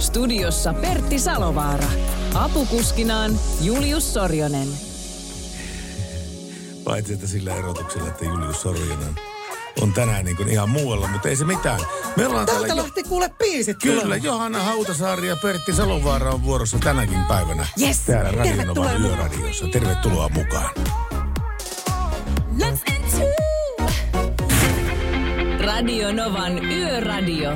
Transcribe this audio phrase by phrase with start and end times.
[0.00, 1.88] Studiossa Pertti Salovaara.
[2.34, 4.68] Apukuskinaan Julius Sorjonen.
[6.84, 9.14] Paitsi että sillä erotuksella, että Julius Sorjonen
[9.80, 11.80] on tänään niin kuin ihan muualla, mutta ei se mitään.
[12.16, 12.82] Me ollaan Täältä täällä...
[12.82, 14.24] lähti kuule biisit Kyllä, tulemaan.
[14.24, 17.66] Johanna Hautasaari ja Pertti Salovaara on vuorossa tänäkin päivänä.
[17.80, 19.66] Yes, Täällä Radionovan yöradiossa.
[19.72, 20.70] Tervetuloa mukaan.
[25.60, 27.50] Radio Novan Yöradio.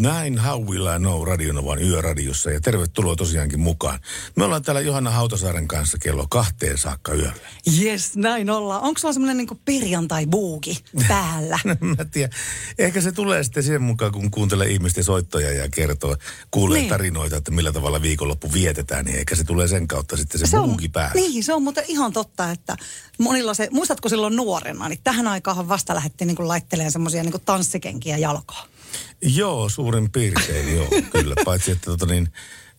[0.00, 3.98] Näin How Will I Know Radionovan yöradiossa ja tervetuloa tosiaankin mukaan.
[4.36, 7.32] Me ollaan täällä Johanna Hautasaaren kanssa kello kahteen saakka yöllä.
[7.82, 8.82] Yes, näin ollaan.
[8.82, 11.58] Onko sulla semmoinen niinku perjantai-buuki päällä?
[11.96, 12.38] Mä tiedän.
[12.78, 16.16] Ehkä se tulee sitten sen mukaan, kun kuuntelee ihmisten soittoja ja kertoo,
[16.50, 16.88] kuulee Niin.
[16.88, 20.56] tarinoita, että millä tavalla viikonloppu vietetään, niin ehkä se tulee sen kautta sitten se, se
[20.56, 21.12] buuki päällä.
[21.14, 22.76] niin, se on muuten ihan totta, että
[23.18, 28.16] monilla se, muistatko silloin nuorena, niin tähän aikaan vasta lähdettiin niinku laittelemaan semmoisia niinku tanssikenkiä
[28.18, 28.68] jalkaan.
[29.22, 31.34] Joo, suurin piirtein joo, kyllä.
[31.44, 32.28] Paitsi, että tota niin,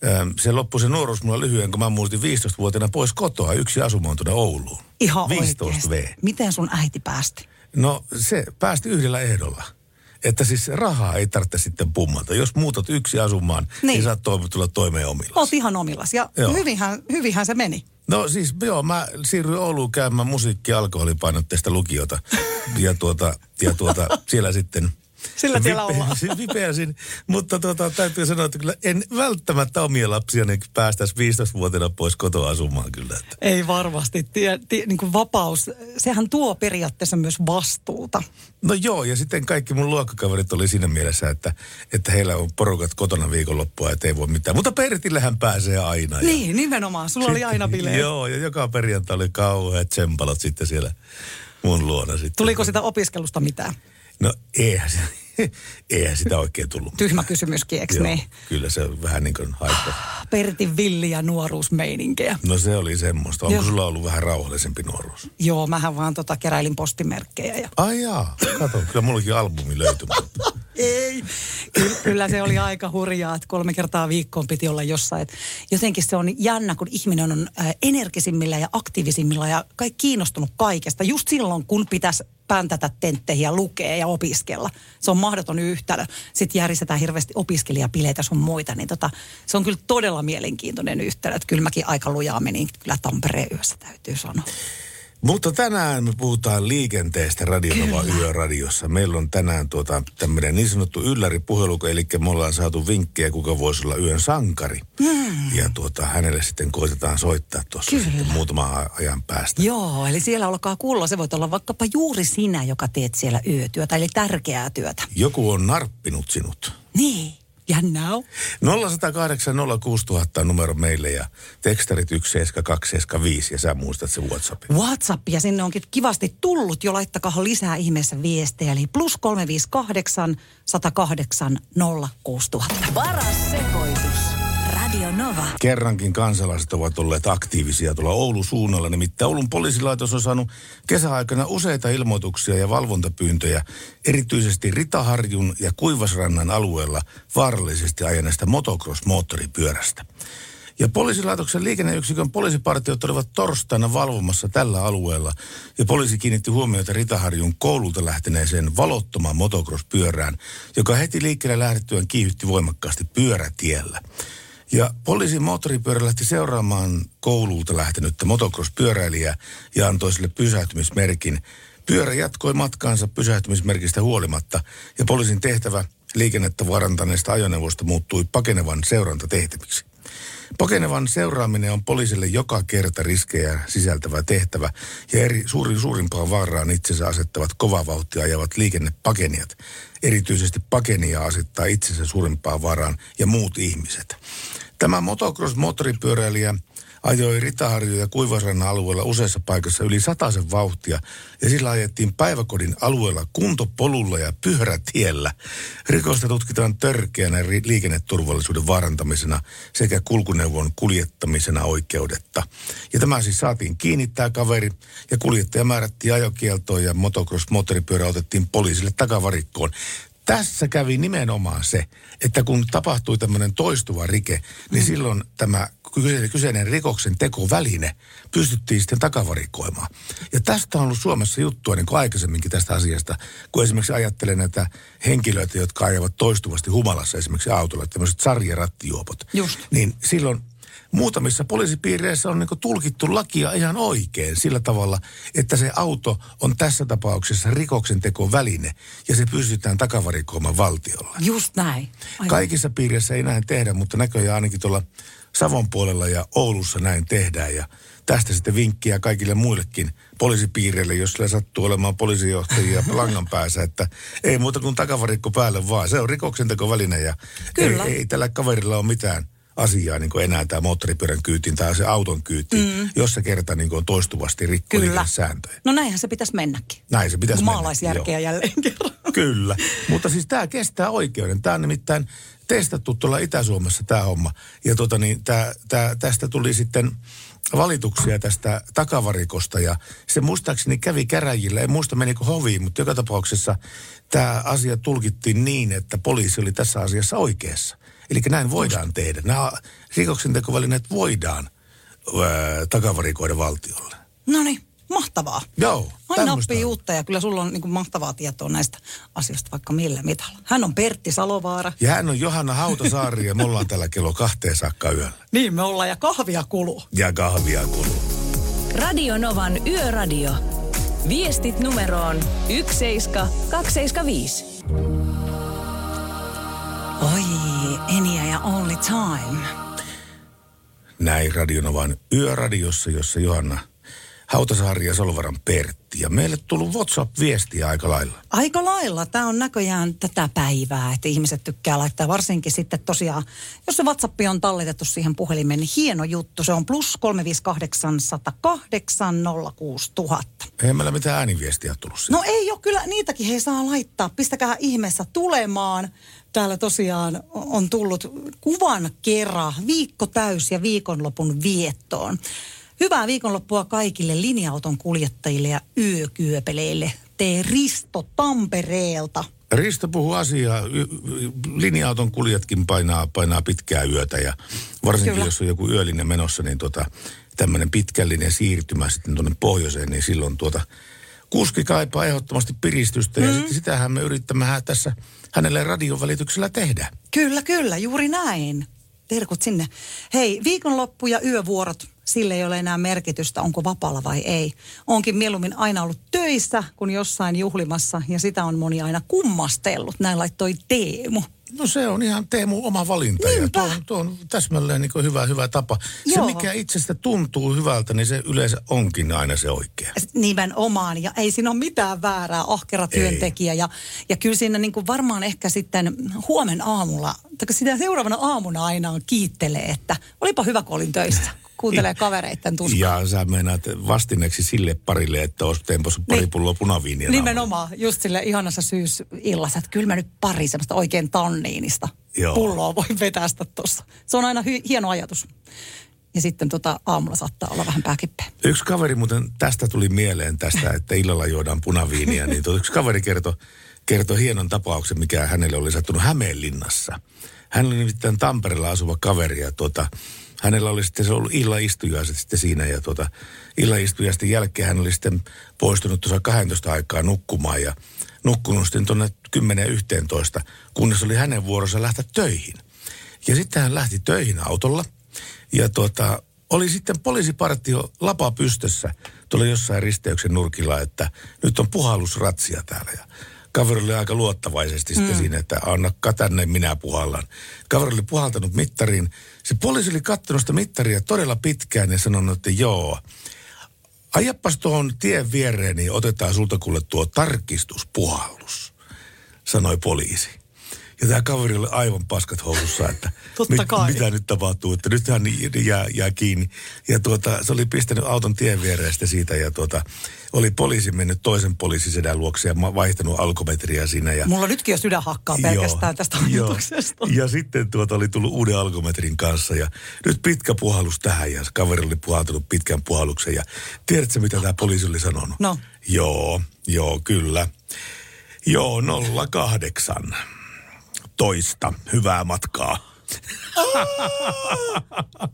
[0.07, 4.15] ähm, se loppui se nuoruus mulla lyhyen, kun mä muutin 15-vuotiaana pois kotoa yksi asumaan
[4.17, 4.83] tuonne Ouluun.
[4.99, 5.91] Ihan 15 V.
[5.91, 6.15] oikeesti.
[6.21, 7.47] Miten sun äiti päästi?
[7.75, 9.63] No se päästi yhdellä ehdolla.
[10.23, 12.35] Että siis rahaa ei tarvitse sitten pummata.
[12.35, 14.03] Jos muutat yksi asumaan, niin, Niin.
[14.03, 15.31] saat toimi, tulla toimeen omilla.
[15.35, 16.53] Oot ihan omillas ja Joo.
[16.53, 17.85] hyvinhän, hyvinhän se meni.
[18.07, 22.19] No siis joo, mä siirryin Ouluun käymään musiikki- ja alkoholipainotteista lukiota.
[22.77, 24.89] Ja tuota, ja tuota siellä sitten...
[25.35, 26.17] Sillä tiellä ollaan.
[26.37, 26.95] Vipeäsin,
[27.27, 32.91] mutta tuota, täytyy sanoa, että kyllä en välttämättä omia lapsiani päästäisi 15-vuotiaana pois kotoa asumaan
[32.91, 33.17] kyllä.
[33.19, 33.35] Että.
[33.41, 34.23] Ei varmasti.
[34.23, 38.23] Tie, tie, niin kuin vapaus, sehän tuo periaatteessa myös vastuuta.
[38.61, 41.53] No joo, ja sitten kaikki mun luokkakaverit oli siinä mielessä, että,
[41.93, 44.55] että heillä on porukat kotona viikonloppua, että ei voi mitään.
[44.55, 46.17] Mutta Pertillähän pääsee aina.
[46.21, 47.09] ja- Niin, nimenomaan.
[47.09, 47.99] Sulla oli aina bileet.
[47.99, 50.91] Joo, ja joka perjantai oli kauheat tsempalot sitten siellä
[51.63, 52.33] mun luona sitten.
[52.37, 53.73] Tuliko sitä opiskelusta mitään?
[54.19, 54.99] No eihän, se,
[55.89, 56.93] eihän sitä oikein tullut.
[56.97, 58.21] Tyhmä kysymyskin, eikö niin?
[58.49, 60.25] Kyllä se on vähän niin kuin haittaa.
[60.29, 62.39] Pertin villiä nuoruusmeininkejä.
[62.47, 63.45] No se oli semmoista.
[63.45, 63.63] Onko Joo.
[63.63, 65.29] sulla ollut vähän rauhallisempi nuoruus?
[65.39, 67.55] Joo, mähän vaan tota keräilin postimerkkejä.
[67.57, 67.69] Ja...
[67.77, 70.07] Ai jaa, kato, kyllä mullakin albumi löytyi.
[70.21, 71.23] mutta- Ei.
[71.73, 75.21] Ky- kyllä se oli aika hurjaa, että kolme kertaa viikkoon piti olla jossain.
[75.21, 75.33] Et
[75.71, 77.47] jotenkin se on jännä, kun ihminen on
[77.81, 81.03] energisimmillä ja aktiivisimmilla ja kai kiinnostunut kaikesta.
[81.03, 84.69] Just silloin, kun pitäisi päntätä tentteihin ja lukea ja opiskella.
[84.99, 86.05] Se on mahdoton yhtälö.
[86.33, 89.09] Sitten järjestetään hirveästi opiskelijapileitä sun muita, niin tota,
[89.45, 91.35] se on kyllä todella mielenkiintoinen yhtälö.
[91.35, 94.43] Että kyllä mäkin aika lujaa menin kyllä Tampereen yössä, täytyy sanoa.
[95.21, 98.87] Mutta tänään me puhutaan liikenteestä Radionova Yöradiossa.
[98.87, 103.87] Meillä on tänään tuota, tämmöinen niin sanottu ylläripuhelu, eli me ollaan saatu vinkkejä, kuka voisi
[103.87, 104.79] olla yön sankari.
[105.03, 105.55] Hmm.
[105.55, 109.61] Ja tuota, hänelle sitten koitetaan soittaa tuossa sitten muutama ajan päästä.
[109.61, 111.07] Joo, eli siellä olkaa kuulla.
[111.07, 115.03] Se voit olla vaikkapa juuri sinä, joka teet siellä yötyötä, eli tärkeää työtä.
[115.15, 116.73] Joku on narppinut sinut.
[116.97, 117.33] Niin,
[117.69, 118.23] jännää on.
[118.89, 121.25] 0108 06000 on numero meille ja
[121.61, 124.77] tekstarit 17275 ja sä muistat se WhatsAppin.
[124.77, 126.93] WhatsApp ja sinne onkin kivasti tullut jo.
[126.93, 128.71] Laittakaa lisää ihmeessä viestejä.
[128.71, 130.35] Eli plus 358
[130.65, 131.57] 108
[132.23, 132.87] 06000.
[132.93, 134.36] Paras sekoitus.
[134.97, 135.45] Radio Nova.
[135.61, 138.89] Kerrankin kansalaiset ovat olleet aktiivisia tuolla Oulun suunnalla.
[138.89, 140.47] Nimittäin Oulun poliisilaitos on saanut
[140.87, 143.65] kesäaikana useita ilmoituksia ja valvontapyyntöjä,
[144.05, 147.01] erityisesti Ritaharjun ja Kuivasrannan alueella
[147.35, 150.05] vaarallisesti ajaneesta motocross-moottoripyörästä.
[150.79, 155.31] Ja poliisilaitoksen liikenneyksikön poliisipartiot olivat torstaina valvomassa tällä alueella.
[155.77, 160.37] Ja poliisi kiinnitti huomiota Ritaharjun koululta lähteneeseen valottomaan motocross-pyörään,
[160.77, 164.01] joka heti liikkeelle lähdettyään kiihytti voimakkaasti pyörätiellä.
[164.71, 169.35] Ja poliisin moottoripyörä lähti seuraamaan koululta lähtenyttä motocross-pyöräilijää
[169.75, 171.41] ja antoi sille pysähtymismerkin.
[171.85, 174.63] Pyörä jatkoi matkaansa pysähtymismerkistä huolimatta
[174.99, 175.85] ja poliisin tehtävä
[176.15, 179.85] liikennettä vaarantaneesta ajoneuvosta muuttui pakenevan seurantatehtäviksi.
[180.57, 184.69] Pakenevan seuraaminen on poliisille joka kerta riskejä sisältävä tehtävä
[185.13, 189.57] ja eri, suurin, suurimpaan vaaraan itsensä asettavat kovaa vauhtia ajavat liikennepakenijat.
[190.03, 194.15] Erityisesti pakenia asettaa itsensä suurimpaan vaaraan ja muut ihmiset.
[194.79, 196.55] Tämä motocross-moottoripyöräilijä
[197.07, 200.99] ajoi Ritaharju ja Kuivasrannan alueella useassa paikassa yli sataisen vauhtia
[201.41, 205.31] ja sillä ajettiin päiväkodin alueella kuntopolulla ja pyörätiellä.
[205.89, 209.39] Rikosta tutkitaan törkeänä liikenneturvallisuuden vaarantamisena
[209.73, 212.43] sekä kulkuneuvon kuljettamisena oikeudetta.
[212.93, 214.69] Ja tämä siis saatiin kiinni tämä kaveri
[215.11, 219.71] ja kuljettaja määrättiin ajokieltoon ja motocross moottoripyörä otettiin poliisille takavarikkoon
[220.27, 221.85] tässä kävi nimenomaan se,
[222.21, 224.41] että kun tapahtui tämmöinen toistuva rike,
[224.71, 224.87] niin mm.
[224.87, 225.67] silloin tämä
[226.31, 227.95] kyseinen, rikoksen tekoväline
[228.31, 229.87] pystyttiin sitten takavarikoimaan.
[230.33, 233.15] Ja tästä on ollut Suomessa juttua niin kuin aikaisemminkin tästä asiasta,
[233.51, 234.69] kun esimerkiksi ajattelen näitä
[235.05, 239.27] henkilöitä, jotka ajavat toistuvasti humalassa esimerkiksi autolla, tämmöiset sarjarattijuopot.
[239.33, 239.59] Just.
[239.71, 240.41] Niin silloin
[240.91, 244.99] muutamissa poliisipiireissä on niin tulkittu lakia ihan oikein sillä tavalla,
[245.35, 248.01] että se auto on tässä tapauksessa rikoksen
[248.31, 248.71] väline
[249.07, 251.17] ja se pystytään takavarikoimaan valtiolle.
[251.19, 251.89] Just näin.
[252.13, 252.27] Aivan.
[252.27, 254.81] Kaikissa piireissä ei näin tehdä, mutta näköjään ainakin tuolla
[255.35, 257.67] Savon puolella ja Oulussa näin tehdään ja
[258.05, 263.87] tästä sitten vinkkiä kaikille muillekin poliisipiireille, jos sillä sattuu olemaan poliisijohtajia langan päässä, että
[264.23, 265.89] ei muuta kuin takavarikko päälle vaan.
[265.89, 267.15] Se on rikoksen väline ja
[267.53, 267.83] Kyllä.
[267.83, 272.23] ei, ei tällä kaverilla ole mitään asiaa niin enää tämä moottoripyörän kyytiin tai se auton
[272.23, 272.89] kyytiin, mm.
[272.95, 275.61] jos se kerta niin on toistuvasti rikko sääntöjä.
[275.65, 276.81] No näinhän se pitäisi mennäkin.
[276.91, 277.53] Näin se pitäisi mennä.
[277.53, 278.91] Maalaisjärkeä jälleen kerran.
[279.13, 279.55] Kyllä,
[279.89, 281.41] mutta siis tämä kestää oikeuden.
[281.41, 282.07] Tämä on nimittäin
[282.47, 284.31] testattu tuolla Itä-Suomessa tämä homma.
[284.65, 286.91] Ja tota niin, tää, tää, tästä tuli sitten
[287.55, 289.75] valituksia tästä takavarikosta ja
[290.07, 293.55] se muistaakseni kävi käräjillä, en muista menikö hoviin, mutta joka tapauksessa
[294.09, 297.77] tämä asia tulkittiin niin, että poliisi oli tässä asiassa oikeassa.
[298.09, 299.21] Eli näin voidaan tehdä.
[299.25, 299.51] Nämä
[299.97, 301.49] rikoksentekovälineet voidaan
[302.15, 303.95] öö, takavarikoida valtiolle.
[304.25, 305.41] No niin, mahtavaa.
[305.57, 305.91] Joo.
[306.09, 308.77] Aina oppii uutta ja kyllä sulla on niin kuin mahtavaa tietoa näistä
[309.15, 310.39] asioista vaikka millä mitalla.
[310.43, 311.71] Hän on Pertti Salovaara.
[311.79, 315.11] Ja hän on Johanna Hautasaari ja me ollaan täällä kello kahteen saakka yöllä.
[315.31, 316.83] Niin me ollaan ja kahvia kuluu.
[316.91, 317.95] Ja kahvia kuluu.
[318.75, 320.31] Radio Novan Yöradio.
[321.09, 324.45] Viestit numeroon 17275.
[327.01, 327.23] Oi,
[327.97, 329.47] Enia ja Only Time.
[330.99, 333.59] Näin Radionovan yöradiossa, jossa Johanna
[334.27, 335.99] Hautasaari ja Solvaran Pertti.
[335.99, 338.13] Ja meille tullut WhatsApp-viestiä aika lailla.
[338.29, 339.05] Aika lailla.
[339.05, 342.07] Tämä on näköjään tätä päivää, että ihmiset tykkää laittaa.
[342.07, 343.23] Varsinkin sitten tosiaan,
[343.67, 346.43] jos se WhatsApp on talletettu siihen puhelimeen, niin hieno juttu.
[346.43, 349.23] Se on plus 358 108
[349.55, 350.45] 06000.
[350.63, 352.13] Ei meillä mitään ääniviestiä tullut siihen.
[352.13, 354.09] No ei ole kyllä, niitäkin he saa laittaa.
[354.09, 355.89] Pistäkää ihmeessä tulemaan
[356.37, 358.11] täällä tosiaan on tullut
[358.41, 362.17] kuvan kerran viikko täys ja viikonlopun viettoon.
[362.79, 366.93] Hyvää viikonloppua kaikille linja-auton kuljettajille ja yökyöpeleille.
[367.17, 369.23] Tee Risto Tampereelta.
[369.51, 370.63] Risto puhuu asiaa.
[371.55, 374.33] Linja-auton kuljetkin painaa, painaa pitkää yötä ja
[374.85, 375.25] varsinkin Kyllä.
[375.25, 376.85] jos on joku yöllinen menossa, niin tota,
[377.37, 380.61] tämmöinen pitkällinen siirtymä sitten tuonne pohjoiseen, niin silloin tuota
[381.29, 383.27] kuski kaipaa ehdottomasti piristystä mm.
[383.27, 384.95] ja sitten sitähän me yrittämme tässä
[385.37, 386.87] hänelle radion välityksellä tehdä.
[387.11, 388.67] Kyllä, kyllä, juuri näin.
[389.07, 389.67] Terkut sinne.
[390.13, 394.53] Hei, viikonloppu ja yövuorot, sille ei ole enää merkitystä, onko vapaalla vai ei.
[394.87, 399.95] Onkin mieluummin aina ollut töissä kuin jossain juhlimassa ja sitä on moni aina kummastellut.
[399.99, 401.21] Näin laittoi Teemu.
[401.51, 403.43] No se on ihan Teemu oma valinta Niinpä.
[403.43, 405.77] ja tuo on, tuo on täsmälleen niin hyvä, hyvä tapa.
[406.05, 406.27] Joo.
[406.27, 409.93] Se mikä itsestä tuntuu hyvältä, niin se yleensä onkin aina se oikea.
[410.13, 413.53] Nimenomaan ja ei siinä ole mitään väärää, ahkera työntekijä.
[413.53, 413.69] Ja,
[414.09, 415.95] ja kyllä siinä niin kuin varmaan ehkä sitten
[416.27, 421.95] huomen aamulla, tai sitä seuraavana aamuna aina kiittelee, että olipa hyvä kun olin töissä kuuntelee
[421.95, 423.01] kavereiden tuskaa.
[423.01, 426.29] Ja sä meinaat vastineeksi sille parille, että olisi tempos pari niin.
[426.29, 427.09] pulloa punaviinia.
[427.09, 432.35] Nimenomaan, just sille ihanassa syysillassa, että kyllä mä nyt pari semmoista oikein tanniinista Joo.
[432.35, 433.85] pulloa voin vetästä tuossa.
[434.05, 435.27] Se on aina hy- hieno ajatus.
[436.15, 438.25] Ja sitten tota, aamulla saattaa olla vähän pääkippeä.
[438.43, 443.33] Yksi kaveri muuten, tästä tuli mieleen tästä, että illalla juodaan punaviiniä, niin yksi kaveri kertoi,
[443.85, 446.99] kertoi hienon tapauksen, mikä hänelle oli sattunut Hämeenlinnassa.
[447.49, 449.87] Hän oli nimittäin Tampereella asuva kaveri ja tuota,
[450.41, 453.09] hänellä oli sitten se ollut illaistujaiset sitten siinä ja tuota,
[453.57, 455.21] illaistujaisten jälkeen hän oli sitten
[455.57, 457.75] poistunut tuossa 12 aikaa nukkumaan ja
[458.23, 460.41] nukkunut sitten tuonne 10-11,
[460.73, 462.53] kunnes oli hänen vuorossa lähteä töihin.
[463.27, 464.85] Ja sitten hän lähti töihin autolla
[465.51, 468.93] ja tuota, oli sitten poliisipartio lapa pystössä
[469.29, 471.11] tuolla jossain risteyksen nurkilla, että
[471.43, 472.91] nyt on puhallusratsia täällä.
[472.91, 473.07] Ja
[473.51, 474.97] kaveri oli aika luottavaisesti mm.
[474.97, 477.23] sitten siinä, että anna tänne, minä puhallan.
[477.69, 479.09] Kaveri oli puhaltanut mittariin.
[479.43, 482.99] Se poliisi oli katsonut sitä mittaria todella pitkään ja sanonut, että joo,
[484.15, 488.73] ajappas tuohon tien viereen, niin otetaan sulta kuule tuo tarkistuspuhallus,
[489.43, 490.29] sanoi poliisi.
[491.01, 493.93] Ja tämä kaveri oli aivan paskat housussa, että Totta kai.
[493.93, 495.23] mitä nyt tapahtuu, että nyt hän
[495.65, 496.49] jää, jää kiinni.
[496.87, 499.81] Ja tuota, se oli pistänyt auton tien viereen sitten siitä ja tuota,
[500.33, 504.13] oli poliisi mennyt toisen poliisisedän luokse ja vaihtanut alkometriä siinä.
[504.13, 506.45] Ja, Mulla nytkin jo sydän hakkaa pelkästään tästä joo.
[506.45, 507.07] ajatuksesta.
[507.11, 509.67] Ja sitten tuota oli tullut uuden alkometrin kanssa ja
[510.05, 513.43] nyt pitkä puhallus tähän ja kaveri oli puhaltanut pitkän puhalluksen ja
[513.85, 515.39] tiedätkö mitä tämä poliisi oli sanonut?
[515.39, 515.57] No.
[515.87, 517.47] Joo, joo, kyllä.
[518.45, 518.81] Joo,
[519.31, 519.95] 08.
[521.17, 521.73] Toista.
[521.93, 522.77] Hyvää matkaa.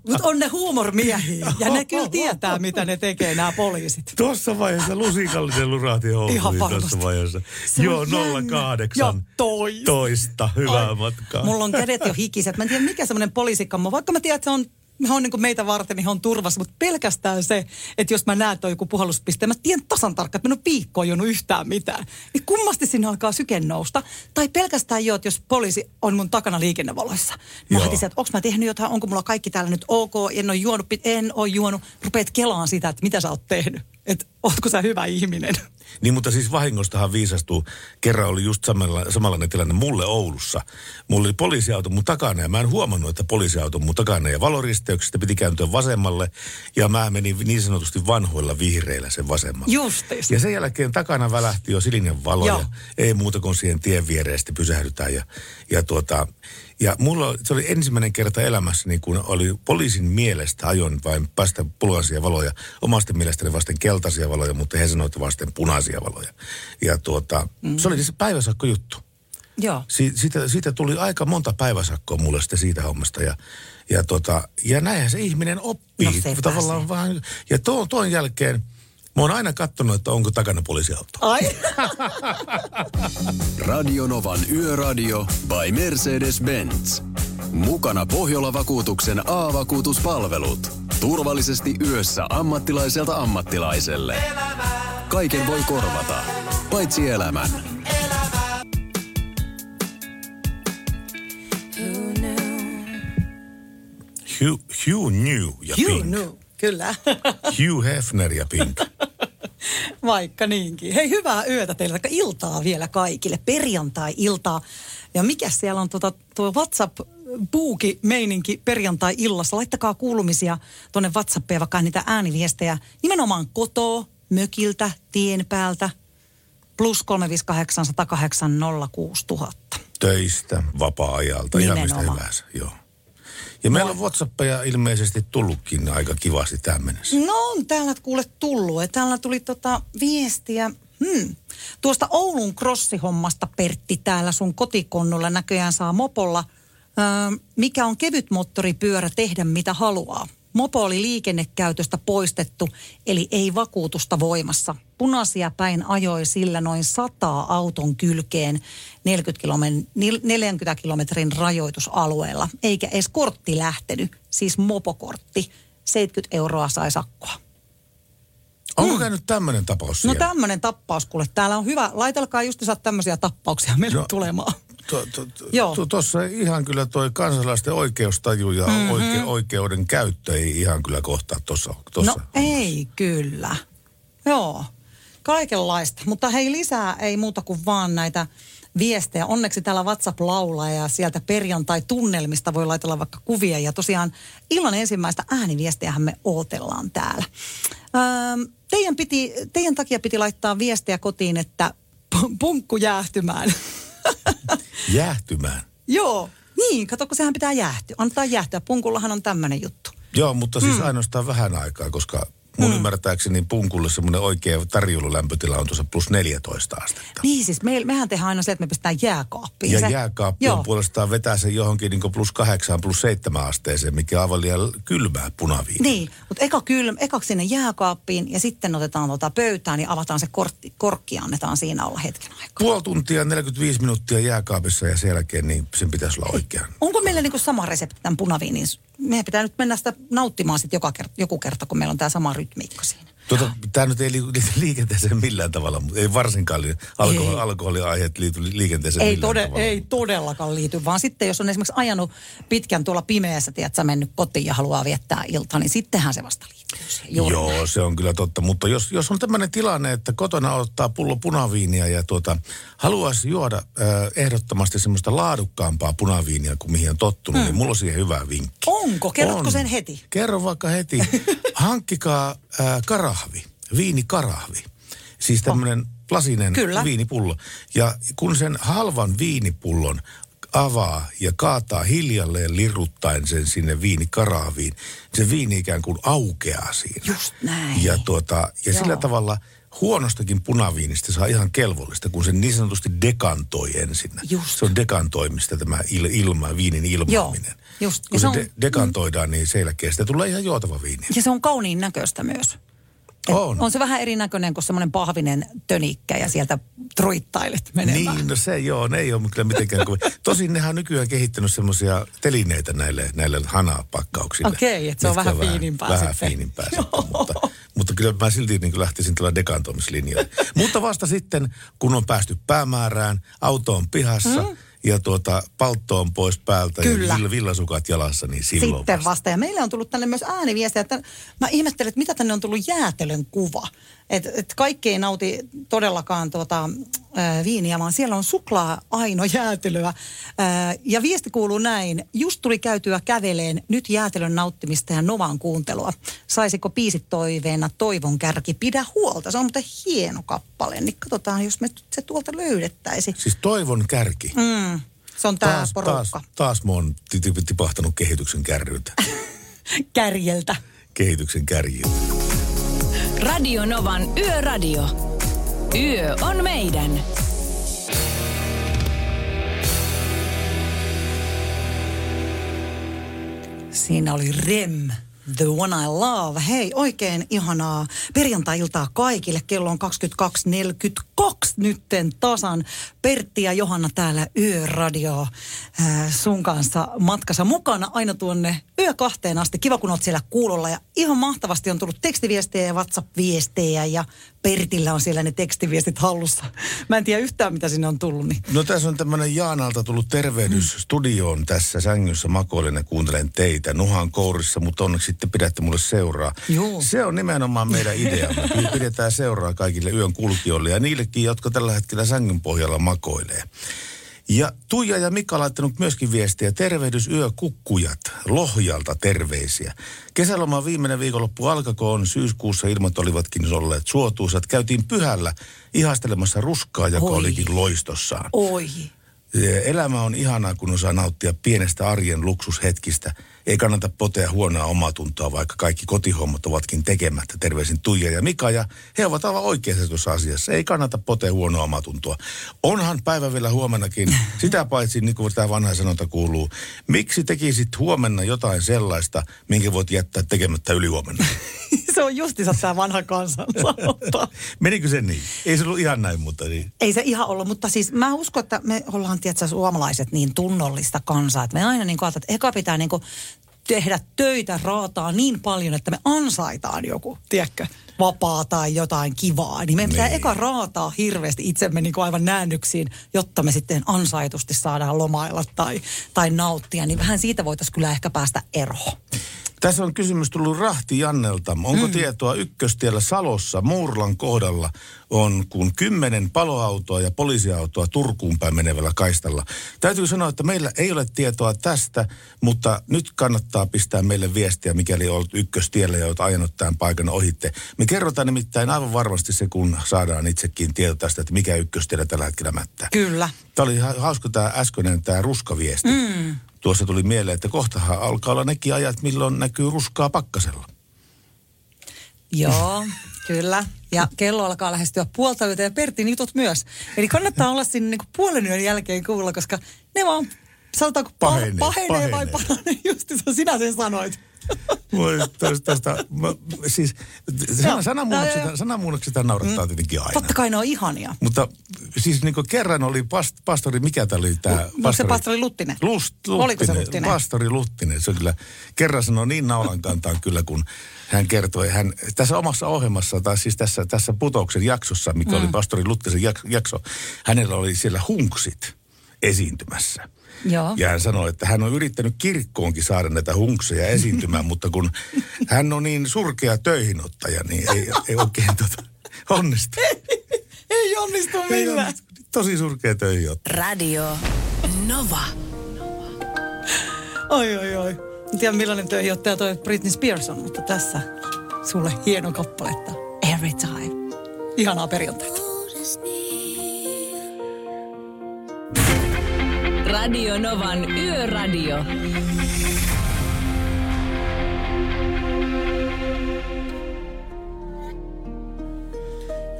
[0.09, 4.13] Mutta on ne huumormiehiä ja ne kyllä tietää, mitä ne tekee nämä poliisit.
[4.17, 7.41] Tuossa vaiheessa lusikallinen lurahti housuihin Ihan tuossa vaiheessa.
[7.65, 8.51] Se Joo, on jännä.
[8.51, 9.07] 08.
[9.07, 9.85] Ja toista.
[9.85, 10.49] Toista.
[10.55, 11.45] Hyvää Ai, matkaa.
[11.45, 12.57] Mulla on kädet jo hikiset.
[12.57, 13.91] Mä en tiedä, mikä semmoinen poliisikammo.
[13.91, 14.65] Vaikka mä tiedän, että se on
[15.07, 17.65] he on niin kuin meitä varten, niin he on turvassa, mutta pelkästään se,
[17.97, 20.57] että jos mä näen, että on joku puhalluspiste, mä tiedän tasan tarkkaan, että mä en
[20.57, 22.05] ole viikkoon juonut yhtään mitään.
[22.33, 24.03] Niin kummasti sinne alkaa syke nousta.
[24.33, 27.33] Tai pelkästään jo, että jos poliisi on mun takana liikennevaloissa.
[27.69, 30.55] Mä heti että onko mä tehnyt jotain, onko mulla kaikki täällä nyt ok, en ole
[30.55, 31.81] juonut, en ole juonut.
[32.03, 33.81] Rupeat kelaan sitä, että mitä sä oot tehnyt.
[34.05, 35.55] Että ootko sä hyvä ihminen.
[36.01, 37.63] Niin, mutta siis vahingostahan viisastuu.
[38.01, 40.61] Kerran oli just samalla, samanlainen tilanne mulle Oulussa.
[41.07, 44.29] Mulla oli poliisiauto mun takana ja mä en huomannut, että poliisiauto mun takana.
[44.29, 46.31] Ja valoristeyksestä piti kääntyä vasemmalle
[46.75, 49.73] ja mä menin niin sanotusti vanhoilla vihreillä sen vasemmalle.
[49.73, 50.31] Justiis.
[50.31, 52.59] Ja sen jälkeen takana välähti jo sininen valo Joo.
[52.59, 52.65] ja
[52.97, 55.13] ei muuta kuin siihen tien viereen sitten pysähdytään.
[55.13, 55.23] Ja,
[55.71, 56.27] ja, tuota,
[56.83, 61.65] ja mulla se oli ensimmäinen kerta elämässä, niin kun oli poliisin mielestä ajon vain päästä
[61.79, 62.51] punaisia valoja.
[62.81, 66.33] Omasta mielestäni vasten keltaisia valoja, mutta he sanoivat vasten punaisia valoja.
[66.81, 67.77] Ja tuota, mm.
[67.77, 68.97] se oli siis päiväsakko juttu.
[69.57, 69.83] Joo.
[69.87, 73.23] Si- siitä, siitä tuli aika monta päiväsakkoa mulle sitten siitä hommasta.
[73.23, 73.37] Ja,
[73.89, 76.21] ja, tota, ja näinhän se ihminen oppii.
[76.25, 76.87] No Tavallaan se.
[76.87, 78.63] vaan, ja tuon, tuon jälkeen
[79.15, 81.09] mä oon aina katsonut, että onko takana poliisiauto.
[81.21, 81.39] Ai.
[83.67, 87.01] Radionovan Yöradio by Mercedes-Benz.
[87.51, 90.71] Mukana Pohjola-vakuutuksen A-vakuutuspalvelut.
[90.99, 94.23] Turvallisesti yössä ammattilaiselta ammattilaiselle.
[95.07, 96.23] Kaiken voi korvata,
[96.69, 97.49] paitsi elämän.
[104.39, 106.03] Hugh, Hugh New ja You Pink.
[106.03, 106.42] knew.
[106.57, 106.95] Kyllä.
[107.57, 108.79] Hugh Hefner ja Pink.
[110.03, 110.93] Vaikka niinkin.
[110.93, 113.39] Hei, hyvää yötä teille, vaikka iltaa vielä kaikille.
[113.45, 114.61] Perjantai-iltaa.
[115.13, 116.99] Ja mikä siellä on tuota, tuo WhatsApp
[117.51, 119.57] buuki meininki perjantai-illassa.
[119.57, 120.57] Laittakaa kuulumisia
[120.91, 122.77] tuonne WhatsAppia, vaikka niitä ääniviestejä.
[123.03, 125.89] Nimenomaan kotoa, mökiltä, tien päältä.
[126.77, 128.59] Plus 358 108
[128.91, 129.79] 06000.
[129.99, 132.43] Töistä, vapaa-ajalta, ihan mistä hyvänsä.
[132.53, 132.71] Joo.
[133.63, 137.15] Ja meillä on WhatsAppeja ilmeisesti tullutkin aika kivasti tähän mennessä.
[137.15, 138.81] No on täällä kuule tullut.
[138.81, 140.71] Ja täällä tuli tota viestiä.
[141.05, 141.35] Hmm.
[141.81, 146.43] Tuosta Oulun krossihommasta Pertti täällä sun kotikonnulla näköjään saa mopolla.
[146.99, 150.27] Öö, mikä on kevyt moottoripyörä tehdä mitä haluaa.
[150.53, 152.69] Mopo oli liikennekäytöstä poistettu,
[153.05, 154.75] eli ei vakuutusta voimassa.
[154.97, 158.59] Punaisia päin ajoi sillä noin 100 auton kylkeen
[159.03, 159.87] 40, kilometrin,
[160.23, 165.51] 40 kilometrin rajoitusalueella, eikä edes kortti lähtenyt, siis mopokortti.
[165.85, 167.31] 70 euroa sai sakkoa.
[168.77, 170.27] Onko käynyt tämmöinen tapaus No siellä?
[170.27, 171.25] tämmöinen tappaus, kuule.
[171.33, 171.91] Täällä on hyvä.
[171.93, 174.05] Laitelkaa just saat tämmöisiä tappauksia meille No.
[174.09, 174.53] tulemaan.
[174.89, 178.75] To- to- to- to- Tuossa ihan kyllä toi kansalaisten oikeustaju ja Mhm.
[178.75, 178.91] mm-hmm.
[178.91, 181.73] oike- oikeuden käyttö ei ihan kyllä kohtaa tuossa.
[182.05, 183.55] No ei kyllä.
[184.25, 184.65] Joo,
[185.23, 186.01] kaikenlaista.
[186.05, 188.27] Mutta hei lisää ei muuta kuin vaan näitä
[188.77, 189.25] viestejä.
[189.25, 193.59] Onneksi täällä WhatsApp laulaa ja sieltä perjantai-tunnelmista voi laitella vaikka kuvia.
[193.59, 194.11] Ja tosiaan
[194.49, 197.23] illan ensimmäistä ääniviestiähän me ootellaan täällä.
[197.95, 201.73] Öö, teidän, piti, teidän takia piti laittaa viestiä kotiin, että
[202.15, 203.53] pu- punkku jäähtymään.
[204.89, 205.61] Jäähtymään.
[205.87, 207.95] Joo, niin, kato, kun sehän pitää jäähtyä.
[207.97, 208.61] Antaa jäähtyä.
[208.61, 209.91] Punkullahan on tämmöinen juttu.
[210.15, 210.85] Joo, mutta siis mm.
[210.85, 212.75] ainoastaan vähän aikaa, koska mun mm.
[212.75, 217.21] ymmärtääkseni punkulle semmoinen oikea tarjoululämpötila on tuossa plus 14 astetta.
[217.23, 219.71] Niin siis, me, mehän tehdään aina se, että me pistetään jääkaappiin.
[219.71, 224.17] Ja se, jääkaappi on puolestaan vetää sen johonkin niin plus kahdeksan, plus seitsemän asteeseen, mikä
[224.17, 225.83] on aivan liian kylmää punaviiniä.
[225.83, 230.27] Niin, mutta eka kylm, ekaksi sinne jääkaappiin ja sitten otetaan tota pöytään ja avataan se
[230.31, 232.47] kortti, korkki ja annetaan siinä olla hetken aikaa.
[232.59, 236.65] Puoli tuntia, 45 minuuttia jääkaapissa ja sen jälkeen niin sen pitäisi olla oikein.
[236.81, 238.67] Onko meillä niinku sama resepti tämän punaviinin?
[239.03, 242.09] Meidän pitää nyt mennä sitä nauttimaan sitten joka kerta, joku kerta, kun meillä on tämä
[242.09, 243.12] sama rytmiikka siinä.
[243.37, 248.57] Tuota, tämä nyt ei liity liikenteeseen millään tavalla, mutta ei varsinkaan li- alkohol, alkoholiaiheet liity
[248.57, 249.63] liikenteeseen Ei, millään tode, tavalla.
[249.63, 252.11] ei todellakaan liity, vaan sitten jos on esimerkiksi ajanut
[252.49, 256.63] pitkän tuolla pimeässä, tiedät, mennyt kotiin ja haluaa viettää iltaa, niin sittenhän se vasta liittyy.
[257.09, 257.33] Juuri.
[257.33, 258.41] Joo, se on kyllä totta.
[258.41, 262.37] Mutta jos, jos on tämmöinen tilanne, että kotona ottaa pullo punaviiniä ja tuota,
[262.77, 263.63] haluaisi juoda äh,
[264.15, 267.45] ehdottomasti semmoista laadukkaampaa punaviiniä kuin mihin on tottunut, mm.
[267.45, 268.57] niin mulla on siihen hyvä vinkki.
[268.65, 269.11] Onko?
[269.11, 269.51] Kerrotko On.
[269.51, 270.03] sen heti?
[270.09, 270.99] Kerro vaikka heti.
[271.53, 272.29] Hankkikaa
[272.59, 273.43] äh, karahvi,
[273.77, 274.63] viinikarahvi.
[275.19, 276.83] Siis tämmöinen lasinen Kyllä.
[276.83, 277.37] viinipullo.
[277.75, 280.01] Ja kun sen halvan viinipullon
[280.53, 284.73] avaa ja kaataa hiljalleen liruttaen sen sinne viinikarahviin,
[285.13, 287.13] se viini ikään kuin aukeaa siinä.
[287.13, 287.83] Just näin.
[287.83, 288.99] Ja, tuota, ja sillä Joo.
[288.99, 289.37] tavalla
[289.81, 294.11] huonostakin punaviinistä saa ihan kelvollista, kun se niin sanotusti dekantoi ensin.
[294.29, 294.59] Just.
[294.59, 297.55] Se on dekantoimista tämä il, ilma, viinin ilmaaminen.
[297.79, 298.09] Just.
[298.09, 301.07] Kun se se, on- de, dekantoidaan, niin jälkeen sitä tulee ihan juotava viini.
[301.15, 302.57] Ja se on kauniin näköistä myös.
[303.29, 303.61] Et On.
[303.61, 306.59] on se vähän erinäköinen kuin semmoinen pahvinen tönikkä ja sieltä
[306.95, 308.15] truittailet menemään.
[308.17, 309.99] Niin, no se joo, ne ei ole kyllä mitenkään kovin.
[310.23, 314.49] Tosin nehän on nykyään kehittänyt semmoisia telineitä näille, näille hanapakkauksille.
[314.49, 316.29] Okei, että se on vähän fiinimpää Vähän sitten.
[316.29, 317.33] fiinimpää sitten, mutta,
[317.75, 320.29] mutta kyllä mä silti niin lähtisin tällä dekantoimislinjalle.
[320.55, 324.57] mutta vasta sitten, kun on päästy päämäärään, auto on pihassa mm.
[324.83, 327.13] Ja tuota, paltto on pois päältä Kyllä.
[327.13, 329.09] ja vill- villasukat jalassa, niin silloin Sitten vasta.
[329.09, 329.29] vasta.
[329.29, 331.01] Ja meille on tullut tänne myös ääniviestiä, että
[331.41, 333.67] mä ihmettelen, että mitä tänne on tullut jäätelön kuva.
[334.09, 336.69] Että et kaikki ei nauti todellakaan tuota,
[337.15, 339.93] ää, viiniä, vaan siellä on suklaa aino jäätelöä.
[340.37, 345.93] Ää, ja viesti kuuluu näin, just tuli käytyä käveleen nyt jäätelön nauttimista ja Novan kuuntelua.
[346.27, 349.31] Saisiko biisit toiveena Toivon kärki pidä huolta?
[349.31, 353.15] Se on muuten hieno kappale, niin katsotaan, jos me se tuolta löydettäisiin.
[353.19, 354.31] Siis toivon kärki.
[354.35, 354.79] Mm,
[355.17, 358.93] se on tämä taas, porukka taas, taas mä oon ti- ti- tipahtanut kehityksen kärryltä.
[359.93, 360.55] kärjeltä.
[360.93, 362.12] kehityksen kärjiltä.
[363.23, 364.83] Radio Novan Yöradio.
[365.75, 366.91] Yö on meidän.
[373.71, 374.89] Siinä oli Rem,
[375.37, 376.41] The One I Love.
[376.47, 379.41] Hei, oikein ihanaa perjantai-iltaa kaikille.
[379.47, 379.77] Kello on
[381.21, 382.65] 22.42 nytten tasan.
[383.01, 385.27] Pertti ja Johanna täällä Yöradio
[385.81, 389.59] äh, sun kanssa matkassa mukana aina tuonne yö kahteen asti.
[389.59, 390.69] Kiva, kun oot siellä kuulolla.
[390.69, 394.05] Ja ihan mahtavasti on tullut tekstiviestejä ja WhatsApp-viestejä ja
[394.43, 396.45] Pertillä on siellä ne tekstiviestit hallussa.
[396.89, 398.27] Mä en tiedä yhtään, mitä sinne on tullut.
[398.27, 398.41] Niin.
[398.53, 403.73] No tässä on tämmöinen Jaanalta tullut tervehdys studioon tässä sängyssä makoilen ja kuuntelen teitä.
[403.73, 406.31] Nuhan kourissa, mutta onneksi sitten pidätte mulle seuraa.
[406.49, 406.81] Joo.
[406.81, 408.41] Se on nimenomaan meidän ideamme.
[408.61, 413.43] Me pidetään seuraa kaikille yön kulkijoille ja niillekin, jotka tällä hetkellä sängyn pohjalla makoilee.
[414.29, 416.51] Ja Tuija ja Mika laittanut myöskin viestiä.
[416.51, 417.99] Tervehdys yökukkujat.
[418.25, 419.73] Lohjalta terveisiä.
[420.13, 422.07] Kesäloma viimeinen viikonloppu alkakoon.
[422.07, 424.47] Syyskuussa ilmat olivatkin olleet suotuisat.
[424.47, 425.33] Käytiin pyhällä
[425.73, 427.17] ihastelemassa ruskaa, joka Oi.
[427.17, 428.29] olikin loistossaan.
[428.33, 428.67] Oi.
[429.63, 433.13] Elämä on ihanaa, kun osaa nauttia pienestä arjen luksushetkistä.
[433.45, 437.33] Ei kannata potea huonoa omatuntoa, vaikka kaikki kotihommat ovatkin tekemättä.
[437.39, 438.65] Terveisin Tuija ja Mika, ja
[438.97, 440.51] he ovat aivan oikeassa tuossa asiassa.
[440.51, 442.15] Ei kannata potea huonoa omatuntoa.
[442.63, 444.15] Onhan päivä vielä huomennakin.
[444.41, 446.49] Sitä paitsi, niin kuin tämä vanha sanonta kuuluu,
[446.87, 451.25] miksi tekisit huomenna jotain sellaista, minkä voit jättää tekemättä ylihuomenna?
[451.93, 454.27] Se on justiinsa tämä vanha kansansanonta.
[454.59, 455.21] Menikö se niin?
[455.45, 456.73] Ei se ollut ihan näin, mutta niin.
[456.81, 461.01] Ei se ihan ollut, mutta siis mä uskon, että me ollaan tietysti suomalaiset niin tunnollista
[461.05, 463.01] kansaa, että me aina niin kuin että eka pitää niin kuin
[463.67, 467.67] tehdä töitä, raataa niin paljon, että me ansaitaan joku, tiedätkö,
[467.99, 469.65] vapaa tai jotain kivaa.
[469.65, 470.15] Niin meidän pitää Niin.
[470.15, 475.81] eka raataa hirveästi itsemme niin kuin aivan näännyksiin, jotta me sitten ansaitusti saadaan lomailla tai,
[476.13, 476.85] tai nauttia.
[476.85, 478.97] Niin vähän siitä voitaisiin kyllä ehkä päästä eroon.
[479.63, 481.51] Tässä on kysymys tullut Rahti Jannelta.
[481.63, 481.93] Onko mm.
[481.93, 484.69] tietoa ykköstiellä Salossa, Muurlan kohdalla
[485.09, 489.45] on kun kymmenen paloautoa ja poliisiautoa Turkuun päin menevällä kaistalla.
[489.79, 492.07] Täytyy sanoa, että meillä ei ole tietoa tästä,
[492.41, 497.51] mutta nyt kannattaa pistää meille viestiä, mikäli olet ykköstiellä ja olet ajanut tämän paikan ohitte.
[497.77, 502.25] Me kerrotaan nimittäin aivan varmasti se, kun saadaan itsekin tieto tästä, että mikä ykköstiellä tällä
[502.25, 502.87] hetkellä mättää.
[502.93, 503.29] Kyllä.
[503.55, 505.89] Tämä oli ha- hauska tämä äskeinen tämä ruskaviesti.
[505.89, 506.35] Mm.
[506.63, 510.65] Tuossa tuli mieleen, että kohtahan alkaa olla nekin ajat, milloin näkyy ruskaa pakkasella.
[512.31, 512.85] Joo,
[513.27, 513.65] kyllä.
[513.91, 516.65] Ja kello alkaa lähestyä puolta yötä ja Pertti nitut myös.
[516.97, 519.59] Eli kannattaa olla sinne niin puolen yön jälkeen kuulla, koska
[519.95, 520.27] ne vaan,
[520.77, 522.79] sanotaanko, pa- Pahenee, pahenee, pahenee vai paranee.
[522.85, 524.19] Just se, sinä sen sanoit.
[525.39, 526.27] Tästä, tästä mä,
[526.67, 526.95] siis
[527.83, 528.57] sana, joo.
[528.57, 530.13] sanamuunnokset naurattaa tietenkin aina.
[530.13, 531.15] Totta kai ne on ihania.
[531.19, 531.47] Mutta
[531.97, 534.69] siis niin kerran oli past, pastori, mikä tämä oli tämä?
[534.77, 535.77] No se pastori Luttinen.
[535.81, 536.45] Lust, Luttinen.
[536.45, 537.09] Oliko se Luttinen?
[537.09, 538.01] Pastori Luttinen.
[538.01, 538.33] Se on kyllä,
[538.75, 540.63] kerran sanoi niin naulan kantaan kyllä, kun
[541.07, 545.37] hän kertoi, hän tässä omassa ohjelmassa, tai siis tässä, tässä putouksen jaksossa, mikä mm.
[545.37, 546.79] oli pastori Luttisen jakso,
[547.25, 548.75] hänellä oli siellä hunksit
[549.21, 550.09] esiintymässä.
[550.45, 550.73] Joo.
[550.77, 554.89] Ja hän sanoi, että hän on yrittänyt kirkkoonkin saada näitä hunkseja esiintymään, mutta kun
[555.47, 558.89] hän on niin surkea töihinottaja, niin ei, ei oikein tota,
[559.29, 559.79] onnistu.
[560.69, 561.87] ei onnistu millään.
[561.87, 561.93] Ei
[562.31, 563.55] Tosi surkea töihinottaja.
[563.55, 564.17] Radio
[564.87, 565.21] Nova.
[567.29, 567.97] Oi, oi, oi.
[568.33, 571.01] En tiedä millainen töihinottaja toi Britney Spears on, mutta tässä
[571.71, 572.91] sulle hieno kappaletta.
[573.33, 574.15] Every time.
[574.57, 575.42] Ihanaa perjantaita.
[579.93, 581.77] Radio Novan Yöradio.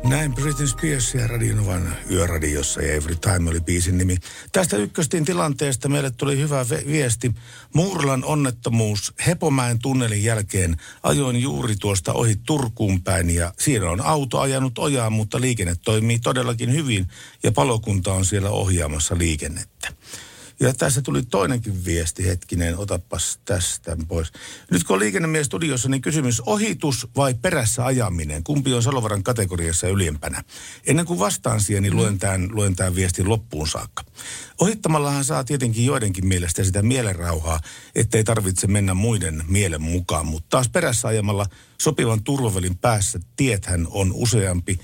[0.04, 4.18] Näin Britney Spears ja Radionovan yöradiossa ja Every Time oli biisin nimi.
[4.52, 7.32] Tästä ykköstin tilanteesta meille tuli hyvä viesti.
[7.74, 14.40] Muurlan onnettomuus Hepomäen tunnelin jälkeen ajoin juuri tuosta ohi Turkuun päin ja siinä on auto
[14.40, 17.08] ajanut ojaan, mutta liikenne toimii todellakin hyvin
[17.44, 19.94] ja palokunta on siellä ohjaamassa liikennettä.
[20.64, 24.32] Ja tässä tuli toinenkin viesti, hetkinen, otapas tästä pois.
[24.72, 28.44] Nyt kun on liikennemies studiossa, niin kysymys ohitus vai perässä ajaminen?
[28.44, 30.44] Kumpi on Salovaran kategoriassa yliempänä?
[30.88, 34.04] Ennen kuin vastaan siihen, niin luen tämän, luen tämän viestin loppuun saakka.
[34.60, 37.60] Ohittamallahan saa tietenkin joidenkin mielestä sitä mielenrauhaa,
[37.96, 41.46] ettei tarvitse mennä muiden mielen mukaan, mutta taas perässä ajamalla
[41.82, 44.80] sopivan turvavälin päässä tiethän on useampi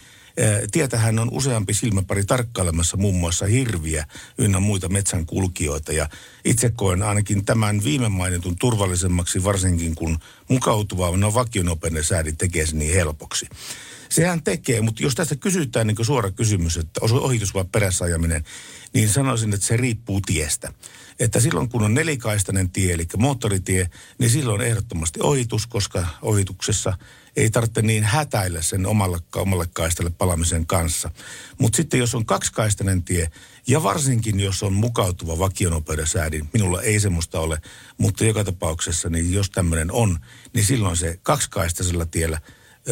[0.71, 4.05] Tietähän on useampi silmäpari tarkkailemassa muun muassa hirviä
[4.37, 5.93] ynnä muita metsän kulkijoita.
[5.93, 6.09] Ja
[6.45, 12.79] itse koen ainakin tämän viime mainitun turvallisemmaksi, varsinkin kun mukautuva no vakionopeinen säädin tekee sen
[12.79, 13.47] niin helpoksi.
[14.09, 18.43] Sehän tekee, mutta jos tästä kysytään niin suora kysymys, että ohitus vai perässä ajaminen,
[18.93, 20.73] niin sanoisin, että se riippuu tiestä.
[21.19, 26.97] Että silloin kun on nelikaistainen tie, eli moottoritie, niin silloin ehdottomasti ohitus, koska ohituksessa
[27.35, 31.11] ei tarvitse niin hätäillä sen omalle, omalle kaistalle palamisen kanssa.
[31.57, 33.31] Mutta sitten jos on kaksikaistainen tie,
[33.67, 37.61] ja varsinkin jos on mukautuva vakionopeudensäädin, minulla ei semmoista ole,
[37.97, 40.19] mutta joka tapauksessa, niin jos tämmöinen on,
[40.53, 42.41] niin silloin se kaksikaistaisella tiellä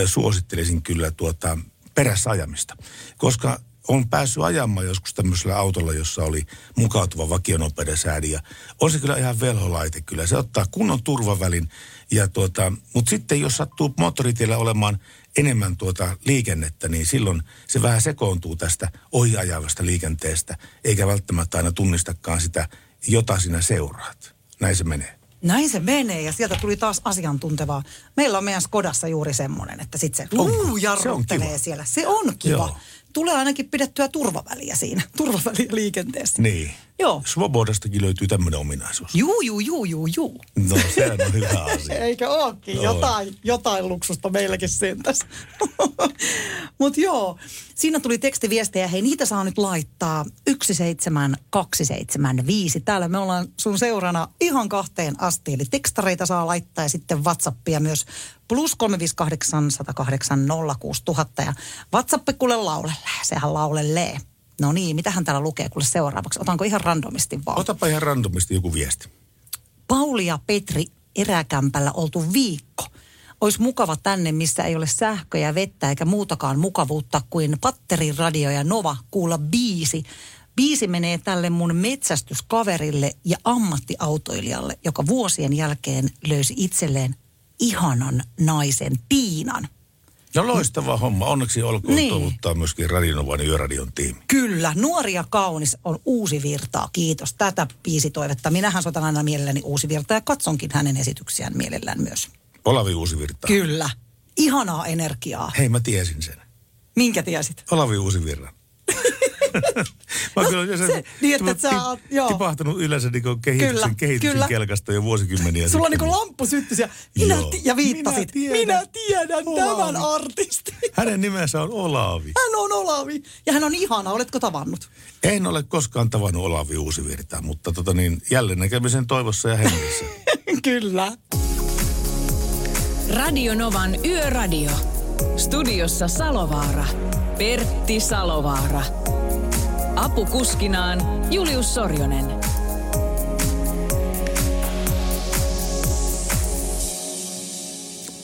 [0.05, 1.57] suosittelisin kyllä tuota
[1.93, 2.77] perässä ajamista.
[3.17, 6.45] Koska on päässyt ajamaan joskus tämmöisellä autolla, jossa oli
[6.75, 8.31] mukautuva vakionopeudensäädin.
[8.31, 8.39] Ja
[8.81, 10.27] on se kyllä ihan velholaite kyllä.
[10.27, 11.69] Se ottaa kunnon turvavälin.
[12.11, 14.99] Ja tuota, mutta sitten jos sattuu moottoritiellä olemaan
[15.37, 22.41] enemmän tuota liikennettä, niin silloin se vähän sekoontuu tästä ohiajavasta liikenteestä, eikä välttämättä aina tunnistakaan
[22.41, 22.69] sitä,
[23.07, 24.35] jota sinä seuraat.
[24.59, 25.19] Näin se menee.
[25.41, 27.83] Näin se menee ja sieltä tuli taas asiantuntevaa.
[28.17, 31.85] Meillä on meidän Skodassa juuri semmoinen, että sitten se, uu, jarruttelee se on siellä.
[31.85, 32.51] Se on kiva.
[32.51, 32.77] Joo
[33.17, 36.41] tulee ainakin pidettyä turvaväliä siinä, turvaväliä liikenteessä.
[36.41, 36.71] Niin.
[36.99, 37.21] Joo.
[37.25, 39.15] Svobodastakin löytyy tämmöinen ominaisuus.
[39.15, 40.41] Juu, juu, juu, juu, juu.
[40.69, 41.95] No se on hyvä asia.
[42.05, 42.75] Eikö ookin?
[42.75, 42.83] No.
[42.83, 45.19] Jotain, jotain luksusta meilläkin sentäs.
[46.79, 47.37] Mutta joo,
[47.75, 48.87] siinä tuli tekstiviestejä.
[48.87, 52.79] Hei, niitä saa nyt laittaa 17275.
[52.79, 55.53] Täällä me ollaan sun seurana ihan kahteen asti.
[55.53, 58.05] Eli tekstareita saa laittaa ja sitten Whatsappia myös
[58.47, 60.47] plus 358 108
[60.79, 61.41] 06000.
[61.41, 61.53] Ja
[61.93, 62.95] WhatsApp kuule laulelle.
[63.23, 64.17] Sehän laulellee.
[64.61, 66.39] No niin, mitähän täällä lukee kuule seuraavaksi?
[66.41, 67.59] Otanko ihan randomisti vaan?
[67.59, 69.09] Otapa ihan randomisti joku viesti.
[69.87, 72.85] Pauli ja Petri eräkämpällä oltu viikko.
[73.41, 77.57] Olisi mukava tänne, missä ei ole sähköä ja vettä eikä muutakaan mukavuutta kuin
[78.17, 80.03] radio ja Nova kuulla biisi.
[80.55, 87.15] Biisi menee tälle mun metsästyskaverille ja ammattiautoilijalle, joka vuosien jälkeen löysi itselleen
[87.59, 89.67] ihanan naisen Tiinan.
[90.37, 91.25] No loistava homma.
[91.25, 92.09] Onneksi olkoon niin.
[92.09, 94.19] toivottaa myöskin Radionovan Yöradion tiimi.
[94.27, 94.73] Kyllä.
[94.75, 96.89] Nuori ja kaunis on uusi virtaa.
[96.93, 98.51] Kiitos tätä biisitoivetta.
[98.51, 102.29] Minähän soitan aina mielelläni uusi virta ja katsonkin hänen esityksiään mielellään myös.
[102.65, 103.47] Olavi uusi virta.
[103.47, 103.89] Kyllä.
[104.37, 105.51] Ihanaa energiaa.
[105.57, 106.37] Hei, mä tiesin sen.
[106.95, 107.63] Minkä tiesit?
[107.71, 108.56] Olavi uusi virta.
[110.35, 112.27] Mä no, kyllä se, niin, että sä oot, joo.
[112.27, 114.47] tipahtanut yleensä niin kehityksen, kyllä, kehityksen kyllä.
[114.47, 116.01] kelkasta jo vuosikymmeniä Sulla sitten.
[116.01, 118.35] on niin lamppu syttyi ja, minä ti- ja viittasit.
[118.35, 119.93] Minä tiedän, minä tiedän Olavi.
[119.93, 120.75] tämän artistin.
[120.93, 122.31] Hänen nimensä on Olavi.
[122.37, 123.23] Hän on Olavi.
[123.45, 124.11] Ja hän on ihana.
[124.11, 124.89] Oletko tavannut?
[125.23, 130.05] En ole koskaan tavannut Olavi Uusivirtaa, mutta tota niin, jälleen näkemisen toivossa ja hengessä.
[130.63, 131.11] kyllä.
[133.15, 134.71] Radio Novan Yöradio.
[135.37, 136.85] Studiossa Salovaara.
[137.37, 138.81] Pertti Salovaara.
[139.97, 140.99] Apukuskinaan
[141.33, 142.25] Julius Sorjonen.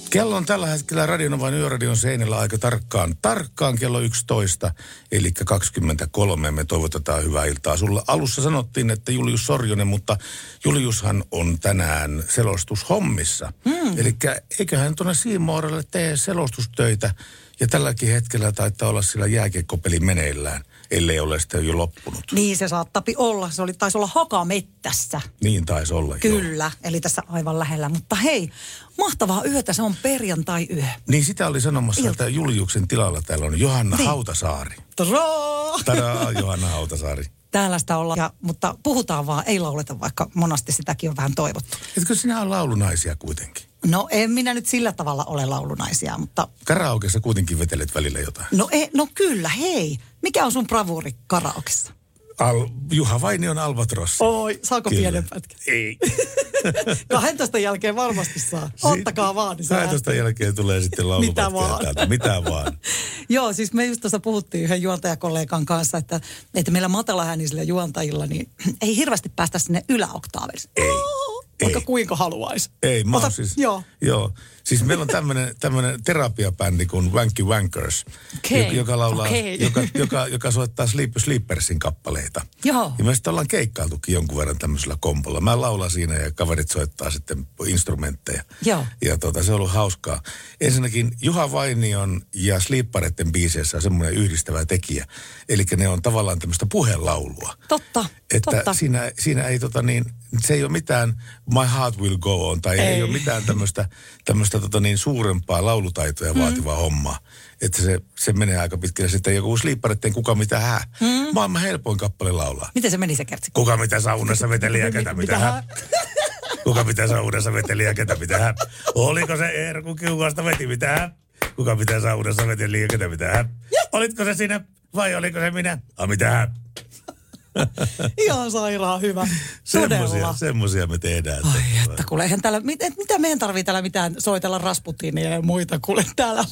[0.10, 4.74] Kello on tällä hetkellä Radionovan yöradion seinällä aika tarkkaan, tarkkaan kello 11,
[5.12, 6.52] eli 23.
[6.52, 7.78] Me toivotetaan hyvää iltaa.
[7.78, 10.18] Sulla alussa sanottiin, että Julius Sorjonen, mutta
[10.66, 13.54] Juliushan on tänään selostushommissa.
[13.70, 14.00] Hmm.
[14.00, 14.16] Eli
[14.60, 17.14] eiköhän tuonne Siimoorelle tee selostustöitä,
[17.60, 22.24] ja tälläkin hetkellä taitaa olla sillä jääkiekkopeli meneillään ellei ole sitten jo loppunut.
[22.32, 23.52] Niin se saattapi olla.
[23.52, 25.22] Se oli, taisi olla hakamettässä.
[25.44, 26.72] Niin taisi olla, Kyllä, joo.
[26.84, 27.90] eli tässä aivan lähellä.
[27.90, 28.50] Mutta hei,
[28.98, 30.84] mahtavaa yötä, se on perjantai-yö.
[31.08, 32.12] Niin sitä oli sanomassa, Ilta.
[32.12, 34.08] että Juliuksen tilalla täällä on Johanna niin.
[34.08, 34.76] Hautasaari.
[35.86, 37.26] Tadaa, Johanna Hautasaari.
[37.52, 41.78] Täällä sitä ollaan, ja, mutta puhutaan vaan, ei lauleta, vaikka monasti sitäkin on vähän toivottu.
[41.98, 43.73] Etkö sinä on laulunaisia kuitenkin?
[43.86, 46.48] No en minä nyt sillä tavalla ole laulunaisia, mutta...
[46.66, 48.48] Karaokeessa kuitenkin vetelet välillä jotain.
[48.52, 49.98] No, e, no kyllä, hei.
[50.22, 51.94] Mikä on sun bravuri karaokeessa?
[52.40, 53.20] Al, Juha
[53.50, 54.16] on Albatros.
[54.20, 55.02] Oi, saako Kyllä.
[55.02, 55.60] pienen pätkän?
[55.68, 55.98] Ei.
[57.10, 58.72] 12 jälkeen varmasti saa.
[58.84, 59.58] Ottakaa vaan.
[59.58, 61.82] Niin 12 jälkeen tulee sitten laulupätkää Mitä vaan.
[61.84, 62.06] Täältä.
[62.06, 62.78] Mitä vaan.
[63.30, 66.22] Joo, siis me just tuossa puhuttiin yhden juontajakollegan kanssa, että,
[66.54, 68.50] että meillä matalaäänisillä juontajilla niin
[68.82, 70.70] ei hirveästi päästä sinne yläoktaaville.
[70.76, 70.92] Ei.
[71.62, 71.86] Vaikka ei.
[71.86, 72.70] kuinka haluaisi.
[72.84, 73.84] Ei, mä Ota, siis, joo.
[74.02, 74.34] joo.
[74.64, 78.06] Siis meillä on tämmöinen, tämmöinen terapiabändi kuin Wanky Wankers,
[78.38, 78.60] okay.
[78.60, 79.56] joka, joka, laulaa, okay.
[79.56, 82.46] joka, joka, joka soittaa Sleep Sleepersin kappaleita.
[82.64, 82.94] Joo.
[82.98, 85.42] Ja me sitten ollaan keikkailtukin jonkun verran tämmöisellä kompolla.
[85.42, 88.44] Mä laulan siinä ja kaverit soittaa sitten instrumentteja.
[88.66, 88.86] Joo.
[89.02, 90.22] Ja tota, se on ollut hauskaa.
[90.62, 95.06] Ensinnäkin Juha Vainion ja Sleepareiden biiseissä on semmoinen yhdistävä tekijä.
[95.50, 97.54] Eli ne on tavallaan tämmöistä puhelaulua.
[97.68, 98.74] Totta, Että totta.
[98.74, 100.06] Siinä, siinä ei tota niin,
[100.40, 103.90] se ei ole mitään My Heart Will Go On tai ei, ei ole mitään tämmöistä,
[104.26, 106.40] tämmöistä tota niin, suurempaa laulutaitoja mm.
[106.40, 107.20] vaativaa hommaa.
[107.62, 109.10] Että se, se menee aika pitkälle.
[109.10, 110.84] Sitten joku Sleepareiden Kuka mitä hää.
[111.02, 111.28] Mm.
[111.34, 112.72] Maailman helpoin kappale laulaa.
[112.76, 113.52] Miten se meni se kertsi?
[113.52, 115.64] Kuka mitä saunassa veteli ja ketä mitä hää.
[116.64, 118.54] Kuka mitä saunassa veteli ja ketä mitä hää.
[118.96, 121.16] Oliko se Eerku Kiukasta veti mitä hää?
[121.56, 123.50] Kuka mitä saunassa veteli ja ketä mitä hää.
[123.92, 124.62] Olitko se sinä
[124.96, 125.78] vai oliko se minä?
[125.98, 126.54] A mitä hää.
[128.26, 129.28] Ihan sairaan hyvä.
[129.64, 131.46] Semmosia, semmosia me tehdään.
[131.46, 135.42] Ai että kuule, eihän täällä, mit, et, mitä meidän tarvii täällä mitään soitella Rasputinia ja
[135.42, 136.46] muita kuule täällä.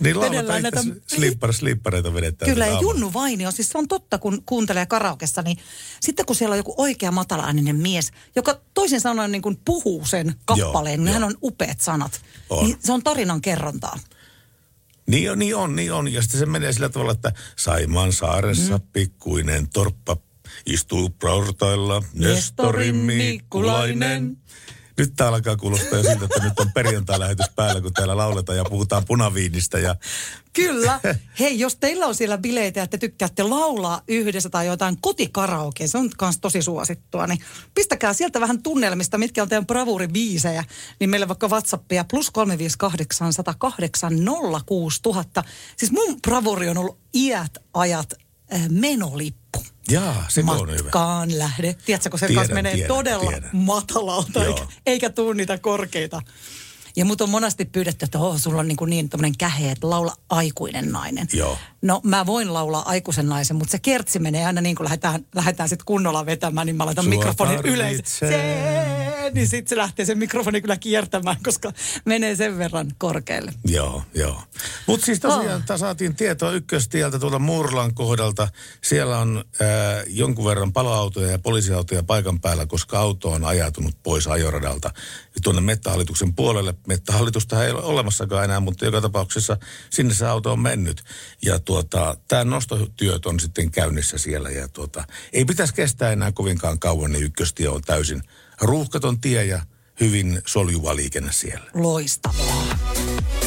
[0.00, 0.80] Niin lauletaan näitä...
[1.06, 2.50] Slippar, slippareita vedetään.
[2.50, 5.56] Kyllä, ja Junnu Vainio, siis se on totta, kun kuuntelee karaokessa, niin
[6.00, 10.34] sitten kun siellä on joku oikea matalaääninen mies, joka toisin sanoen niin kuin puhuu sen
[10.44, 12.20] kappaleen, joo, niin hän on upeat sanat.
[12.50, 12.66] On.
[12.66, 13.98] Niin se on tarinan kerrontaa.
[15.06, 16.12] Niin on, niin on, niin on.
[16.12, 18.84] Ja sitten se menee sillä tavalla, että Saimaan saaressa mm.
[18.92, 20.16] pikkuinen torppa
[20.66, 24.36] istuu portailla Nestorin Mikkulainen.
[24.98, 28.64] Nyt tää alkaa kuulostaa jo siltä, että nyt on perjantai-lähetys päällä, kun täällä lauletaan ja
[28.64, 29.78] puhutaan punaviinistä.
[29.78, 29.96] Ja...
[30.52, 31.00] Kyllä.
[31.40, 35.98] Hei, jos teillä on siellä bileitä ja te tykkäätte laulaa yhdessä tai jotain kotikaraokea, se
[35.98, 37.38] on myös tosi suosittua, niin
[37.74, 40.64] pistäkää sieltä vähän tunnelmista, mitkä on teidän bravuribiisejä,
[41.00, 44.12] niin meille vaikka WhatsAppia plus 358 108
[44.66, 45.44] 06000.
[45.76, 48.23] Siis mun bravuri on ollut iät ajat
[48.68, 49.64] menolippu.
[49.90, 50.82] Jaa, se on hyvä.
[50.82, 51.76] Matkaan lähde.
[51.86, 53.50] Tiedätkö, kun se tiedän, kanssa menee tiedän, todella tiedän.
[53.52, 56.22] matalalta, eikä, eikä tuu niitä korkeita.
[56.96, 60.16] Ja mut on monesti pyydetty, että oh, sulla on niin, niin tämmöinen kähe, että laula
[60.30, 61.28] aikuinen nainen.
[61.32, 61.58] Joo.
[61.82, 65.68] No mä voin laulaa aikuisen naisen, mutta se kertsi menee aina niin kuin lähdetään, lähdetään
[65.68, 68.26] sitten kunnolla vetämään, niin mä laitan Sua mikrofonin yleensä.
[69.32, 71.72] Niin sitten se lähtee se mikrofoni kyllä kiertämään, koska
[72.04, 73.52] menee sen verran korkealle.
[73.64, 74.42] Joo, joo.
[74.86, 75.78] Mutta siis tosiaan oh.
[75.78, 78.48] saatiin tietoa ykköstieltä tuolta Murlan kohdalta.
[78.82, 79.66] Siellä on äh,
[80.06, 84.90] jonkun verran paloautoja ja poliisiautoja paikan päällä, koska auto on ajatunut pois ajoradalta
[85.42, 86.74] tuonne mettähallituksen puolelle.
[86.86, 89.56] Mettähallitusta ei ole olemassakaan enää, mutta joka tapauksessa
[89.90, 91.04] sinne se auto on mennyt.
[91.42, 96.78] Ja tuota, tämä nostotyöt on sitten käynnissä siellä ja tuota, ei pitäisi kestää enää kovinkaan
[96.78, 98.22] kauan, niin ykköstie on täysin
[98.60, 99.60] ruuhkaton tie ja
[100.00, 101.70] hyvin soljuva liikenne siellä.
[101.74, 102.78] Loistavaa.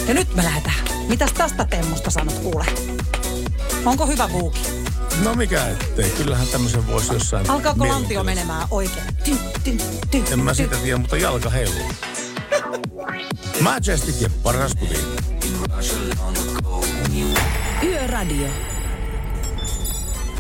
[0.08, 1.08] Ja nyt me lähdetään.
[1.08, 2.66] Mitäs tästä Temmosta sanot kuule?
[3.86, 4.87] Onko hyvä buuki?
[5.24, 7.50] No mikä ettei, kyllähän tämmöisen voisi jossain...
[7.50, 9.06] Alkaako lantio menemään oikein?
[9.24, 9.78] Ty, ty,
[10.12, 11.92] ty, en mä sitä tiedä, mutta jalka heiluu.
[13.62, 14.72] Majestic ja paras.
[17.84, 18.48] Yöradio.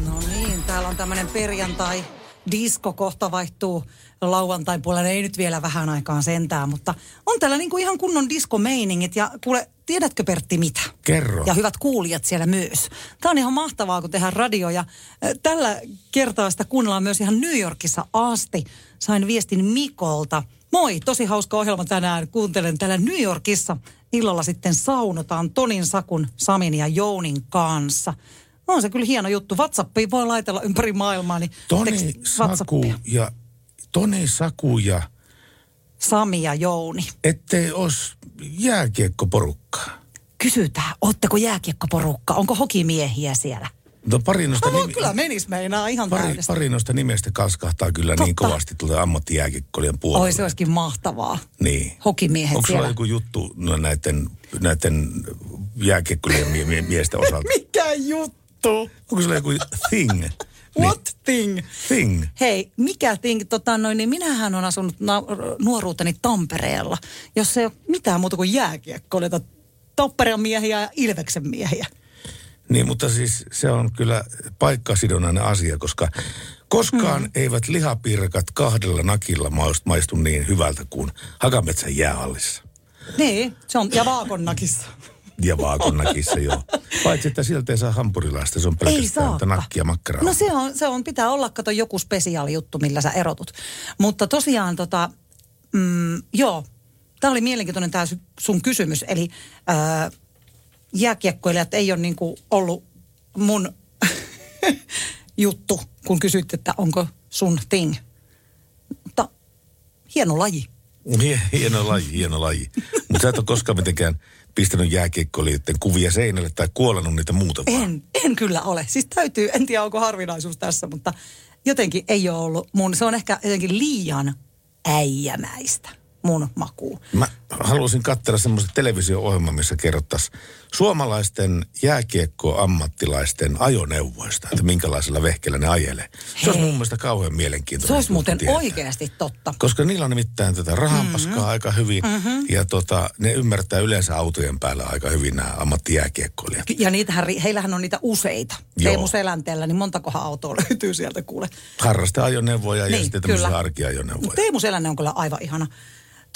[0.05, 2.03] No niin, täällä on tämmöinen perjantai.
[2.51, 3.83] Disko kohta vaihtuu
[4.21, 5.09] lauantain puolella.
[5.09, 6.93] Ei nyt vielä vähän aikaan sentään, mutta
[7.25, 9.15] on täällä niinku ihan kunnon diskomeiningit.
[9.15, 10.81] Ja kuule, tiedätkö Pertti mitä?
[11.05, 11.43] Kerro.
[11.45, 12.89] Ja hyvät kuulijat siellä myös.
[13.21, 14.69] Tämä on ihan mahtavaa, kun tehdään radio.
[14.69, 14.85] Ja
[15.43, 18.63] tällä kertaa sitä kuunnellaan myös ihan New Yorkissa asti.
[18.99, 20.43] Sain viestin Mikolta.
[20.71, 22.27] Moi, tosi hauska ohjelma tänään.
[22.27, 23.77] Kuuntelen täällä New Yorkissa
[24.13, 28.13] illalla sitten saunotaan Tonin, Sakun, Samin ja Jounin kanssa.
[28.67, 29.55] On se kyllä hieno juttu.
[29.55, 31.39] WhatsAppiin voi laitella ympäri maailmaa.
[31.39, 33.31] Niin Toni Saku ja,
[33.91, 35.01] Toni Saku ja
[35.99, 37.07] Sami ja Jouni.
[37.23, 40.01] Ettei os jääkiekkoporukkaa.
[40.37, 42.33] Kysytään, ootteko jääkiekkoporukka?
[42.33, 43.67] Onko hokimiehiä siellä?
[44.05, 46.53] No pari noista, No, nimi- kyllä menis meinaa ihan pari, täydestä.
[46.53, 48.47] pari noista nimestä kalskahtaa kyllä niin Totta.
[48.47, 50.23] kovasti tuolta ammattijääkiekkoilijan puolella.
[50.23, 51.39] Oi, se olisikin mahtavaa.
[51.59, 51.91] Niin.
[52.05, 52.89] Hokimiehet Onko sulla siellä.
[52.91, 54.29] joku juttu no, näiden,
[54.59, 55.11] näiden
[56.51, 57.47] mie- mie- miesten osalta?
[57.57, 58.69] Mikä juttu?
[59.11, 59.49] Onko sulla joku
[59.89, 60.23] thing?
[60.79, 61.55] What thing?
[61.55, 62.23] Niin, thing.
[62.39, 63.41] Hei, mikä thing?
[63.49, 65.23] Tota, noin, niin minähän on asunut na-
[65.61, 66.97] nuoruuteni Tampereella,
[67.35, 69.41] jossa ei ole mitään muuta kuin jääkiekkoilijoita.
[69.95, 71.85] Tampereen miehiä ja Ilveksen miehiä.
[72.69, 74.23] Niin, mutta siis se on kyllä
[74.59, 76.07] paikkasidonnainen asia, koska
[76.69, 77.31] koskaan mm.
[77.35, 82.63] eivät lihapiirakat kahdella nakilla maist- maistu niin hyvältä kuin Hakametsän jäähallissa.
[83.17, 84.87] Niin, se on, ja Vaakonnakissa.
[85.41, 86.63] Ja Vaakonnakissa, joo.
[87.03, 90.23] Paitsi, että sieltä ei saa hampurilaista, se on pelkästään nakkia makkaraa.
[90.23, 93.51] No se on, se on, pitää olla, kato joku spesiaali juttu, millä sä erotut.
[93.97, 95.09] Mutta tosiaan tota,
[95.73, 96.63] mm, joo,
[97.19, 98.05] tämä oli mielenkiintoinen tämä
[98.39, 99.05] sun kysymys.
[99.07, 99.27] Eli
[99.67, 100.11] ää,
[100.93, 102.83] jääkiekkoilijat ei ole niinku ollut
[103.37, 103.73] mun
[105.37, 107.95] juttu, kun kysyt, että onko sun thing.
[109.03, 109.29] Mutta
[110.15, 110.65] hieno laji.
[111.21, 112.71] Hie- Hieno laji, hieno laji.
[113.09, 114.19] Mutta sä et ole koskaan mitenkään
[114.57, 117.83] pistänyt jääkiekkoilijoiden kuvia seinälle tai kuolannut niitä muuta vaan.
[117.83, 118.85] En, en kyllä ole.
[118.89, 121.13] Siis täytyy, en tiedä onko harvinaisuus tässä, mutta
[121.65, 124.33] jotenkin ei ole ollut mun, se on ehkä jotenkin liian
[124.85, 125.89] äijämäistä
[126.23, 126.99] mun makuun.
[127.13, 130.39] Mä haluaisin katsella semmoisen televisio-ohjelman, missä kerrottaisiin
[130.73, 136.09] suomalaisten jääkiekkoammattilaisten ajoneuvoista, että minkälaisella vehkellä ne ajelee.
[136.11, 136.61] Se olisi Hei.
[136.65, 137.87] mun mielestä kauhean mielenkiintoista.
[137.87, 138.55] Se olisi muuten tietää.
[138.55, 139.53] oikeasti totta.
[139.59, 141.49] Koska niillä on nimittäin tätä rahanpaskaa Mm-hmm.
[141.49, 142.45] aika hyvin mm-hmm.
[142.49, 146.65] ja tota, ne ymmärtää yleensä autojen päällä aika hyvin nämä ammattijääkiekkoilijat.
[146.77, 148.55] Ja niitähän, heillähän on niitä useita.
[148.77, 148.91] Joo.
[148.91, 151.49] Teemu Selänteellä, niin montakohan autoa löytyy sieltä kuule.
[151.79, 153.35] Harrasteajoneuvoja ja Niin, sitten kyllä.
[153.37, 154.35] tämmöisiä arkiajoneuvoja.
[154.35, 155.67] Teemu Selänne on kyllä aivan ihana.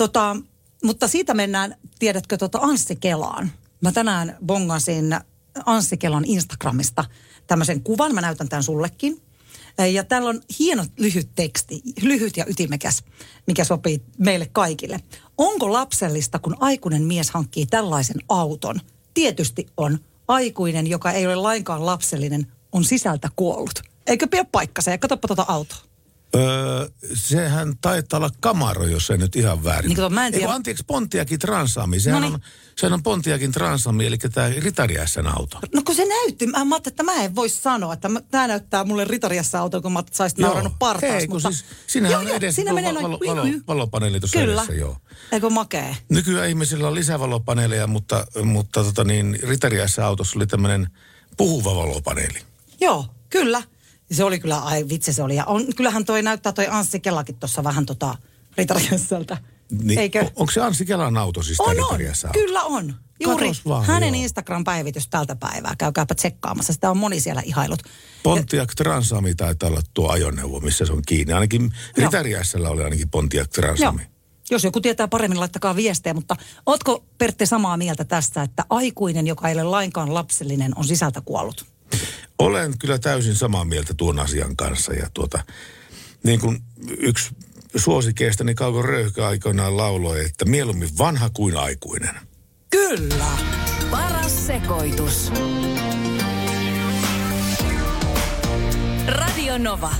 [0.01, 0.37] Tota,
[0.83, 3.51] mutta siitä mennään, tiedätkö, tota Anssi Kelaan.
[3.81, 5.15] Mä tänään bongasin
[5.65, 7.05] Anssi Kelan Instagramista
[7.47, 8.15] tämmöisen kuvan.
[8.15, 9.21] Mä näytän tämän sullekin.
[9.93, 13.03] Ja täällä on hieno lyhyt teksti, lyhyt ja ytimekäs,
[13.47, 14.99] mikä sopii meille kaikille.
[15.37, 18.79] Onko lapsellista, kun aikuinen mies hankkii tällaisen auton?
[19.13, 19.99] Tietysti on.
[20.27, 23.81] Aikuinen, joka ei ole lainkaan lapsellinen, on sisältä kuollut.
[24.07, 24.91] Eikö pidä paikkansa?
[24.91, 25.90] Ja katsoppa tuota autoa.
[26.35, 29.89] Öö, sehän taitaa olla Camaro, jos ei nyt ihan väärin.
[29.89, 30.45] Niin kato, mä en tiedä.
[30.45, 31.99] Eiku, anteeksi, Pontiakin Transami.
[31.99, 32.35] Sehän, Noniin.
[32.35, 32.41] on,
[32.77, 35.59] sehän on Pontiakin Transami, eli tämä Ritariässän auto.
[35.75, 38.83] No kun se näytti, mä, mä ajattelin, että mä en voi sanoa, että tämä näyttää
[38.83, 41.13] mulle ritariassa auto, kun mä saisit naurannut partaas.
[41.13, 41.51] Ei, kun mutta...
[41.51, 43.27] siis, siinähän on edessä siinä tuo menee valo, noin...
[43.27, 44.53] valo, valo, valopaneeli tuossa Kyllä.
[44.61, 44.97] edessä, joo.
[45.31, 45.97] Eikö makee?
[46.09, 50.87] Nykyään ihmisillä on lisävalopaneeleja, mutta, mutta tota niin, Ritariässä autossa oli tämmöinen
[51.37, 52.39] puhuva valopaneeli.
[52.81, 53.63] Joo, kyllä.
[54.11, 55.35] Se oli kyllä, ai vitsi se oli.
[55.35, 58.15] Ja on, kyllähän toi näyttää toi Anssi Kelakin tuossa vähän tota
[58.57, 59.37] ritariassältä.
[59.83, 60.19] Niin, Eikö?
[60.19, 61.99] on- Onko se Ansi Kelan auto siis On, on.
[62.33, 62.95] Kyllä on.
[63.23, 64.23] Juuri Katos vaan, hänen joo.
[64.23, 65.75] Instagram-päivitys tältä päivää.
[65.77, 66.73] Käykääpä tsekkaamassa.
[66.73, 67.79] Sitä on moni siellä ihailut.
[68.23, 71.33] Pontiac Transami taitaa olla tuo ajoneuvo, missä se on kiinni.
[71.33, 73.61] Ainakin Ritariässällä oli ainakin Pontiac Joo.
[73.61, 74.01] Transami.
[74.51, 79.47] Jos joku tietää paremmin, laittakaa viestejä, mutta ootko Pertti samaa mieltä tästä, että aikuinen, joka
[79.49, 81.65] ei ole lainkaan lapsellinen, on sisältä kuollut?
[82.39, 84.93] Olen kyllä täysin samaa mieltä tuon asian kanssa.
[84.93, 85.43] Ja tuota,
[86.23, 86.63] niin kuin
[86.97, 87.29] yksi
[87.75, 92.15] suosikeistani Kauko Röyhkä aikoinaan lauloi, että mieluummin vanha kuin aikuinen.
[92.69, 93.25] Kyllä.
[93.91, 95.31] Paras sekoitus.
[99.07, 99.91] Radio Nova.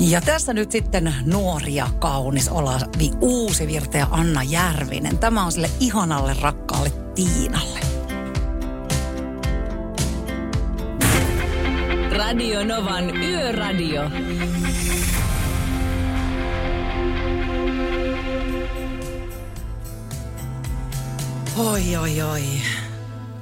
[0.00, 5.18] Ja tässä nyt sitten nuori ja kaunis Olavi Uusivirta ja Anna Järvinen.
[5.18, 7.97] Tämä on sille ihanalle rakkaalle Tiinalle.
[12.18, 14.10] Radio Novan Yöradio.
[21.56, 22.87] Oi, oi, oi.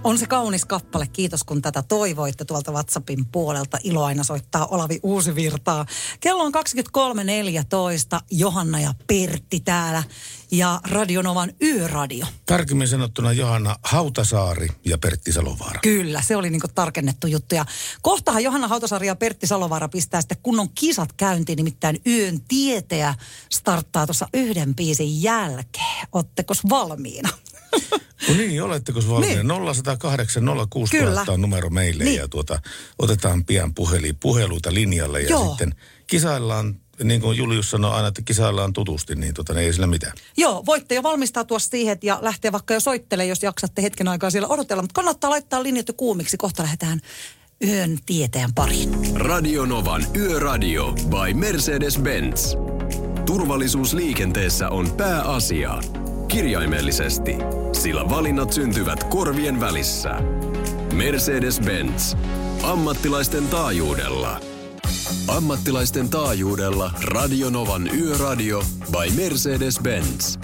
[0.07, 1.07] On se kaunis kappale.
[1.07, 3.79] Kiitos, kun tätä toivoitte tuolta WhatsAppin puolelta.
[3.85, 5.87] Ilo aina soittaa Olavi Uusivirtaa.
[6.21, 8.21] Kello on 23.14.
[8.31, 10.03] Johanna ja Pertti täällä.
[10.51, 12.27] Ja Radionovan Yöradio.
[12.47, 15.81] Tarkemmin sanottuna Johanna Hautasaari ja Pertti Salovaara.
[15.83, 17.55] Kyllä, se oli niinku tarkennettu juttu.
[17.55, 17.67] Ja
[18.03, 23.15] kohtahan Johanna Hautasaari ja Pertti Salovaara pistää sitten kunnon kisat käyntiin, nimittäin yön tieteä
[23.53, 26.07] starttaa tuossa yhden biisin jälkeen.
[26.13, 27.29] Ootteko valmiina?
[28.29, 29.43] No niin, oletteko valmiina?
[29.43, 29.49] Niin.
[29.49, 29.75] Niin.
[29.75, 31.25] 0108 06 Kyllä.
[31.29, 32.17] on numero meille Niin.
[32.17, 32.61] ja tuota,
[32.99, 35.49] otetaan pian puheli, puheluita linjalle ja Joo.
[35.49, 35.75] sitten
[36.07, 40.13] kisaillaan, niin kuin Julius sanoi aina, että kisaillaan tutusti, niin tota, ei sillä mitään.
[40.37, 44.49] Joo, voitte jo valmistautua siihen ja lähteä vaikka jo soittelemaan, jos jaksatte hetken aikaa siellä
[44.49, 44.83] odotella.
[44.83, 46.37] Mutta kannattaa laittaa linjat jo kuumiksi.
[46.37, 47.01] Kohta lähdetään
[47.67, 48.91] yön tieteen pariin.
[49.15, 52.57] Radio Novan Yöradio by Mercedes-Benz.
[53.27, 55.81] Turvallisuus liikenteessä on pääasia.
[56.29, 57.37] Kirjaimellisesti,
[57.73, 60.11] sillä valinnat syntyvät korvien välissä.
[60.93, 62.17] Mercedes-Benz.
[62.63, 64.41] Ammattilaisten taajuudella.
[65.29, 70.39] Ammattilaisten taajuudella Radionovan Yöradio by Mercedes-Benz.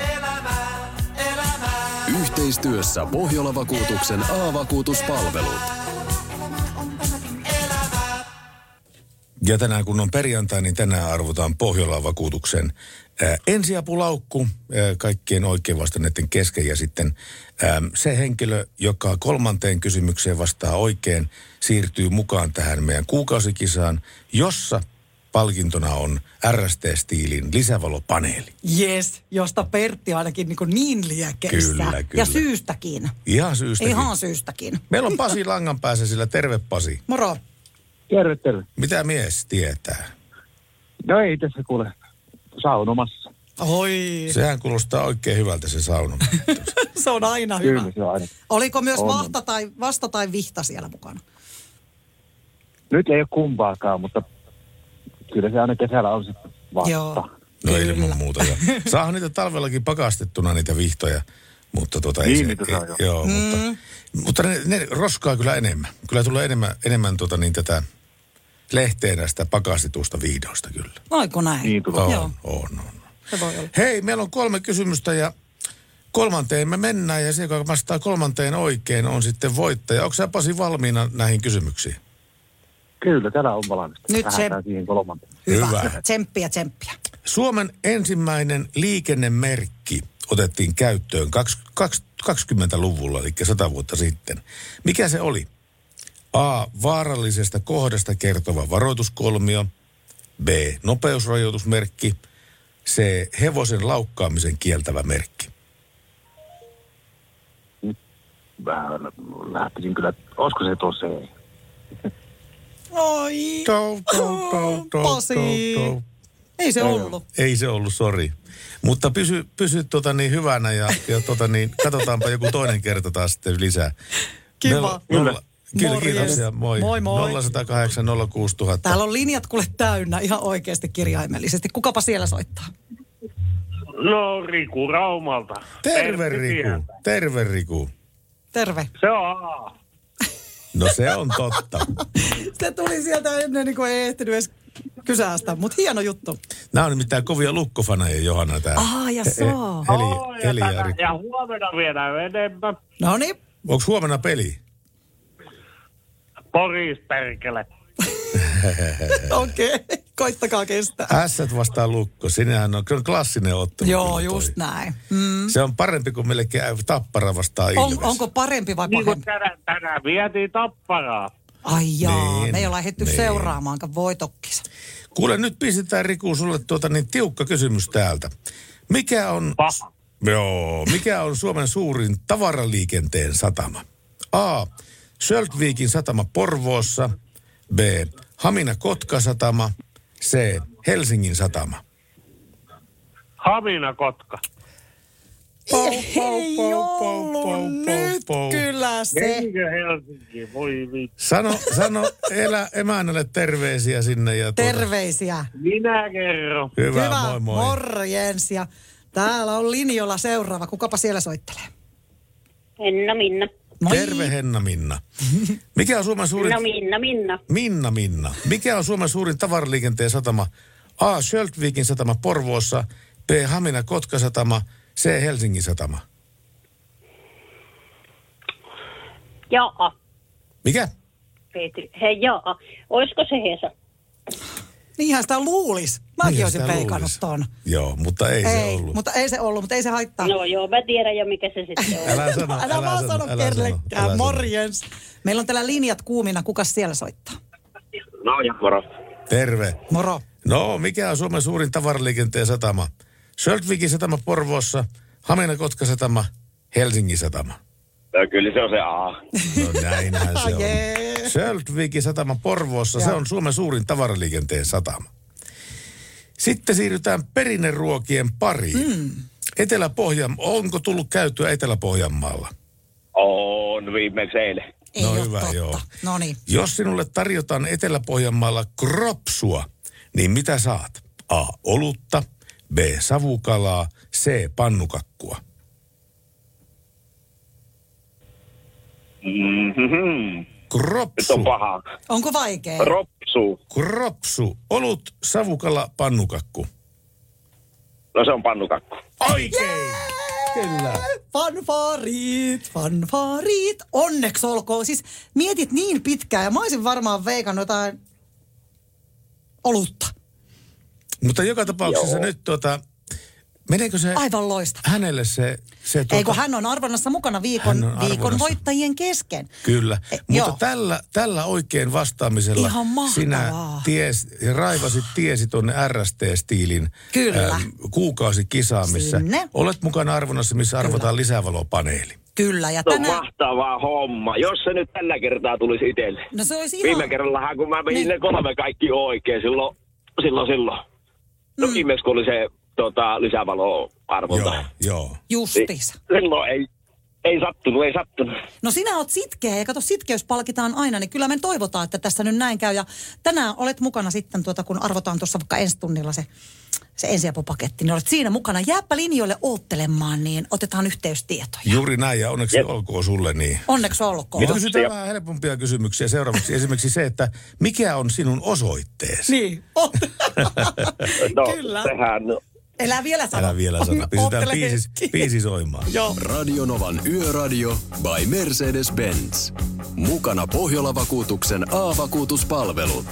[2.21, 5.83] Yhteistyössä Pohjola-vakuutuksen A-vakuutuspalvelut.
[9.47, 12.73] Ja tänään kun on perjantai, niin tänään arvotaan Pohjolan vakuutuksen
[13.23, 16.67] ää, ensiapulaukku ää, kaikkien oikein vastanneiden kesken.
[16.67, 17.15] Ja sitten
[17.63, 24.01] ää, se henkilö, joka kolmanteen kysymykseen vastaa oikein, siirtyy mukaan tähän meidän kuukausikisaan,
[24.33, 24.81] jossa
[25.33, 28.53] palkintona on RST-stiilin lisävalopaneeli.
[28.81, 31.71] Yes, josta Pertti ainakin niin, niin liekeissä.
[31.71, 32.07] Kyllä, kyllä.
[32.15, 33.11] Ja syystäkin.
[33.27, 33.91] Ihan syystäkin.
[33.91, 34.81] Ihan syystäkin.
[34.91, 36.27] Meillä on Pasi langan päässä sillä.
[36.27, 37.01] Terve Pasi.
[37.07, 37.37] Moro.
[38.09, 38.63] Terve, terve.
[38.77, 40.11] Mitä mies tietää?
[41.07, 41.93] No ei tässä kuule
[42.63, 43.31] saunomassa.
[43.61, 46.17] Oi, Sehän kuulostaa oikein hyvältä se sauna.
[47.05, 47.81] se on aina hyvä.
[47.81, 48.27] Kyllä se on aina.
[48.49, 49.09] Oliko myös On.
[49.09, 51.21] vasta tai, vasta tai vihta siellä mukana?
[52.91, 54.23] Nyt ei ole kumpaakaan, mutta
[55.33, 56.91] kyllä se aina kesällä on sitten vasta.
[56.91, 57.15] Joo.
[57.15, 57.79] No Kyllä.
[57.93, 58.45] ilman muuta.
[58.45, 58.57] Ja
[58.91, 61.23] saahan niitä talvellakin pakastettuna niitä vihtoja,
[61.73, 62.97] mutta tota ei Niin, se, niitä saa, ei, joo.
[62.99, 63.33] joo, Mm.
[63.33, 63.79] mutta,
[64.25, 65.91] mutta ne, ne, roskaa kyllä enemmän.
[66.09, 67.83] Kyllä tulee enemmän, enemmän tota niin tätä
[68.73, 70.93] lehteä näistä pakastetusta viidoista kyllä.
[71.11, 71.63] Oliko näin?
[71.63, 72.03] Niin tulee.
[72.05, 73.03] On, Joo, on, on.
[73.31, 73.69] se voi olla.
[73.77, 75.33] Hei, meillä on kolme kysymystä ja
[76.13, 80.05] kolmanteen me mennään ja se, joka vastaa kolmanteen oikein, on sitten voittaja.
[80.05, 81.97] Onko sä Pasi valmiina näihin kysymyksiin?
[83.01, 84.13] Kyllä, täällä on valmista.
[84.13, 85.33] Nyt se- Lähdetään siihen kolmanteen.
[85.47, 85.67] Hyvä.
[85.67, 86.03] Hyvä.
[86.03, 86.93] Tsemppiä, tsemppiä.
[87.25, 90.01] Suomen ensimmäinen liikennemerkki
[90.31, 94.43] otettiin käyttöön kaks- kaks- 20-luvulla, eli 100 vuotta sitten.
[94.85, 95.49] Mikä se oli?
[96.33, 96.67] A.
[96.83, 99.67] Vaarallisesta kohdasta kertova varoituskolmio.
[100.45, 100.49] B.
[100.83, 102.15] Nopeusrajoitusmerkki.
[102.87, 103.03] C.
[103.41, 105.49] Hevosen laukkaamisen kieltävä merkki.
[108.65, 109.01] Vähän
[109.53, 111.29] lähtisin kyllä, olisiko se tuossa ei?
[112.91, 114.51] Oi, tou, tou,
[114.91, 115.35] tou, Pasi.
[115.75, 116.03] tou, tou.
[116.59, 117.25] ei se ollut.
[117.39, 118.33] Ei se ollut, sori.
[118.83, 123.33] Mutta pysy, pysy tota niin hyvänä ja, ja tota niin, katsotaanpa joku toinen kerta taas
[123.33, 123.91] sitten lisää.
[124.59, 124.81] Kiva.
[124.81, 125.43] Nolla- Kyllä,
[125.89, 126.15] Morjes.
[126.15, 126.51] kiitoksia.
[126.51, 126.81] Moi.
[126.81, 127.31] Moi, moi.
[127.31, 128.83] 0108 06000.
[128.83, 131.69] Täällä on linjat kuule täynnä ihan oikeasti kirjaimellisesti.
[131.73, 132.65] Kukapa siellä soittaa?
[134.05, 135.55] No Riku Raumalta.
[135.83, 136.63] Terve Riku.
[136.63, 136.93] sieltä.
[137.03, 137.91] Terve Riku.
[138.53, 138.89] Terve.
[139.01, 139.83] Se on A.
[140.75, 141.79] No se on totta.
[142.61, 144.51] Se tuli sieltä ennen niin kuin ei ehtinyt edes
[145.05, 146.39] kysästä, mutta hieno juttu.
[146.73, 148.61] Nämä on nimittäin kovia lukkofaneja, Johanna.
[148.61, 148.75] Tää.
[148.77, 149.45] Ah, ja so.
[149.89, 152.77] Oh, Eli, ja, ja huomenna vielä enemmän.
[153.01, 153.37] No niin,
[153.69, 154.59] Onko huomenna peli?
[156.53, 157.67] Poris perkele.
[159.31, 159.75] okei.
[159.75, 159.99] Okay.
[160.17, 161.07] Koittakaa kestää.
[161.13, 162.29] Ässät vastaan lukko.
[162.29, 163.91] Sinähän on kyllä klassinen ottelu.
[163.91, 164.25] Joo, kyllä toi.
[164.25, 164.95] just näin.
[165.11, 165.49] Mm.
[165.49, 168.09] Se on parempi kuin melkein tappara vastaan On, Ilves.
[168.09, 169.25] onko parempi vai Niin kuin pahempi?
[169.25, 171.31] tänään, tänään vietiin tapparaa.
[171.65, 173.17] Ai jaa, Niin, me ei olla lähdetty niin.
[173.17, 174.63] seuraamaankaan voitokkis.
[175.15, 178.31] Kuule, nyt pistetään Riku sulle tuota niin tiukka kysymys täältä.
[178.89, 179.93] Mikä on, Paha.
[180.23, 183.85] joo, mikä on Suomen suurin tavaraliikenteen satama?
[184.33, 184.67] A.
[185.23, 187.11] Söltviikin satama Porvoossa.
[187.75, 187.81] B.
[188.37, 189.71] Hamina-Kotka-satama.
[190.23, 190.61] C.
[190.87, 191.85] Helsingin satama.
[193.37, 194.39] Hamina Kotka.
[197.87, 199.21] Nyt kyllä se.
[199.21, 200.55] Menikö Helsinki?
[200.55, 201.17] Voi vittu.
[201.17, 204.37] Sano, sano elä, emännälle terveisiä sinne.
[204.37, 205.47] Ja tuota, Terveisiä.
[205.55, 206.71] Minä kerron.
[206.77, 207.57] Hyvä, Hyvä, moi moi.
[207.57, 208.51] morjens.
[208.51, 208.67] Ja
[209.13, 210.67] täällä on linjoilla seuraava.
[210.67, 211.63] Kukapa siellä soittelee?
[212.79, 213.47] Henna Minna.
[213.83, 213.97] Moi.
[213.97, 214.99] Terve Henna Minna.
[215.77, 216.53] Mikä on Suomen suurin...
[216.53, 217.39] No Minna, Minna.
[217.49, 218.35] Minna Minna.
[218.49, 220.47] Mikä on Suomen suurin tavaraliikenteen satama?
[221.01, 221.23] A.
[221.23, 222.85] Schöltvikin satama Porvoossa.
[223.27, 223.31] B.
[223.47, 224.61] Hamina Kotka satama.
[224.97, 225.23] C.
[225.23, 225.99] Helsingin satama.
[229.51, 229.93] Jaa.
[230.65, 230.89] Mikä?
[231.53, 231.91] Petri.
[232.01, 232.59] Hei, jaa.
[232.91, 233.71] Olisiko se Hesa?
[234.99, 236.01] Niinhän sitä luulis.
[236.23, 237.21] Mäkin Niin olisin luulisi.
[237.21, 237.45] ton.
[237.65, 238.95] Joo, mutta ei, se Ei, ollut.
[238.95, 240.29] mutta ei se ollut, mutta ei se haittaa.
[240.29, 242.09] No joo, mä tiedän jo mikä se sitten on.
[242.21, 244.03] Älä sano, älä, älä vaan sano, sano älä sano, älä kellekään.
[244.07, 244.17] sano.
[244.17, 244.81] Morjens.
[245.25, 246.43] Meillä on täällä linjat kuumina.
[246.43, 247.35] Kukas siellä soittaa?
[248.25, 248.83] No ja moro.
[249.29, 249.75] Terve.
[249.91, 250.21] Moro.
[250.47, 252.89] No, mikä on Suomen suurin tavaraliikenteen satama?
[253.41, 254.85] Schöltvikin satama Porvoossa.
[255.23, 256.25] Hamina Kotka satama.
[256.77, 257.55] Helsingin satama.
[258.13, 259.11] No, kyllä se on se A.
[259.73, 260.63] No näinhän se on.
[261.31, 263.17] Söltvikin satama Porvoossa, se Joo.
[263.17, 265.11] on Suomen suurin tavaraliikenteen satama.
[266.39, 268.97] Sitten siirrytään perinneruokien pariin.
[268.99, 269.11] Mm.
[269.59, 272.49] Etelä-Pohjan, onko tullut käytyä Etelä-Pohjanmaalla?
[273.15, 274.75] On viimeksi eilen.
[274.95, 275.55] Ei No ole hyvä, totta.
[275.57, 275.81] joo.
[276.03, 276.37] No niin.
[276.49, 279.65] Jos sinulle tarjotaan Etelä-Pohjanmaalla kropsua,
[280.17, 281.03] niin mitä saat?
[281.29, 281.47] A.
[281.65, 282.23] Olutta,
[282.75, 282.79] B.
[283.01, 284.31] Savukalaa, C.
[284.57, 285.39] Pannukakkua.
[289.25, 290.47] Mm-hmm.
[290.75, 291.83] Nyt Kropsu, on paha.
[292.09, 292.85] Onko vaikea?
[292.85, 293.61] Ropsu.
[293.75, 296.67] kropsu, olut, savukala, pannukakku.
[298.15, 298.97] No se on pannukakku.
[299.33, 299.95] Oikein!
[300.55, 300.93] Kyllä.
[301.33, 303.79] Fanfaarit, fanfaarit.
[303.93, 304.87] Onneksi olkoon.
[304.87, 305.05] Siis
[305.35, 308.01] mietit niin pitkään ja mä olisin varmaan veikannut jotain
[309.65, 310.07] olutta.
[311.25, 312.27] Mutta joka tapauksessa Joo.
[312.27, 312.81] nyt tuota,
[313.73, 314.83] meneekö se Aivan loistava.
[314.93, 315.59] hänelle se...
[315.85, 318.39] se tuota, Ei kun hän on arvonnassa mukana viikon, on viikon arvonnassa.
[318.45, 319.49] voittajien kesken.
[319.63, 320.57] Kyllä, E, mutta joo.
[320.59, 323.53] tällä, tällä oikein vastaamisella Ihan sinä
[323.85, 327.61] ties, raivasit tiesi tuonne RST-stiilin Kyllä.
[327.91, 329.49] kuukausikisaan, missä Sinne.
[329.55, 332.13] olet mukana arvonnassa, missä arvotaan lisävalopaneeli.
[332.35, 333.15] Kyllä, ja No tänään...
[333.15, 334.37] mahtava homma.
[334.37, 336.21] Jos se nyt tällä kertaa tulisi itselle.
[336.37, 337.11] No se olisi Viime ihan...
[337.11, 338.09] kerrallahan, kun mä vein Niin.
[338.09, 339.77] ne kolme kaikki oikein, silloin,
[340.23, 340.81] silloin, silloin.
[341.61, 341.73] No Mm.
[341.75, 344.55] viimeksi, kun oli se tota, lisävalo-arvonta.
[344.55, 345.17] Joo, joo.
[345.31, 345.95] Justiinsa.
[345.95, 346.67] Silloin ei,
[347.25, 348.37] ei sattunut, ei sattunut.
[348.63, 352.25] No sinä oot sitkeä ja kato sitkeys palkitaan aina, niin kyllä me toivotaan, että tässä
[352.25, 352.75] nyt näin käy.
[352.75, 352.85] Ja
[353.23, 356.27] tänään olet mukana sitten, tuota, kun arvotaan tuossa vaikka ensi tunnilla se,
[356.97, 358.61] se ensiapupaketti, niin olet siinä mukana.
[358.67, 361.63] Jääpä linjoille oottelemaan, niin otetaan yhteystietoja.
[361.65, 362.67] Juuri näin ja onneksi Jep.
[362.71, 363.59] olkoon sulle niin.
[363.69, 364.43] Onneksi olkoon.
[364.43, 366.55] Mutta kysytään vähän helpompia kysymyksiä seuraavaksi.
[366.55, 367.29] Esimerkiksi se, että
[367.61, 369.33] mikä on sinun osoitteesi?
[369.33, 369.65] Niin,
[371.37, 371.83] No, Kyllä.
[371.83, 372.23] sehän,
[372.83, 373.47] Elää vielä sano.
[373.47, 374.07] Älä vielä sano.
[374.11, 375.93] Pistetään biisi, biisi soimaan.
[375.93, 376.17] Joo.
[376.21, 379.53] Radionovan Yöradio by Mercedes-Benz.
[379.97, 383.07] Mukana Pohjola-vakuutuksen A-vakuutuspalvelut.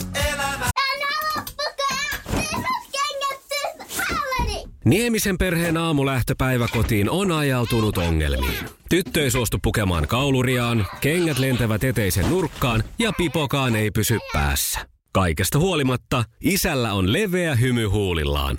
[4.84, 8.58] Niemisen perheen aamulähtöpäivä kotiin on ajautunut ongelmiin.
[8.90, 14.80] Tyttö ei suostu pukemaan kauluriaan, kengät lentävät eteisen nurkkaan ja pipokaan ei pysy päässä.
[15.12, 18.58] Kaikesta huolimatta, isällä on leveä hymy huulillaan.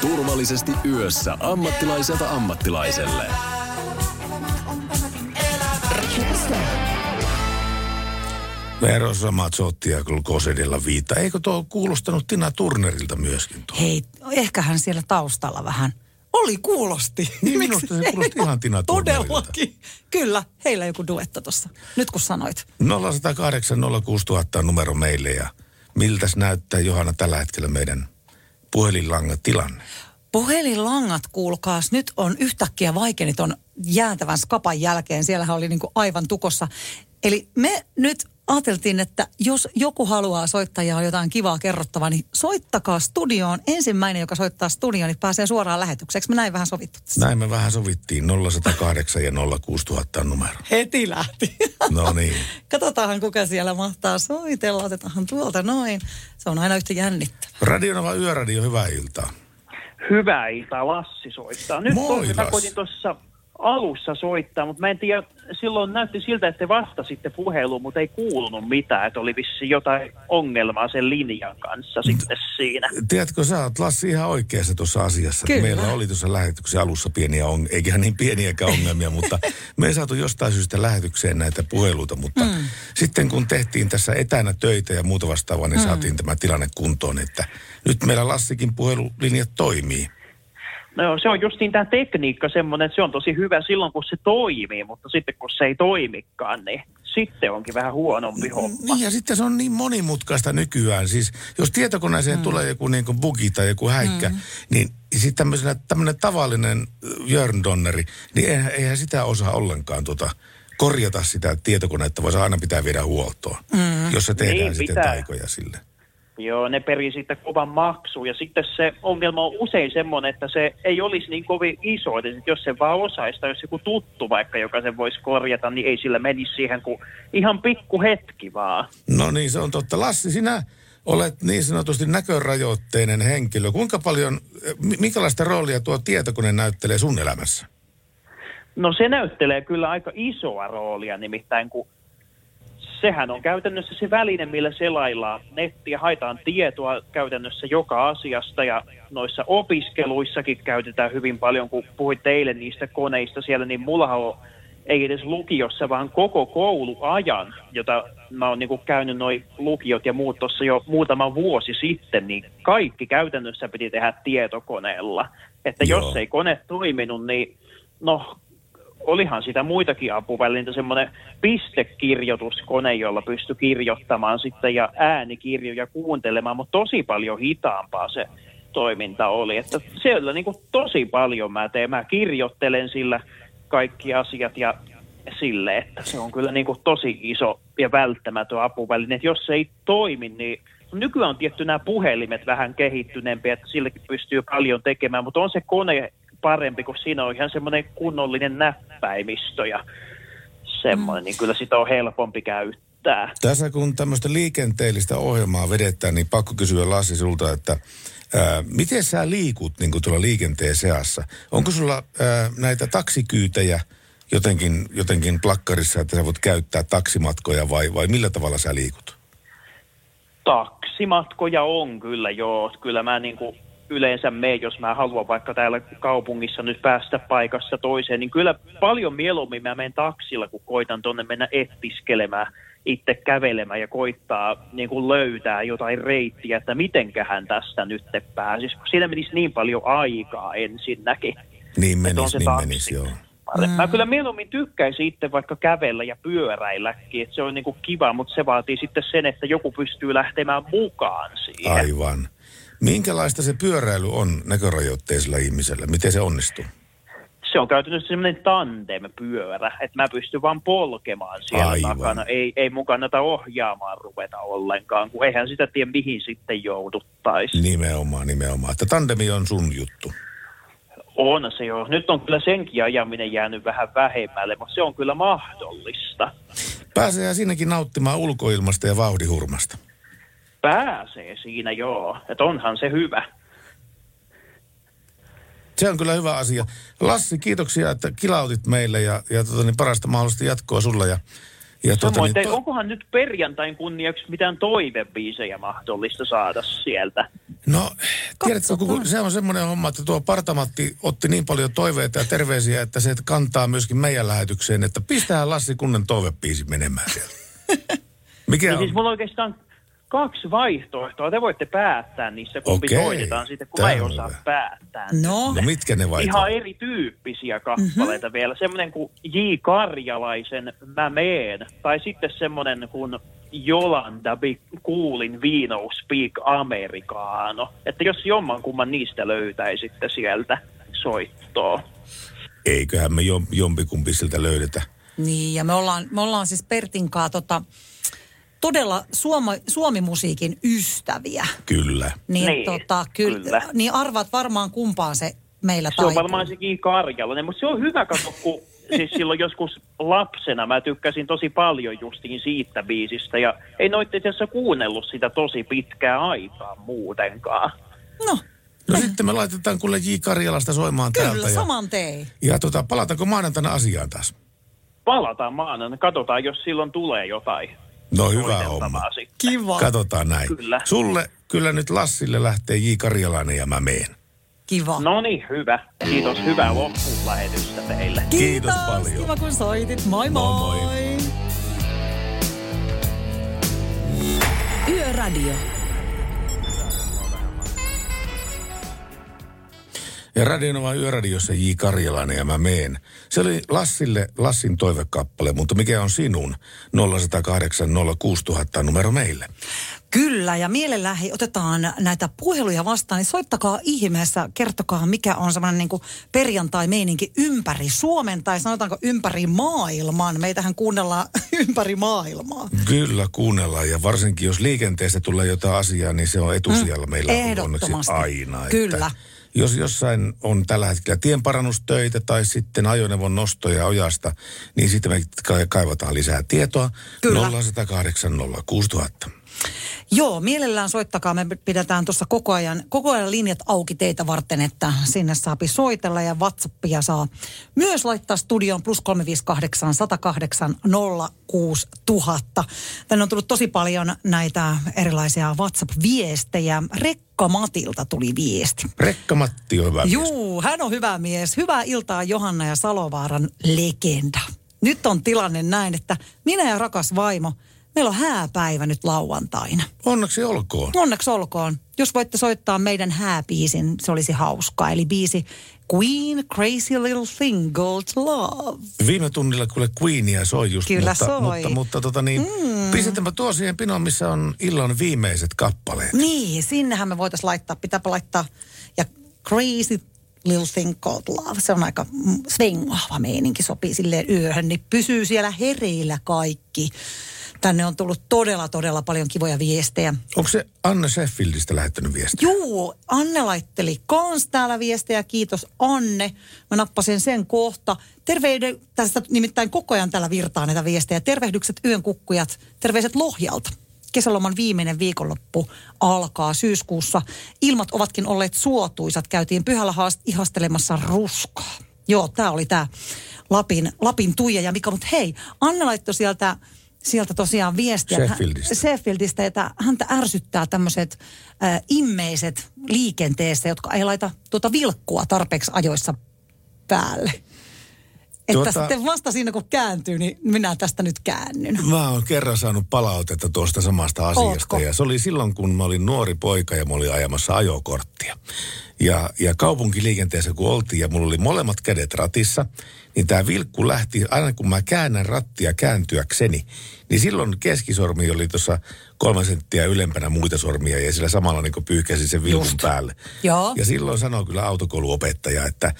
[0.00, 3.26] Turvallisesti yössä ammattilaiselta ammattilaiselle.
[8.80, 11.14] Verossa Mazzottia glukosedilla viita.
[11.14, 13.76] Eikö tuo kuulostanut Tina Turnerilta myöskin tuo?
[13.80, 15.92] Hei, ehkähän siellä taustalla vähän.
[16.32, 17.22] Oli kuulosti.
[17.22, 18.12] Niin, Miksi minusta se ei?
[18.12, 19.28] kuulosti ihan Tina Turnerilta.
[19.28, 19.76] Todellakin.
[20.10, 21.68] Kyllä, heillä joku duetto tuossa.
[21.96, 22.66] Nyt kun sanoit.
[23.12, 25.48] 0108 06000 on numero meille ja
[25.94, 28.08] miltäs näyttää Johanna tällä hetkellä meidän
[28.70, 29.82] puhelinlangan tilanne?
[30.32, 35.24] Puhelinlangat, kuulkaas, nyt on yhtäkkiä vaikeni ton jäätävän skapan jälkeen.
[35.24, 36.68] Siellähän oli niinku aivan tukossa.
[37.22, 42.24] Eli me nyt ajateltiin, että jos joku haluaa soittaa ja on jotain kivaa kerrottavaa, niin
[42.34, 43.58] soittakaa studioon.
[43.66, 46.22] Ensimmäinen, joka soittaa studioon, niin pääsee suoraan lähetykseen.
[46.22, 47.26] Eikö me näin vähän sovittu tässä?
[47.26, 49.32] Näin me vähän sovittiin 0108 ja
[49.62, 50.54] 06000 on numero.
[50.70, 51.56] Heti lähti.
[51.90, 52.34] No niin.
[52.70, 54.84] Katsotaan, kuka siellä mahtaa soitella.
[54.84, 56.00] Otetaan tuolta noin.
[56.38, 57.58] Se on aina yhtä jännittävää.
[57.60, 59.30] Radionova Yöradio, hyvää iltaa.
[60.10, 61.80] Hyvää iltaa, Lassi soittaa.
[61.80, 62.50] Nyt Moi, Lassi.
[62.50, 63.14] koitin tuossa
[63.60, 65.22] alussa soittaa, mutta mä en tiedä,
[65.60, 70.12] silloin näytti siltä, että te vastasitte puheluun, mutta ei kuulunut mitään, että oli vissi jotain
[70.28, 72.88] ongelmaa sen linjan kanssa sitten siinä.
[73.08, 75.46] Tiedätkö, sä oot Lassi ihan oikeassa tuossa asiassa.
[75.46, 75.62] Kyllä.
[75.62, 79.38] Meillä oli tuossa lähetyksen alussa pieniä ongelmia, eikä niin pieniäkään ongelmia, mutta
[79.76, 82.16] me ei saatu jostain syystä lähetykseen näitä puheluita.
[82.16, 82.64] Mutta mm.
[82.94, 85.86] sitten kun tehtiin tässä etänä töitä ja muuta vastaavaa, niin mm.
[85.86, 87.44] saatiin tämä tilanne kuntoon, että
[87.86, 90.19] nyt meillä Lassikin puhelulinjat toimii.
[90.96, 94.16] No se on justiin tämä tekniikka semmoinen, että se on tosi hyvä silloin, kun se
[94.24, 96.82] toimii, mutta sitten kun se ei toimikaan, niin
[97.14, 98.78] sitten onkin vähän huonompi homma.
[98.82, 101.08] Niin ja sitten se on niin monimutkaista nykyään.
[101.08, 102.42] Siis jos tietokoneeseen mm.
[102.42, 104.36] tulee joku niin kuin bugi tai joku häikkä, mm.
[104.70, 105.46] niin sitten
[105.88, 106.86] tämmöinen tavallinen
[107.26, 110.30] Jörn Donneri, niin eihän, eihän sitä osaa ollenkaan tota,
[110.76, 114.10] korjata sitä tietokonetta, vaan se aina pitää viedä huoltoon, mm.
[114.12, 115.04] jos se tehdään Niin sitten pitää.
[115.04, 115.89] taikoja sille.
[116.42, 118.24] Joo, ne perii sitten kovan maksu.
[118.24, 122.18] Ja sitten se ongelma on usein semmoinen, että se ei olisi niin kovin iso.
[122.18, 125.86] Että jos se vaan osaisi, tai jos joku tuttu vaikka, joka sen voisi korjata, niin
[125.86, 126.98] ei sillä menisi siihen kuin
[127.32, 128.88] ihan pikku hetki vaan.
[129.16, 130.00] No niin, se on totta.
[130.00, 130.62] Lassi, sinä
[131.06, 133.72] olet niin sanotusti näkörajoitteinen henkilö.
[133.72, 134.38] Kuinka paljon,
[134.82, 137.66] mi- minkälaista roolia tuo tietokone näyttelee sun elämässä?
[138.76, 141.86] No se näyttelee kyllä aika isoa roolia, nimittäin kun
[143.00, 149.44] sehän on käytännössä se väline, millä selaillaan nettiä, haetaan tietoa käytännössä joka asiasta ja noissa
[149.46, 154.34] opiskeluissakin käytetään hyvin paljon, kun puhuit teille niistä koneista siellä, niin mullahan on
[154.86, 160.38] ei edes lukiossa, vaan koko kouluajan, jota mä oon niin käynyt noin lukiot ja muut
[160.38, 165.28] tuossa jo muutama vuosi sitten, niin kaikki käytännössä piti tehdä tietokoneella.
[165.64, 166.00] Että Joo.
[166.00, 167.56] jos ei kone toiminut, niin
[168.00, 168.36] no
[169.06, 177.02] olihan sitä muitakin apuvälineitä, semmoinen pistekirjoituskone, jolla pystyi kirjoittamaan sitten ja äänikirjoja kuuntelemaan, mutta tosi
[177.02, 178.26] paljon hitaampaa se
[178.72, 179.56] toiminta oli.
[179.56, 181.90] Että siellä niin kuin tosi paljon mä teen.
[181.90, 183.20] Mä kirjoittelen sillä
[183.68, 184.74] kaikki asiat ja
[185.38, 189.14] sille, että se on kyllä niin kuin tosi iso ja välttämätön apuväline.
[189.14, 190.60] Että jos se ei toimi, niin
[190.92, 195.62] nykyään on tietty nämä puhelimet vähän kehittyneempiä, että silläkin pystyy paljon tekemään, mutta on se
[195.66, 199.84] kone parempi, kun siinä on ihan semmoinen kunnollinen näppäimistö ja
[200.82, 203.32] semmoinen, niin kyllä sitä on helpompi käyttää.
[203.40, 207.76] Tässä kun tämmöistä liikenteellistä ohjelmaa vedetään, niin pakko kysyä Lassi sulta, että
[208.34, 211.24] ää, miten sä liikut niin kuin tuolla liikenteen seassa?
[211.50, 213.80] Onko sulla ää, näitä taksikyytejä
[214.32, 219.16] jotenkin, jotenkin plakkarissa, että sä voit käyttää taksimatkoja vai, vai millä tavalla sä liikut?
[220.44, 222.72] Taksimatkoja on kyllä joo.
[222.80, 223.58] Kyllä mä niin kuin
[223.90, 229.14] yleensä menen, jos mä haluan vaikka täällä kaupungissa nyt päästä paikassa toiseen, niin kyllä paljon
[229.14, 232.52] mieluummin mä menen taksilla, kun koitan tonne mennä ettiskelemään,
[232.86, 238.86] itse kävelemään ja koittaa niin kuin löytää jotain reittiä, että mitenköhän tästä nyt pääsisi, kun
[238.90, 241.34] siinä menisi niin paljon aikaa ensinnäkin.
[241.76, 242.66] Niin on menis, se niin taksi.
[242.66, 243.06] menis, joo.
[243.58, 243.70] Mm.
[243.70, 248.34] Mä kyllä mieluummin tykkäisin itse vaikka kävellä ja pyöräilläkin, että se on niinku kiva, mutta
[248.34, 251.72] se vaatii sitten sen, että joku pystyy lähtemään mukaan siihen.
[251.72, 252.28] Aivan.
[252.80, 255.86] Minkälaista se pyöräily on näkörajoitteisella ihmisellä?
[255.86, 256.64] Miten se onnistuu?
[257.52, 261.98] Se on käytännössä semmoinen tandem-pyörä, että mä pystyn vaan polkemaan siellä Aivan.
[261.98, 262.24] takana.
[262.24, 267.62] Ei, ei mun kannata ohjaamaan ruveta ollenkaan, kun eihän sitä tiedä mihin sitten jouduttaisiin.
[267.64, 268.72] Nimenomaan, nimenomaan.
[268.72, 270.12] Että tandemi on sun juttu.
[271.16, 271.86] On se jo.
[271.88, 276.32] Nyt on kyllä senkin ajaminen jäänyt vähän vähemmälle, mutta se on kyllä mahdollista.
[276.94, 279.78] Pääsee siinäkin nauttimaan ulkoilmasta ja vauhdihurmasta.
[280.60, 283.26] Pääsee siinä joo, että onhan se hyvä.
[285.78, 286.66] Se on kyllä hyvä asia.
[287.00, 291.06] Lassi, kiitoksia, että kilautit meille ja, ja tota, niin parasta mahdollista jatkoa sulla.
[291.06, 291.18] Ja,
[291.84, 297.28] ja tota, Samoin, niin, te, onkohan nyt perjantain kunniaksi mitään toivebiisejä mahdollista saada sieltä?
[297.66, 297.90] No,
[298.44, 302.82] tiedätkö, kun se on semmoinen homma, että tuo Partamatti otti niin paljon toiveita ja terveisiä,
[302.82, 307.34] että se kantaa myöskin meidän lähetykseen, että pistää Lassi kunnen toivebiisi menemään sieltä.
[308.50, 308.78] Mikä No on?
[308.78, 309.54] siis mulla oikeastaan
[310.10, 311.30] kaksi vaihtoehtoa.
[311.30, 314.38] Te voitte päättää niissä, kumpi Okei, soitetaan sitten, kun mä ei on osaa hyvä.
[314.44, 315.08] päättää.
[315.22, 316.56] No, No mitkä ne Ihan vaihtoehdot?
[316.56, 318.38] erityyppisiä kappaleita mm-hmm.
[318.38, 318.54] vielä.
[318.58, 319.38] Semmoinen kuin J.
[319.62, 321.66] Karjalaisen Mä meen.
[321.82, 323.18] Tai sitten semmoinen kuin
[323.52, 324.38] Jolanda
[324.82, 327.72] Kuulin Vino Speak Americano.
[327.86, 330.58] Että jos jomman kumman niistä löytäisitte sieltä
[330.92, 331.82] soittoa.
[332.66, 334.82] Eiköhän me jom, jompikumpi siltä löydetä.
[335.16, 337.62] niin ja me ollaan, me ollaan siis Pertinkaa tota,
[338.60, 341.46] todella suoma, suomimusiikin ystäviä.
[341.66, 342.10] Kyllä.
[342.28, 343.62] Niin, Niin, tota, kyllä, kyllä.
[343.72, 345.32] niin arvaat varmaan kumpaan se
[345.62, 346.76] meillä Se on varmaan se J.
[346.80, 348.60] Karjalainen, mutta se on hyvä katso, kun
[348.96, 354.28] siis silloin joskus lapsena mä tykkäsin tosi paljon justiin siitä biisistä ja ei noit itse
[354.28, 357.70] asiassa kuunnellut sitä tosi pitkää aikaa muutenkaan.
[358.26, 358.38] No,
[358.88, 360.14] No sitten me laitetaan kuule J.
[360.24, 361.48] Karjalasta soimaan kyllä, täältä.
[361.48, 362.26] Ja, saman tein.
[362.42, 364.34] ja tota, palataanko maanantaina asiaan taas?
[365.04, 367.70] Palataan maanantaina, katsotaan jos silloin tulee jotain.
[368.16, 369.02] No hyvä homma.
[369.14, 369.34] sitten.
[369.38, 369.78] Kiva.
[369.80, 370.56] Katsotaan näin.
[370.56, 370.80] Kyllä.
[370.84, 372.94] Sulle kyllä nyt Lassille lähtee J.
[372.98, 374.16] Karjalainen ja mä meen.
[374.66, 375.00] Kiva.
[375.00, 375.78] No niin, hyvä.
[376.04, 378.22] Kiitos, hyvää loppulähetystä teille.
[378.30, 379.16] Kiitos paljon.
[379.16, 380.06] Kiva kun soitit.
[380.06, 380.58] Moi moi.
[380.58, 381.16] Moi, moi.
[384.88, 385.79] Yöradio.
[390.34, 391.70] Ja Radionova Yöradiossa J.
[391.76, 392.98] Karjalainen ja mä meen.
[393.28, 396.56] Se oli Lassille Lassin toivekappale, mutta mikä on sinun?
[396.92, 399.48] 0108 06000 numero meille.
[400.10, 405.78] Kyllä, ja mielellään hei, otetaan näitä puheluja vastaan, niin soittakaa ihmeessä, kertokaa mikä on semmoinen
[405.78, 406.02] niin kuin
[406.32, 410.40] perjantai-meininki ympäri Suomen, tai sanotaanko ympäri maailman.
[410.40, 411.28] Meitähän kuunnellaan
[411.68, 412.68] ympäri maailmaa.
[412.84, 417.32] Kyllä kuunnellaan ja varsinkin jos liikenteessä tulee jotain asiaa, niin se on etusijalla Mm, meillä
[417.32, 418.66] on onneksi aina.
[418.70, 419.06] Kyllä.
[419.06, 419.10] Että
[419.54, 424.32] jos jossain on tällä hetkellä tienparannustöitä tai sitten ajoneuvon nostoja ojasta,
[424.76, 426.90] niin sitten me ka- kaivataan lisää tietoa.
[427.20, 427.50] Kyllä.
[427.50, 428.32] 0108
[428.66, 429.30] 06000.
[430.12, 431.34] Joo, mielellään soittakaa.
[431.34, 436.22] Me pidetään tuossa koko ajan, koko ajan linjat auki teitä varten, että sinne saapi soitella
[436.22, 437.28] ja WhatsAppia saa
[437.74, 440.76] myös laittaa studioon plus 358 108
[441.46, 442.64] 06000.
[443.08, 446.82] Tänne on tullut tosi paljon näitä erilaisia WhatsApp-viestejä.
[446.96, 448.86] Rekka Matilta tuli viesti.
[448.98, 450.12] Rekka Matti on hyvä mies.
[450.12, 451.56] Juu, hän on hyvä mies.
[451.56, 454.40] Hyvää iltaa Johanna ja Salovaaran legenda.
[454.80, 457.52] Nyt on tilanne näin, että minä ja rakas vaimo,
[457.94, 459.84] meillä on hääpäivä nyt lauantaina.
[460.06, 460.92] Onneksi olkoon.
[460.96, 461.76] Onneksi olkoon.
[461.98, 464.90] Jos voitte soittaa meidän hääbiisin, se olisi hauskaa.
[464.90, 465.46] Eli biisi
[465.94, 468.78] Queen Crazy Little Thing Called Love.
[469.06, 471.40] Viime tunnilla kuule Queenia soi just, Kyllä mutta, soi.
[471.40, 472.90] mutta, mutta tota niin, mm.
[472.90, 476.12] pistetäänpä tuo siihen pinoon, missä on illan viimeiset kappaleet.
[476.12, 477.76] Niin, sinnehän me voitaisiin laittaa.
[477.76, 478.44] Pitääpä laittaa.
[478.96, 479.04] Ja
[479.48, 480.00] Crazy
[480.44, 481.60] Little Thing Called Love.
[481.60, 484.68] Se on aika mm, svengaava meininki, sopii silleen yöhön.
[484.68, 486.88] Niin pysyy siellä hereillä kaikki.
[487.60, 490.14] Tänne on tullut todella, todella paljon kivoja viestejä.
[490.36, 492.48] Onko se Anne Sheffieldistä lähettänyt viestiä?
[492.48, 495.22] Juu, Anne laitteli kans täällä viestejä.
[495.22, 496.34] Kiitos Anne.
[496.70, 497.96] Mä nappasin sen kohta.
[498.24, 501.20] Terveyden, tästä nimittäin koko ajan täällä virtaa näitä viestejä.
[501.20, 502.60] Tervehdykset yön kukkujat.
[502.80, 503.70] Terveiset Lohjalta.
[504.12, 507.22] Kesäloman viimeinen viikonloppu alkaa syyskuussa.
[507.62, 509.28] Ilmat ovatkin olleet suotuisat.
[509.28, 511.78] Käytiin pyhällä haast- ihastelemassa ruskaa.
[512.08, 512.86] Joo, tämä oli tämä
[513.50, 514.90] Lapin, Lapin Tuija ja Mika.
[514.90, 516.56] Mutta hei, Anne laittoi sieltä,
[517.02, 518.18] sieltä tosiaan viestiä.
[518.18, 518.74] että hän- Sheffieldistä.
[518.74, 521.18] Sheffieldistä, että häntä ärsyttää tämmöiset
[521.62, 526.14] äh, immeiset liikenteessä, jotka ei laita tuota vilkkua tarpeeksi ajoissa
[526.88, 527.32] päälle.
[528.50, 531.78] Että Tuota- sitten vasta siinä kun kääntyy, niin minä tästä nyt käännyn.
[531.86, 534.48] Mä oon kerran saanut palautetta tuosta samasta asiasta.
[534.50, 534.78] Ootko?
[534.78, 538.36] Ja se oli silloin, kun mä olin nuori poika ja mä olin ajamassa ajokorttia.
[539.00, 542.66] Ja, ja kaupunkiliikenteessä kun oltiin ja mulla oli molemmat kädet ratissa,
[543.16, 546.66] niin tämä vilkku lähti, aina kun mä käännän rattia kääntyäkseni,
[547.10, 548.78] niin silloin keskisormi oli tuossa
[549.18, 552.76] kolme senttiä ylempänä muita sormia ja sillä samalla niin pyyhkäsi sen vilkun Just.
[552.82, 553.16] päälle.
[553.42, 553.74] Joo.
[553.76, 555.94] Ja silloin sanoi kyllä autokouluopettaja, että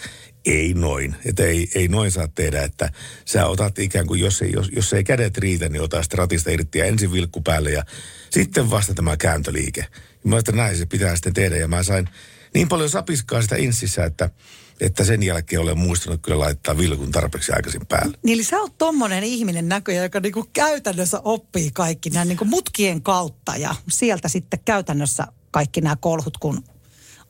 [0.47, 2.93] ei noin, että ei, ei noin saa tehdä, että
[3.24, 6.78] sä otat ikään kuin, jos ei, jos, jos ei kädet riitä, niin ota ratista irti
[6.78, 7.84] ja ensin vilkku päälle ja
[8.30, 9.86] sitten vasta tämä kääntöliike.
[10.24, 12.09] Ja mä että näin se pitää sitten tehdä ja mä sain
[12.55, 14.30] niin paljon sapiskaa sitä insissä, että,
[14.80, 18.18] että sen jälkeen olen muistanut kyllä laittaa vilkun tarpeeksi aikaisin päälle.
[18.22, 23.03] Niin eli sä oot tommonen ihminen näköjään, joka niinku käytännössä oppii kaikki nämä niinku mutkien
[23.03, 26.64] kautta ja sieltä sitten käytännössä kaikki nämä kolhut, kun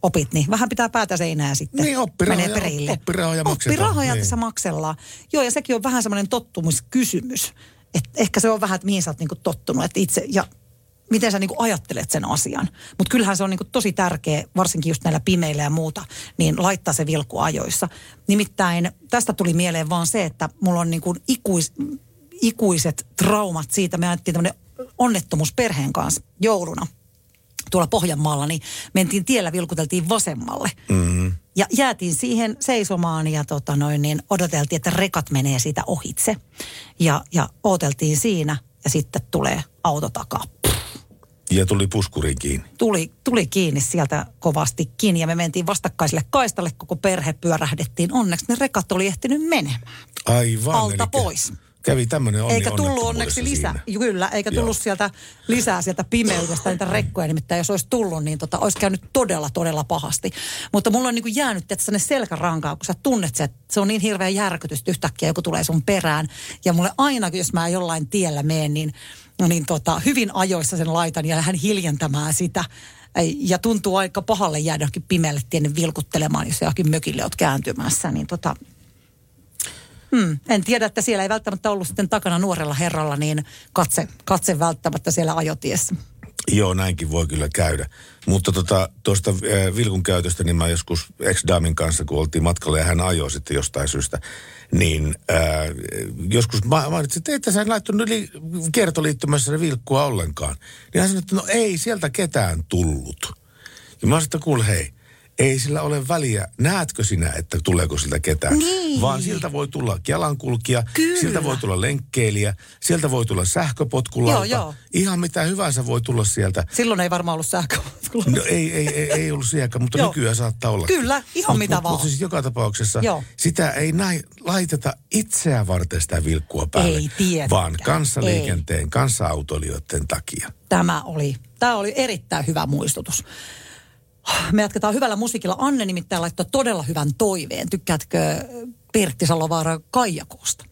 [0.02, 1.84] opit, niin vähän pitää päätä seinää sitten.
[1.84, 2.90] Niin, oppirahoja- menee perille.
[2.90, 4.22] oppirahoja maksetaan, Oppirahoja niin.
[4.22, 4.96] tässä maksellaan.
[5.32, 7.52] Joo, ja sekin on vähän semmoinen tottumuskysymys.
[7.94, 10.46] Et ehkä se on vähän, että mihin sä oot niinku tottunut, että itse, ja
[11.10, 12.68] miten sä niinku ajattelet sen asian.
[12.98, 16.04] Mutta kyllähän se on niinku tosi tärkeä, varsinkin just näillä pimeillä ja muuta,
[16.38, 17.88] niin laittaa se vilkku ajoissa.
[18.28, 21.72] Nimittäin tästä tuli mieleen vaan se, että mulla on niinku ikuis,
[22.42, 23.98] ikuiset traumat siitä.
[23.98, 24.60] Me ajettiin tämmöinen
[24.98, 26.86] onnettomuus perheen kanssa jouluna
[27.70, 28.60] tuolla Pohjanmaalla, niin
[28.94, 30.70] mentiin tiellä, vilkuteltiin vasemmalle.
[30.88, 31.32] Mm.
[31.56, 36.36] Ja jäätiin siihen seisomaan ja tota noin, niin odoteltiin, että rekat menee siitä ohitse.
[36.98, 40.44] Ja, ja ooteltiin siinä ja sitten tulee auto takaa.
[41.50, 42.68] Ja tuli puskuriin kiinni.
[42.78, 48.12] Tuli, tuli kiinni sieltä kovastikin ja me mentiin vastakkaiselle kaistalle, koko perhe pyörähdettiin.
[48.12, 49.80] Onneksi ne rekat oli ehtinyt menemään.
[50.26, 50.74] Aivan.
[50.74, 51.52] Alta elikkä pois.
[51.82, 53.80] Kävi tämmöinen onni Eikä tullut onneksi lisää.
[53.98, 54.60] Kyllä, eikä Joo.
[54.60, 55.10] tullut sieltä
[55.48, 57.26] lisää sieltä pimeydestä niitä rekkoja.
[57.26, 60.30] Nimittäin jos olisi tullut, niin tota, olisi käynyt todella, todella pahasti.
[60.72, 63.80] Mutta mulla on niin kuin jäänyt että sinne selkärankaa, kun sä tunnet se, että se
[63.80, 66.28] on niin hirveä järkytys, että yhtäkkiä joku tulee sun perään.
[66.64, 68.92] Ja mulle aina, jos mä jollain tiellä menen, niin,
[69.48, 72.64] niin tota, hyvin ajoissa sen laitan ja lähden hiljentämään sitä.
[73.38, 78.10] Ja tuntuu aika pahalle jäädä johonkin pimeälle tienne vilkuttelemaan, jos johonkin mökille oot kääntymässä.
[78.10, 78.54] Niin tota,
[80.16, 80.38] Hmm.
[80.48, 85.10] En tiedä, että siellä ei välttämättä ollut sitten takana nuorella herralla, niin katse, katse välttämättä
[85.10, 85.94] siellä ajotiessä.
[86.48, 87.88] Joo, näinkin voi kyllä käydä.
[88.26, 92.84] Mutta tota, tuosta äh, vilkun käytöstä, niin mä joskus ex-daamin kanssa, kun oltiin matkalla ja
[92.84, 94.20] hän ajoi sitten jostain syystä,
[94.72, 95.38] niin äh,
[96.30, 98.30] joskus ma- mainitsin, että et sä laittanut yli
[98.72, 100.56] kiertoliittymässä vilkkua ollenkaan.
[100.94, 103.32] Niin hän sanoi, että no ei sieltä ketään tullut.
[104.02, 104.92] Ja mä sanoin, että kuule hei,
[105.40, 108.58] ei sillä ole väliä, näetkö sinä, että tuleeko siltä ketään.
[108.58, 109.00] Niin.
[109.00, 111.20] Vaan siltä voi tulla jalankulkija, Kyllä.
[111.20, 114.46] siltä voi tulla lenkkeilijä, sieltä voi tulla sähköpotkulauta.
[114.46, 114.74] Joo, joo.
[114.92, 116.64] Ihan mitä hyvänsä voi tulla sieltä.
[116.72, 117.76] Silloin ei varmaan ollut sähkö.
[118.26, 120.08] No ei, ei, ei, ei ollut sielläkään, mutta Joo.
[120.08, 120.86] nykyään saattaa olla.
[120.86, 121.92] Kyllä, ihan mitä vaan.
[121.92, 123.22] Mutta siis joka tapauksessa Joo.
[123.36, 126.98] sitä ei näin laiteta itseään varten sitä vilkkua päälle.
[126.98, 127.50] Ei tietenkään.
[127.50, 130.52] Vaan kanssaliikenteen, kanssa-autoilijoiden takia.
[130.68, 133.24] Tämä oli, tämä oli erittäin hyvä muistutus.
[134.52, 135.56] Me jatketaan hyvällä musiikilla.
[135.58, 137.70] Anne nimittäin laittoi todella hyvän toiveen.
[137.70, 138.18] Tykkäätkö
[138.92, 140.64] Pertti Salovaara Kaijakosta?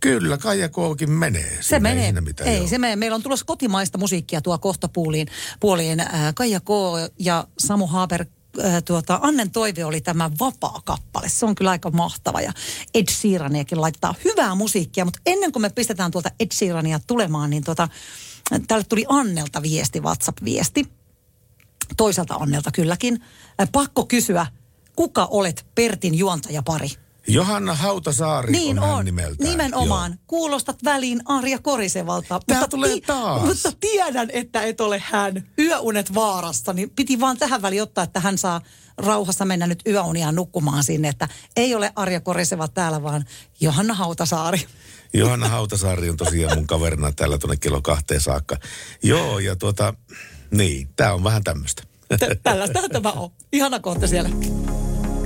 [0.00, 1.58] Kyllä, Kaija Kookin menee.
[1.60, 1.98] Se menee.
[1.98, 2.96] Ei, siinä mitään, ei se menee.
[2.96, 5.28] Meillä on tulossa kotimaista musiikkia tuo kohtapuoliin.
[5.60, 6.00] Puoliin.
[6.00, 6.68] Äh, Kaija K.
[7.18, 8.26] ja Samu Haaber
[8.64, 11.28] äh, tuota, Annen toive oli tämä vapaa kappale.
[11.28, 12.52] Se on kyllä aika mahtava ja
[12.94, 17.64] Ed Sheeraniakin laittaa hyvää musiikkia, mutta ennen kuin me pistetään tuolta Ed Sheerania tulemaan, niin
[17.64, 17.88] tuota,
[18.66, 20.84] tälle tuli Annelta viesti, WhatsApp-viesti.
[21.96, 23.20] Toiselta Annelta kylläkin.
[23.60, 24.46] Äh, pakko kysyä,
[24.96, 26.88] kuka olet Pertin juontajapari?
[27.28, 29.50] Johanna Hautasaari Niin on, on, hän nimeltään.
[29.50, 30.10] nimenomaan.
[30.12, 30.18] Joo.
[30.26, 32.40] Kuulostat väliin Arja Korisevalta.
[32.46, 33.42] Tää tulee taas.
[33.42, 35.48] Mutta tiedän, että et ole hän.
[35.58, 38.60] Yöunet vaarassa, niin piti vaan tähän väliin ottaa, että hän saa
[38.98, 43.24] rauhassa mennä nyt yöunia nukkumaan sinne, että ei ole Arja Koriseva täällä, vaan
[43.60, 44.66] Johanna Hautasaari.
[45.14, 48.56] Johanna Hautasaari on tosiaan mun kaverina täällä tuonne kello kahteen saakka.
[49.02, 49.94] Joo, ja tuota,
[50.56, 51.82] niin, tää on vähän tämmöistä.
[52.18, 53.30] Tä- Tällaistähän tämä on.
[53.52, 54.30] Ihana kohta siellä.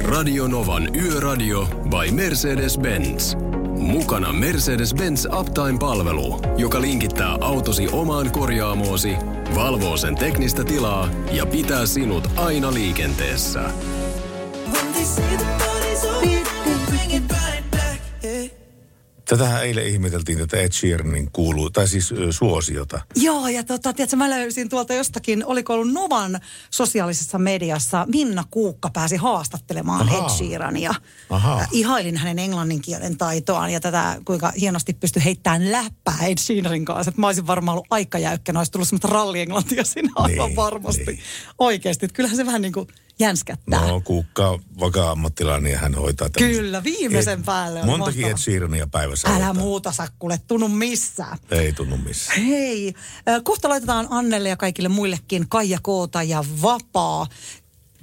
[0.03, 3.37] Radio Novan Yöradio by Mercedes-Benz.
[3.79, 9.16] Mukana Mercedes-Benz Uptime-palvelu, joka linkittää autosi omaan korjaamoosi,
[9.55, 13.61] valvoo sen teknistä tilaa ja pitää sinut aina liikenteessä.
[19.29, 23.01] Tätähän eilen ihmeteltiin tätä Ed Sheeranin kuuluu, tai siis ö, suosiota.
[23.16, 28.91] Joo, ja tota, tiedätkö, mä löysin tuolta jostakin, oliko ollut Novan sosiaalisessa mediassa, Minna Kuukka
[28.93, 30.24] pääsi haastattelemaan Ahaa.
[30.26, 30.95] Ed Sheerania.
[31.31, 31.59] Ahaa.
[31.61, 36.85] Äh, Ihailin hänen englannin kielen taitoaan ja tätä, kuinka hienosti pystyi heittämään läppää Ed Sheeranin
[36.85, 37.09] kanssa.
[37.09, 41.05] Että mä olisin varmaan ollut aika jäykkänä, olisi tullut semmoista rallienglantia siinä aivan Niin, varmasti.
[41.07, 41.18] niin.
[41.59, 42.89] Oikeasti, että kyllähän se vähän niin kuin
[43.21, 43.87] jänskättää.
[43.87, 46.61] No, Kuukka on vakaa ammattilainen ja hän hoitaa tämmöistä.
[46.61, 48.31] Kyllä, viimeisen Ed- päälle on Montakin mahtava.
[48.39, 49.55] Ed Sheerania päivässä Älä hoitaa.
[49.55, 51.39] muuta Sakkule, tunnu missään.
[51.51, 52.43] Ei tunnu missään.
[52.43, 52.95] Hei,
[53.45, 57.27] kohta laitetaan Annelle ja kaikille muillekin Kaija Koota ja Vapaa.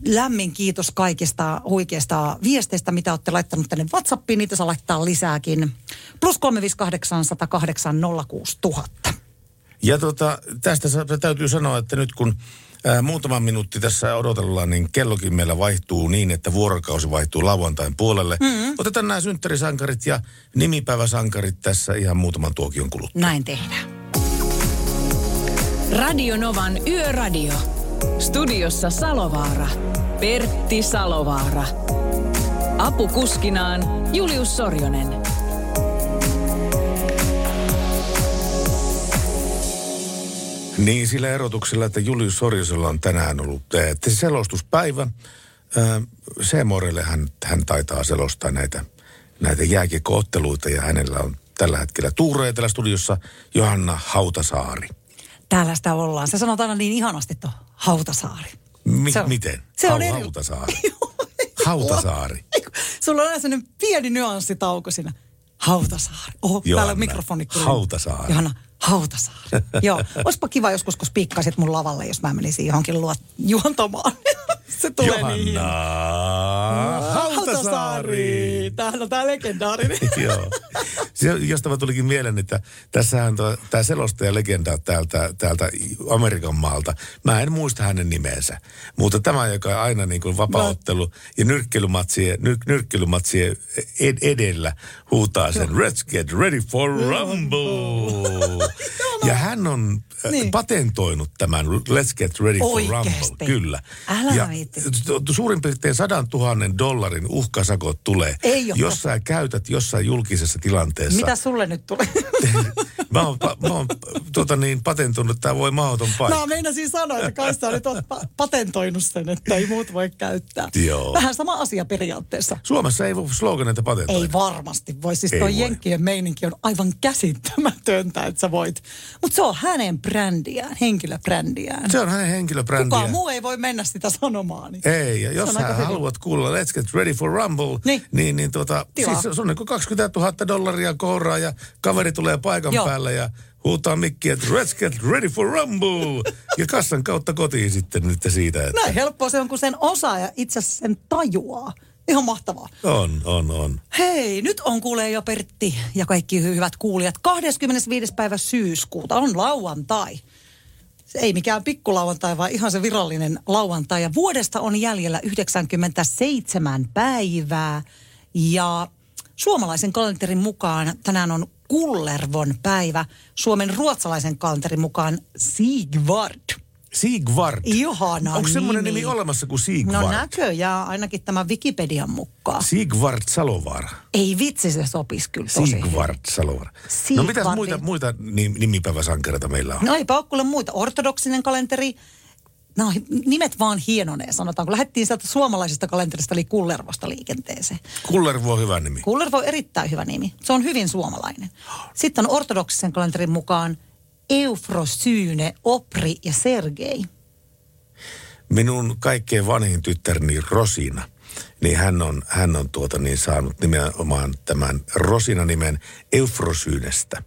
[0.08, 4.38] Lämmin kiitos kaikista huikeista viesteistä, mitä olette laittanut tänne WhatsAppiin.
[4.38, 5.72] Niitä saa laittaa lisääkin.
[6.20, 9.14] Plus 358 108 06000.
[9.82, 10.90] Ja tota, tästä
[11.20, 12.36] täytyy sanoa, että nyt kun
[12.86, 18.38] ää, muutama minuutti tässä odotellaan, niin kellokin meillä vaihtuu niin, että vuorokausi vaihtuu lauantain puolelle.
[18.40, 18.76] Mm-hmm.
[18.78, 20.20] Otetaan nämä synttärisankarit ja
[20.56, 23.22] nimipäiväsankarit tässä ihan muutaman tuokion kuluttua.
[23.22, 23.90] Näin tehdään.
[25.92, 27.54] Radio Novan Yöradio.
[28.20, 29.68] Studiossa Salovaara.
[30.20, 31.64] Pertti Salovaara.
[32.78, 33.82] Apukuskinaan
[34.16, 35.08] Julius Sorjonen.
[40.78, 45.02] Niin sillä erotuksella, että Julius Sorjosella on tänään ollut eh, se selostuspäivä.
[45.02, 46.04] Äh,
[46.42, 48.86] Seemorelle hän, hän taitaa selostaa näitä,
[49.40, 53.18] näitä jääkiekkootteluita ja hänellä on tällä hetkellä Tuure Etelä-studiossa
[53.54, 54.88] Johanna Hautasaari.
[55.50, 56.28] Täällä sitä ollaan.
[56.28, 58.52] Se sanotaan aina niin ihanasti tuo Hautasaari.
[58.86, 59.64] Mi- Se on- miten?
[59.78, 60.74] se on Hau- eri- Hautasaari.
[61.66, 62.46] Hautasaari.
[63.00, 65.12] Sulla on aina sellainen pieni nyanssitauko siinä.
[65.58, 66.32] Hautasaari.
[66.42, 67.48] Oho, täällä Johanna on mikrofoni.
[67.50, 68.30] Hautasaari.
[68.30, 69.50] Johanna Hautasaari.
[69.82, 70.04] Joo.
[70.26, 74.12] Olisipa kiva joskus, kun spiikkaisit mun lavalle, jos mä menisin johonkin luot juontamaan.
[74.80, 75.54] Se tulee niin.
[75.54, 78.72] Johanna Hautasaari.
[78.76, 79.98] Tämähän on tää legendaarinen.
[80.24, 80.50] Joo.
[81.14, 82.60] Se, josta mä tulikin mieleen, että
[82.92, 83.36] tässähän
[83.70, 85.70] tämä selostaja legenda täältä, täältä
[86.10, 86.94] Amerikan maalta.
[87.24, 88.58] Mä en muista hänen nimensä.
[88.98, 93.58] Mutta tämä, joka aina niin kuin vapauttelu ja nyrkkeilymatsien, nyr, nyrkkeilymatsien
[94.00, 94.74] ed, edellä
[95.12, 98.68] huutaa sen Let's get ready for rumble.
[99.26, 100.32] ja hän on Niin.
[100.32, 100.52] niin.
[100.52, 103.30] patentoinut tämän Let's get ready for Oikeesti?
[103.30, 103.46] rumble.
[103.48, 103.80] Kyllä.
[104.08, 104.82] Älä ja viitti.
[105.32, 111.20] suurin piirtein sadan tuhannen dollarin uhkasakot tulee, Ei jos sä käytät jossain julkisessa tilanteessa.
[111.20, 112.08] Mitä sulle nyt tulee?
[113.10, 113.88] Mä oon, mä oon
[114.34, 116.40] tota niin, patentunut, tää voi mahdoton paikka.
[116.40, 120.70] Mä meinasin sanoa, että kai sä nyt pa- patentoinut sen, että ei muut voi käyttää.
[120.86, 121.14] Joo.
[121.14, 122.58] Vähän sama asia periaatteessa.
[122.64, 124.22] Suomessa ei voi sloganeita patentoida.
[124.22, 125.16] Ei varmasti voi.
[125.16, 125.60] Siis toi voi.
[125.60, 128.84] Jenkkien meininki on aivan käsittämätöntä, että sä voit.
[129.22, 131.92] Mutta se on hänen brändiään, henkilöbrändiään.
[131.92, 132.86] Se on hänen henkilöbrändiä.
[132.86, 134.72] Kukaan muu ei voi mennä sitä sanomaan.
[134.72, 134.88] Niin.
[134.88, 138.04] Ei, ja jos sä haluat kuulla Let's Get Ready for Rumble, Niin.
[138.12, 139.22] niin, niin tota, Tilaa.
[139.22, 142.86] siis se on niin kuin 20 000 dollaria kouraa ja kaveri tulee paikan Joo.
[142.86, 143.30] päälle ja
[143.64, 146.34] huutaa mikkiä, että Let's Get Ready for Rumble!
[146.58, 150.20] ja kassan kautta kotiin sitten nyt siitä, että Näin helppoa se on, kun sen osaa
[150.20, 151.74] ja itse asiassa sen tajuaa.
[152.08, 152.70] Ihan mahtavaa.
[152.84, 153.82] on, on, on.
[153.98, 157.18] Hei, nyt on kuulee jo Pertti ja kaikki hy- hyvät kuulijat.
[157.18, 158.14] 25.
[158.14, 160.20] päivä syyskuuta on lauantai.
[161.06, 164.02] Se ei mikään pikkulauantai, vaan ihan se virallinen lauantai.
[164.02, 167.82] Ja vuodesta on jäljellä 97 päivää.
[168.34, 168.88] Ja
[169.36, 173.06] suomalaisen kalenterin mukaan tänään on Kullervon päivä.
[173.36, 176.65] Suomen ruotsalaisen kalenterin mukaan Sigvard.
[176.96, 177.60] Siegvard.
[177.64, 179.00] Ihana Onko semmoinen nimi.
[179.00, 180.02] nimi olemassa kuin Siegvard?
[180.04, 182.64] No näköjään ainakin tämä Wikipedian mukaan.
[182.64, 183.90] Siegvard Salovaara.
[184.14, 185.84] Ei vitsi, se sopisi kyllä tosi hyvin.
[185.84, 186.72] Siegvard Salovaara.
[187.16, 189.86] No mitäs Siegvardin- muita, muita nim- nimipäiväsankareita meillä on?
[189.86, 190.72] No eipä ole muita.
[190.72, 191.96] Ortodoksinen kalenteri.
[192.78, 192.94] No
[193.26, 194.66] nimet vaan hienonee, sanotaan.
[194.66, 197.80] Kun lähdettiin sieltä suomalaisesta kalenterista, eli Kullervosta liikenteeseen.
[198.08, 199.02] Kullervo on hyvä nimi.
[199.02, 200.34] Kullervo on erittäin hyvä nimi.
[200.44, 201.50] Se on hyvin suomalainen.
[201.94, 203.78] Sitten on ortodoksisen kalenterin mukaan
[204.30, 207.04] Eufrosyne, Opri ja Sergei.
[208.50, 211.10] Minun kaikkein vanhin tyttärni Rosina,
[211.62, 215.80] niin hän on, hän on tuota niin saanut nimenomaan tämän Rosina-nimen
[216.12, 217.24] Eufrosyynestä.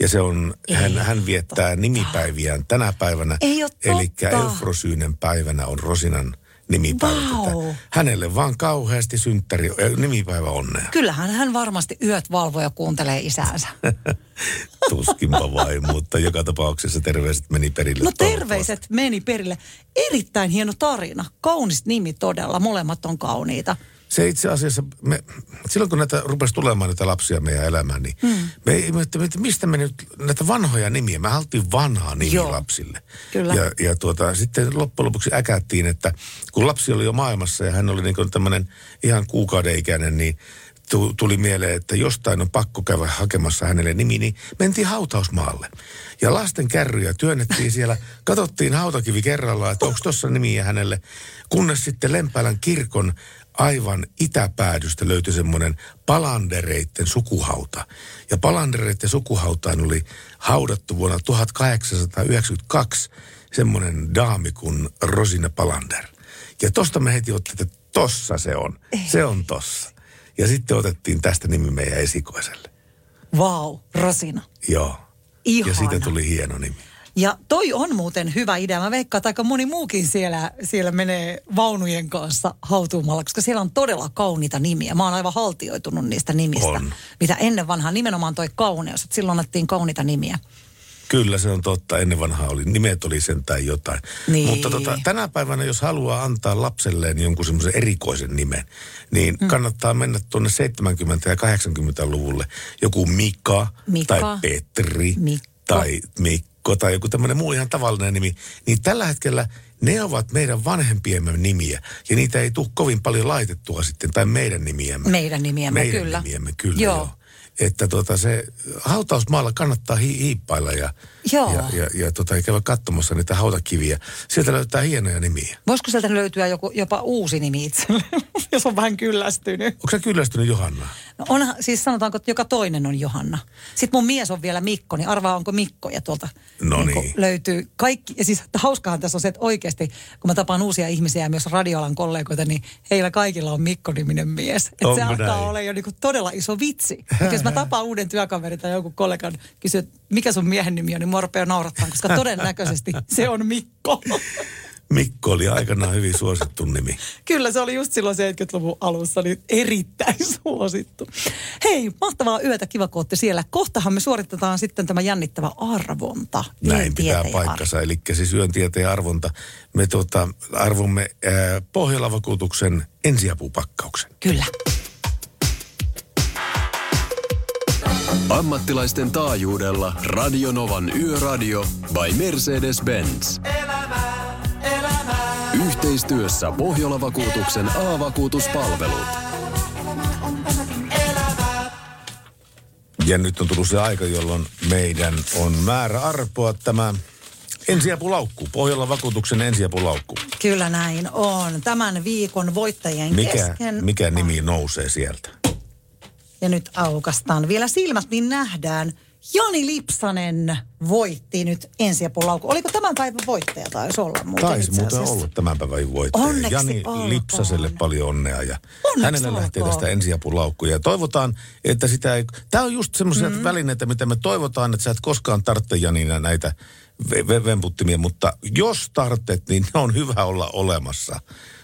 [0.00, 3.36] Ja se on, hän, hän viettää nimipäiviään tänä päivänä.
[3.40, 4.12] Ei Eli.
[4.30, 6.36] Eufrosyynen päivänä on Rosinan
[6.72, 7.20] nimipäivä.
[7.44, 7.74] Tätä.
[7.90, 10.88] Hänelle vaan kauheasti synttäri, nimipäivä onnea.
[10.90, 13.68] Kyllähän hän varmasti yöt valvoo ja kuuntelee isäänsä.
[14.90, 18.04] Tuskinpa vain, mutta joka tapauksessa terveiset meni perille.
[18.04, 19.58] No terveiset meni perille.
[19.96, 21.24] Erittäin hieno tarina.
[21.40, 22.60] Kaunis nimi todella.
[22.60, 23.76] Molemmat on kauniita.
[24.12, 25.24] Se itse asiassa, me,
[25.70, 28.48] silloin kun näitä rupesi tulemaan näitä lapsia meidän elämään, niin mm.
[28.66, 32.50] me ihmettä, että mistä me nyt näitä vanhoja nimiä, me haluttiin vanhaa nimiä Joo.
[32.50, 33.02] lapsille.
[33.32, 33.54] Kyllä.
[33.54, 36.12] Ja, ja tuota, sitten loppujen lopuksi äkättiin, että
[36.52, 38.68] kun lapsi oli jo maailmassa ja hän oli niin tämmöinen
[39.02, 40.38] ihan kuukauden ikäinen, niin
[40.90, 45.68] tu- tuli mieleen, että jostain on pakko käydä hakemassa hänelle nimi, niin mentiin hautausmaalle.
[46.20, 51.00] Ja lasten kärryjä työnnettiin siellä, katsottiin hautakivi kerrallaan, että onko tuossa nimiä hänelle,
[51.48, 53.12] kunnes sitten Lempäälän kirkon
[53.58, 55.76] aivan itäpäädystä löytyi semmoinen
[56.06, 57.86] palandereitten sukuhauta.
[58.30, 60.04] Ja palandereitten sukuhautaan oli
[60.38, 63.10] haudattu vuonna 1892
[63.52, 66.04] semmoinen daami kuin Rosina Palander.
[66.62, 68.78] Ja tosta me heti otettiin, että tossa se on.
[69.06, 69.90] Se on tossa.
[70.38, 72.70] Ja sitten otettiin tästä nimi meidän esikoiselle.
[73.38, 74.42] Vau, Rosina.
[74.68, 74.96] Joo.
[75.44, 75.70] Ihana.
[75.72, 76.76] Ja siitä tuli hieno nimi.
[77.16, 78.80] Ja toi on muuten hyvä idea.
[78.80, 83.70] Mä veikkaan, että aika moni muukin siellä, siellä menee vaunujen kanssa hautuumalla, koska siellä on
[83.70, 84.94] todella kauniita nimiä.
[84.94, 86.94] Mä oon aivan haltioitunut niistä nimistä, On.
[87.20, 89.02] mitä ennen vanhaa nimenomaan toi kauneus.
[89.02, 90.38] Että silloin annettiin kauniita nimiä.
[91.08, 91.98] Kyllä se on totta.
[91.98, 94.00] Ennen vanhaa oli, nimet oli sentään jotain.
[94.28, 94.48] Niin.
[94.48, 98.64] Mutta tota, tänä päivänä, jos haluaa antaa lapselleen jonkun semmoisen erikoisen nimen,
[99.10, 99.48] niin mm.
[99.48, 102.46] kannattaa mennä tuonne 70- ja 80-luvulle.
[102.82, 104.20] Joku Mika, Mika.
[104.20, 105.46] tai Petri Mikko.
[105.66, 108.34] tai Mikko tai joku tämmöinen muu ihan tavallinen nimi.
[108.66, 109.48] Niin tällä hetkellä
[109.80, 111.82] ne ovat meidän vanhempiemme nimiä.
[112.10, 115.10] Ja niitä ei tule kovin paljon laitettua sitten, tai meidän nimiämme.
[115.10, 116.20] Meidän nimiämme, meidän kyllä.
[116.20, 116.82] nimiämme, kyllä.
[116.82, 116.96] Joo.
[116.96, 117.08] Joo.
[117.60, 118.44] Että tota se
[118.80, 120.94] hautausmaalla kannattaa hi- hiippailla ja,
[121.32, 121.54] Joo.
[121.54, 123.98] ja, ja, ja tota, käydä katsomassa niitä hautakiviä.
[124.28, 125.56] Sieltä löytää hienoja nimiä.
[125.66, 128.04] Voisiko sieltä löytyä joku, jopa uusi nimi itselle,
[128.52, 129.74] jos on vähän kyllästynyt?
[129.74, 130.86] Onko sä kyllästynyt Johanna?
[131.18, 133.38] No onhan, siis sanotaanko, että joka toinen on Johanna.
[133.74, 136.28] Sitten mun mies on vielä Mikko, niin arvaa onko Mikko ja tuolta
[136.62, 137.14] No niinku niin.
[137.16, 138.14] löytyy kaikki.
[138.18, 139.88] Ja siis hauskahan tässä on se, että oikeasti
[140.20, 144.66] kun mä tapaan uusia ihmisiä ja myös radioalan kollegoita, niin heillä kaikilla on Mikko-niminen mies.
[144.66, 147.04] Että se alkaa olla jo niinku todella iso vitsi.
[147.32, 151.00] Jos mä tapaan uuden työkaverin tai joku kollegan kysyy, että mikä sun miehen nimi on,
[151.00, 154.02] niin mua rupeaa naurattaa, koska todennäköisesti se on Mikko.
[154.92, 156.96] Mikko oli aikanaan hyvin suosittu nimi.
[157.24, 161.06] Kyllä se oli just silloin 70-luvun alussa, niin erittäin suosittu.
[161.64, 163.44] Hei, mahtavaa yötä, kiva kun siellä.
[163.50, 166.44] Kohtahan me suoritetaan sitten tämä jännittävä arvonta.
[166.60, 167.80] Näin pitää paikkansa.
[167.80, 169.30] Eli siis yön tieteen arvonta.
[169.74, 174.10] Me tota, arvomme ää, Pohjola-vakuutuksen ensiapupakkauksen.
[174.20, 174.44] Kyllä.
[178.28, 183.40] Ammattilaisten taajuudella Radionovan Yöradio by Mercedes-Benz.
[185.66, 189.06] Yhteistyössä Pohjola-vakuutuksen A-vakuutuspalvelut.
[193.06, 196.94] Ja nyt on tullut se aika, jolloin meidän on määrä arpoa tämä
[197.68, 198.48] ensiapulaukku.
[198.52, 200.14] Pohjola vakuutuksen ensiapulaukku.
[200.42, 201.60] Kyllä näin on.
[201.64, 203.84] Tämän viikon voittajien Mikä, kesken.
[203.84, 205.28] mikä nimi nousee sieltä?
[206.42, 208.92] Ja nyt aukastaan vielä silmät, niin nähdään.
[209.34, 212.50] Jani Lipsanen voitti nyt ensiapulaukku.
[212.50, 216.24] Oliko tämän päivän voittaja taisi olla muuten Taisi muuten olla tämän päivän voittaja.
[216.24, 217.08] Onneksi Jani olkoon.
[217.08, 219.80] Lipsaselle paljon onnea ja Onneksi hänelle lähtee olkoon.
[219.80, 220.66] tästä ensiapulaukku.
[220.66, 221.34] Ja toivotaan,
[221.64, 222.24] että sitä ei...
[222.50, 223.44] Tämä on just semmoisia mm.
[223.44, 226.52] välineitä, mitä me toivotaan, että sä et koskaan tarvitse Janina näitä
[227.10, 231.20] ve- ve- vemputtimia, mutta jos tarvitset, niin ne on hyvä olla olemassa.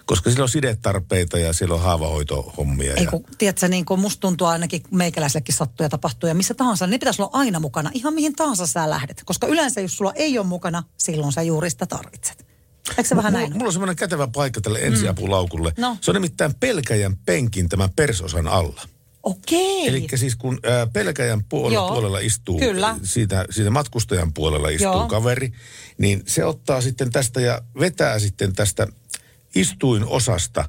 [0.09, 2.95] Koska siellä on sidetarpeita ja siellä on haavahoitohommia.
[2.95, 3.11] Ei ja...
[3.11, 6.91] kun, tiedätkö, niin kuin musta tuntuu ainakin, meikäläisellekin sattuu ja tapahtuu ja missä tahansa, niin
[6.91, 9.23] ne pitäisi olla aina mukana, ihan mihin tahansa sä lähdet.
[9.25, 12.47] Koska yleensä, jos sulla ei ole mukana, silloin sä juuri sitä tarvitset.
[12.91, 13.53] Eikö se vähän mulla, näin?
[13.53, 15.73] mulla on semmoinen kätevä paikka tälle ensiapulaukulle.
[15.79, 15.97] No.
[16.01, 18.83] Se on nimittäin pelkäjän penkin tämän persosan alla.
[19.23, 19.89] Okei.
[19.89, 20.61] Eli siis kun
[20.93, 22.97] pelkäjän puolella, Joo, puolella istuu, kyllä.
[23.03, 25.09] Siitä, siitä matkustajan puolella istuu Joo.
[25.09, 25.53] kaveri,
[25.99, 28.87] niin se ottaa sitten tästä ja vetää sitten tästä
[29.61, 30.69] istuin osasta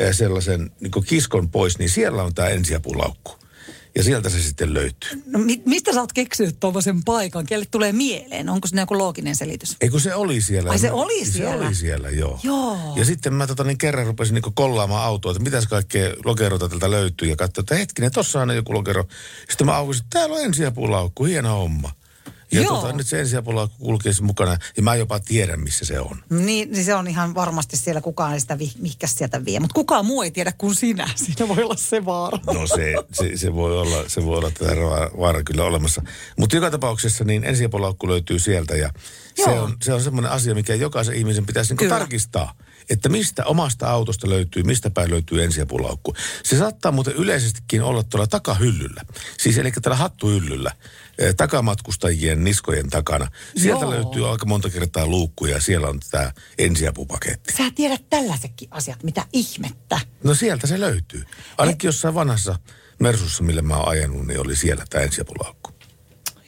[0.00, 3.32] ää, sellaisen niin kiskon pois, niin siellä on tämä ensiapulaukku.
[3.96, 5.22] Ja sieltä se sitten löytyy.
[5.26, 7.46] No, mi- mistä sä oot keksinyt tuommoisen paikan?
[7.46, 8.48] Kelle tulee mieleen?
[8.48, 9.76] Onko siinä joku looginen selitys?
[9.80, 10.70] Eikö se oli siellä?
[10.70, 11.62] Ai se oli siellä?
[11.62, 12.40] Se oli siellä, joo.
[12.42, 12.78] Joo.
[12.96, 16.90] Ja sitten mä tota, niin kerran rupesin niin kollaamaan autoa, että mitäs kaikkea lokeroita tältä
[16.90, 17.28] löytyy.
[17.28, 19.04] Ja katsoin, että hetkinen, tossahan on joku lokero.
[19.48, 21.92] Sitten mä aukasin, että täällä on ensiapulaukku, hieno homma.
[22.52, 22.74] Ja Joo.
[22.80, 24.56] tota, nyt se ensiapulaukku kulkee sen mukana.
[24.76, 26.22] Ja mä jopa tiedän, missä se on.
[26.30, 29.60] Niin, niin se on ihan varmasti siellä, kukaan ei sitä vi- mihkäs sieltä vie.
[29.60, 31.10] Mutta kukaan muu ei tiedä kuin sinä.
[31.16, 32.38] Siinä voi olla se vaara.
[32.46, 36.02] No se, se, se voi olla, se voi olla tätä va- vaara kyllä olemassa.
[36.38, 38.90] Mutta joka tapauksessa niin ensiapulaukku löytyy sieltä ja
[39.44, 42.54] se on, se on semmoinen asia, mikä jokaisen ihmisen pitäisi niinku tarkistaa.
[42.90, 46.14] Että mistä omasta autosta löytyy, mistä päin löytyy ensiapulaukku.
[46.44, 49.02] Se saattaa muuten yleisestikin olla tuolla takahyllyllä.
[49.38, 50.72] Siis eli tällä hattuhyllyllä,
[51.18, 53.30] eh, takamatkustajien niskojen takana.
[53.56, 53.90] Sieltä Joo.
[53.90, 57.52] löytyy aika monta kertaa luukkuja ja siellä on tämä ensiapupaketti.
[57.52, 60.00] Sä tiedät tällaisetkin asiat, mitä ihmettä.
[60.24, 61.24] No sieltä se löytyy.
[61.58, 62.58] Ainakin jossain vanhassa
[62.98, 65.70] Mersussa, millä mä oon ajanut, niin oli siellä tämä ensiapulaukku.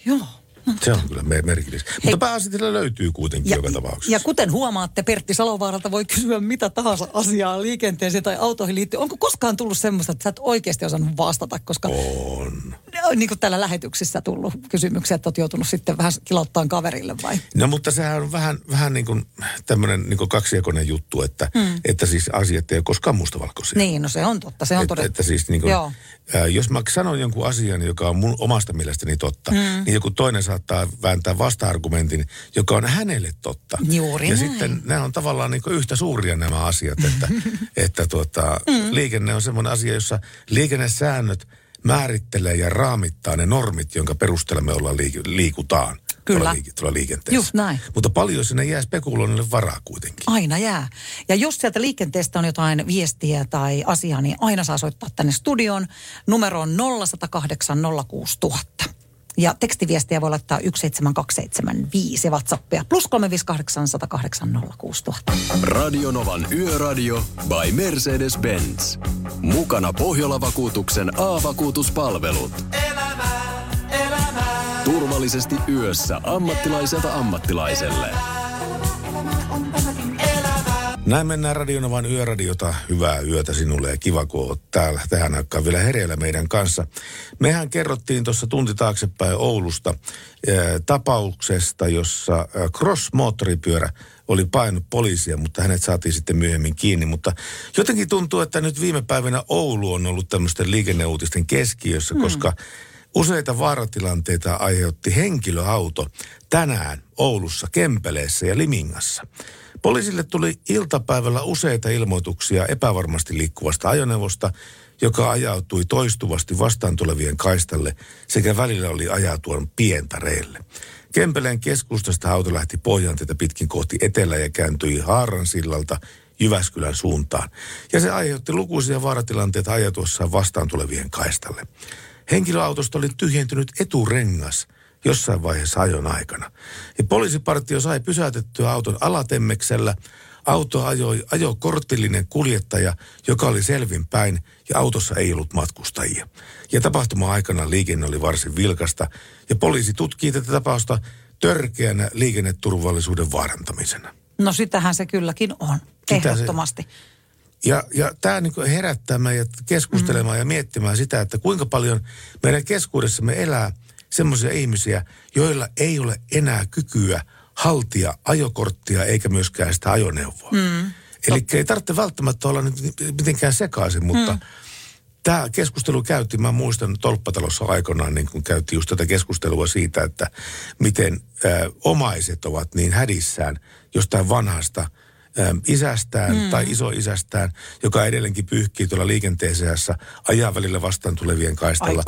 [0.04, 0.37] Joo.
[0.82, 1.90] Se on kyllä mer- merkillistä.
[2.02, 4.12] Mutta pääasiassa löytyy kuitenkin joka tapauksessa.
[4.12, 9.00] ja kuten huomaatte, Pertti Salovaaralta voi kysyä mitä tahansa asiaa liikenteeseen tai autoihin liittyen.
[9.00, 12.74] Onko koskaan tullut semmoista, että sä et oikeasti osannut vastata, koska On.
[13.16, 17.38] niin kuin täällä lähetyksissä tullut kysymyksiä, että oot joutunut sitten vähän kilauttaa kaverille vai?
[17.54, 19.26] No mutta sehän on vähän, vähän niin kuin
[19.66, 21.80] tämmöinen niin kuin kaksijakoinen juttu, että, mm.
[21.84, 23.78] että siis asiat ei ole koskaan mustavalkoisia.
[23.78, 25.06] Niin, no se on totta, se on että, todettu.
[25.06, 25.92] että siis niin kuin, Joo.
[26.34, 29.56] ää, jos mä sanon jonkun asian, joka on mun omasta mielestäni totta, mm.
[29.56, 33.78] niin joku toinen saattaa vääntää vasta-argumentin, joka on hänelle totta.
[33.90, 34.48] Juuri ja näin.
[34.48, 37.28] sitten nämä on tavallaan niin yhtä suuria nämä asiat, että,
[37.76, 38.94] että tuota, mm.
[38.94, 40.18] liikenne on semmoinen asia, jossa
[40.50, 41.48] liikennesäännöt
[41.84, 46.38] määrittelee ja raamittaa ne normit, jonka perusteella me ollaan liik- liikutaan Kyllä.
[46.38, 47.34] tuolla, liike- tuolla liikenteessä.
[47.34, 47.80] Just näin.
[47.94, 50.24] Mutta paljon sinne jää spekuloinnille varaa kuitenkin.
[50.26, 50.88] Aina jää.
[51.28, 55.86] Ja jos sieltä liikenteestä on jotain viestiä tai asiaa, niin aina saa soittaa tänne studioon.
[56.26, 57.78] Numero on 0108
[58.08, 58.98] 06000.
[59.38, 62.84] Ja tekstiviestiä voi laittaa 17275 WhatsAppia.
[62.88, 65.32] Plus 358 108 06000.
[65.62, 68.98] Radionovan Yöradio by Mercedes-Benz.
[69.42, 72.52] Mukana Pohjola-vakuutuksen A-vakuutuspalvelut.
[74.84, 78.37] Turvallisesti yössä ammattilaiselta ammattilaiselle.
[81.08, 82.74] Näin mennään Radionovan yöradiota.
[82.88, 86.86] Hyvää yötä sinulle ja kiva, kun oot täällä tähän aikaan vielä hereillä meidän kanssa.
[87.38, 90.56] Mehän kerrottiin tuossa tunti taaksepäin Oulusta äh,
[90.86, 93.88] tapauksesta, jossa äh, cross-moottoripyörä
[94.28, 97.06] oli painut poliisia, mutta hänet saatiin sitten myöhemmin kiinni.
[97.06, 97.32] Mutta
[97.76, 102.20] jotenkin tuntuu, että nyt viime päivinä Oulu on ollut tämmöisten liikenneuutisten keskiössä, mm.
[102.20, 102.52] koska
[103.14, 106.06] useita vaaratilanteita aiheutti henkilöauto
[106.50, 109.26] tänään Oulussa, Kempeleessä ja Limingassa.
[109.82, 114.52] Poliisille tuli iltapäivällä useita ilmoituksia epävarmasti liikkuvasta ajoneuvosta,
[115.00, 117.96] joka ajautui toistuvasti vastaan tulevien kaistalle
[118.28, 120.58] sekä välillä oli ajatuon pientareille.
[121.12, 126.00] Kempeleen keskustasta auto lähti Pohjanteita pitkin kohti etelä ja kääntyi Haaran sillalta
[126.40, 127.50] Jyväskylän suuntaan.
[127.92, 131.66] Ja se aiheutti lukuisia vaaratilanteita ajatuessaan vastaan tulevien kaistalle.
[132.30, 134.68] Henkilöautosta oli tyhjentynyt eturengas
[135.04, 136.50] jossain vaiheessa ajon aikana.
[136.98, 139.94] Ja poliisipartio sai pysäytettyä auton alatemmeksellä.
[140.46, 142.96] Auto ajoi, ajoi korttillinen kuljettaja,
[143.26, 144.38] joka oli selvinpäin
[144.68, 146.28] ja autossa ei ollut matkustajia.
[146.72, 149.10] Ja tapahtuma-aikana liikenne oli varsin vilkasta
[149.48, 150.98] ja poliisi tutkii tätä tapausta
[151.40, 154.14] törkeänä liikenneturvallisuuden vaarantamisena.
[154.38, 155.78] No sitähän se kylläkin on,
[156.08, 156.86] Sitä se- ehdottomasti.
[157.64, 160.38] Ja, ja tämä niin herättää meidät keskustelemaan mm.
[160.38, 162.00] ja miettimään sitä, että kuinka paljon
[162.42, 163.72] meidän keskuudessamme elää
[164.10, 165.04] semmoisia ihmisiä,
[165.34, 167.22] joilla ei ole enää kykyä
[167.54, 170.50] haltia ajokorttia eikä myöskään sitä ajoneuvoa.
[170.52, 170.92] Mm.
[171.28, 174.38] Eli ei tarvitse välttämättä olla nyt mitenkään sekaisin, mutta mm.
[175.22, 180.30] tämä keskustelu käytiin, mä muistan Tolppatalossa aikoinaan, niin kun käytiin just tätä keskustelua siitä, että
[180.78, 183.56] miten ö, omaiset ovat niin hädissään
[183.94, 184.90] jostain vanhasta
[185.66, 186.50] isästään mm.
[186.50, 189.94] tai isoisästään, joka edelleenkin pyyhkii tuolla liikenteen seassa,
[190.28, 192.02] ajaa välillä vastaan tulevien kaistalla.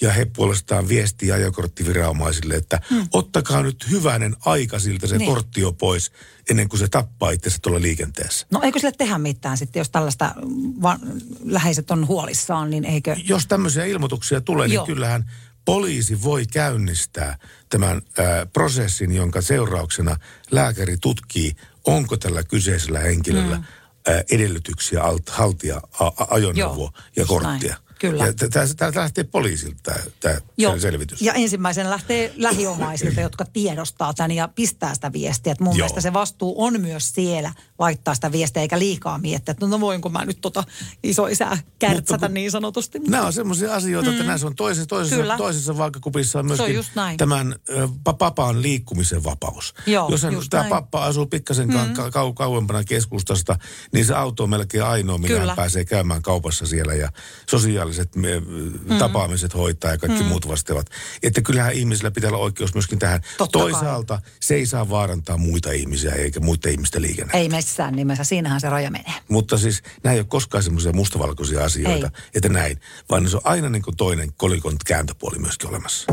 [0.00, 3.08] Ja he puolestaan viestii ajokorttiviranomaisille, että mm.
[3.12, 5.18] ottakaa nyt hyvänen aika siltä se Niin.
[5.18, 5.34] niin.
[5.34, 6.12] korttio pois,
[6.50, 8.46] ennen kuin se tappaa itsensä tuolla liikenteessä.
[8.50, 10.34] No eikö sille tehdä mitään sitten, jos tällaista
[10.82, 10.98] va-
[11.44, 13.16] läheiset on huolissaan, niin eikö...
[13.24, 14.86] Jos tämmöisiä ilmoituksia tulee, niin Joo.
[14.86, 15.30] kyllähän
[15.64, 20.16] poliisi voi käynnistää tämän ää, prosessin, jonka seurauksena
[20.50, 21.52] lääkäri tutkii,
[21.84, 23.64] onko tällä kyseisellä henkilöllä mm.
[24.30, 27.70] edellytyksiä alt, haltia a, a, ajoneuvoa Joo, ja korttia.
[27.70, 27.89] näin.
[28.00, 28.26] Kyllä.
[28.26, 28.32] Ja
[28.76, 31.22] tämä lähtee poliisilta tämä selvitys.
[31.22, 35.52] Ja ensimmäisen lähtee lähiomaisilta, jotka tiedostaa tämän ja pistää sitä viestiä.
[35.52, 35.76] Että mun Joo.
[35.76, 40.08] mielestä se vastuu on myös siellä laittaa sitä viestiä, eikä liikaa miettiä, että no voinko
[40.08, 40.64] mä nyt tota
[41.02, 42.98] isoisää kärtsätä kun- niin sanotusti.
[42.98, 45.36] Nämä on semmoisia asioita, että näissä on toisessa, toisessa, Kyllä.
[45.36, 47.16] toisessa vaakakupissa on on myöskin näin.
[47.16, 47.54] tämän
[48.08, 49.74] pa- papaan liikkumisen vapaus.
[49.86, 50.70] Joo, Jos hän, tämä näin.
[50.70, 51.94] pappa asuu pikkasen mm.
[51.94, 53.56] ka- kau- kauempana keskustasta,
[53.92, 55.46] niin se auto on melkein ainoa, millä Kyllä.
[55.46, 57.12] hän pääsee käymään kaupassa siellä ja
[57.92, 58.98] sosiaaliset me, mm.
[58.98, 60.28] tapaamiset hoitaa ja kaikki mm.
[60.28, 60.86] muut vastaavat.
[61.22, 63.20] Että kyllähän ihmisillä pitää olla oikeus myöskin tähän.
[63.38, 63.70] Totta kai.
[63.70, 67.38] Toisaalta se ei saa vaarantaa muita ihmisiä eikä muiden ihmisten liikennettä.
[67.38, 69.14] Ei missään nimessä, siinähän se raja menee.
[69.28, 72.30] Mutta siis nämä ei ole koskaan semmoisia mustavalkoisia asioita, Ei.
[72.34, 72.80] että näin,
[73.10, 76.12] vaan se on aina niin kuin toinen kolikon kääntöpuoli myöskin olemassa.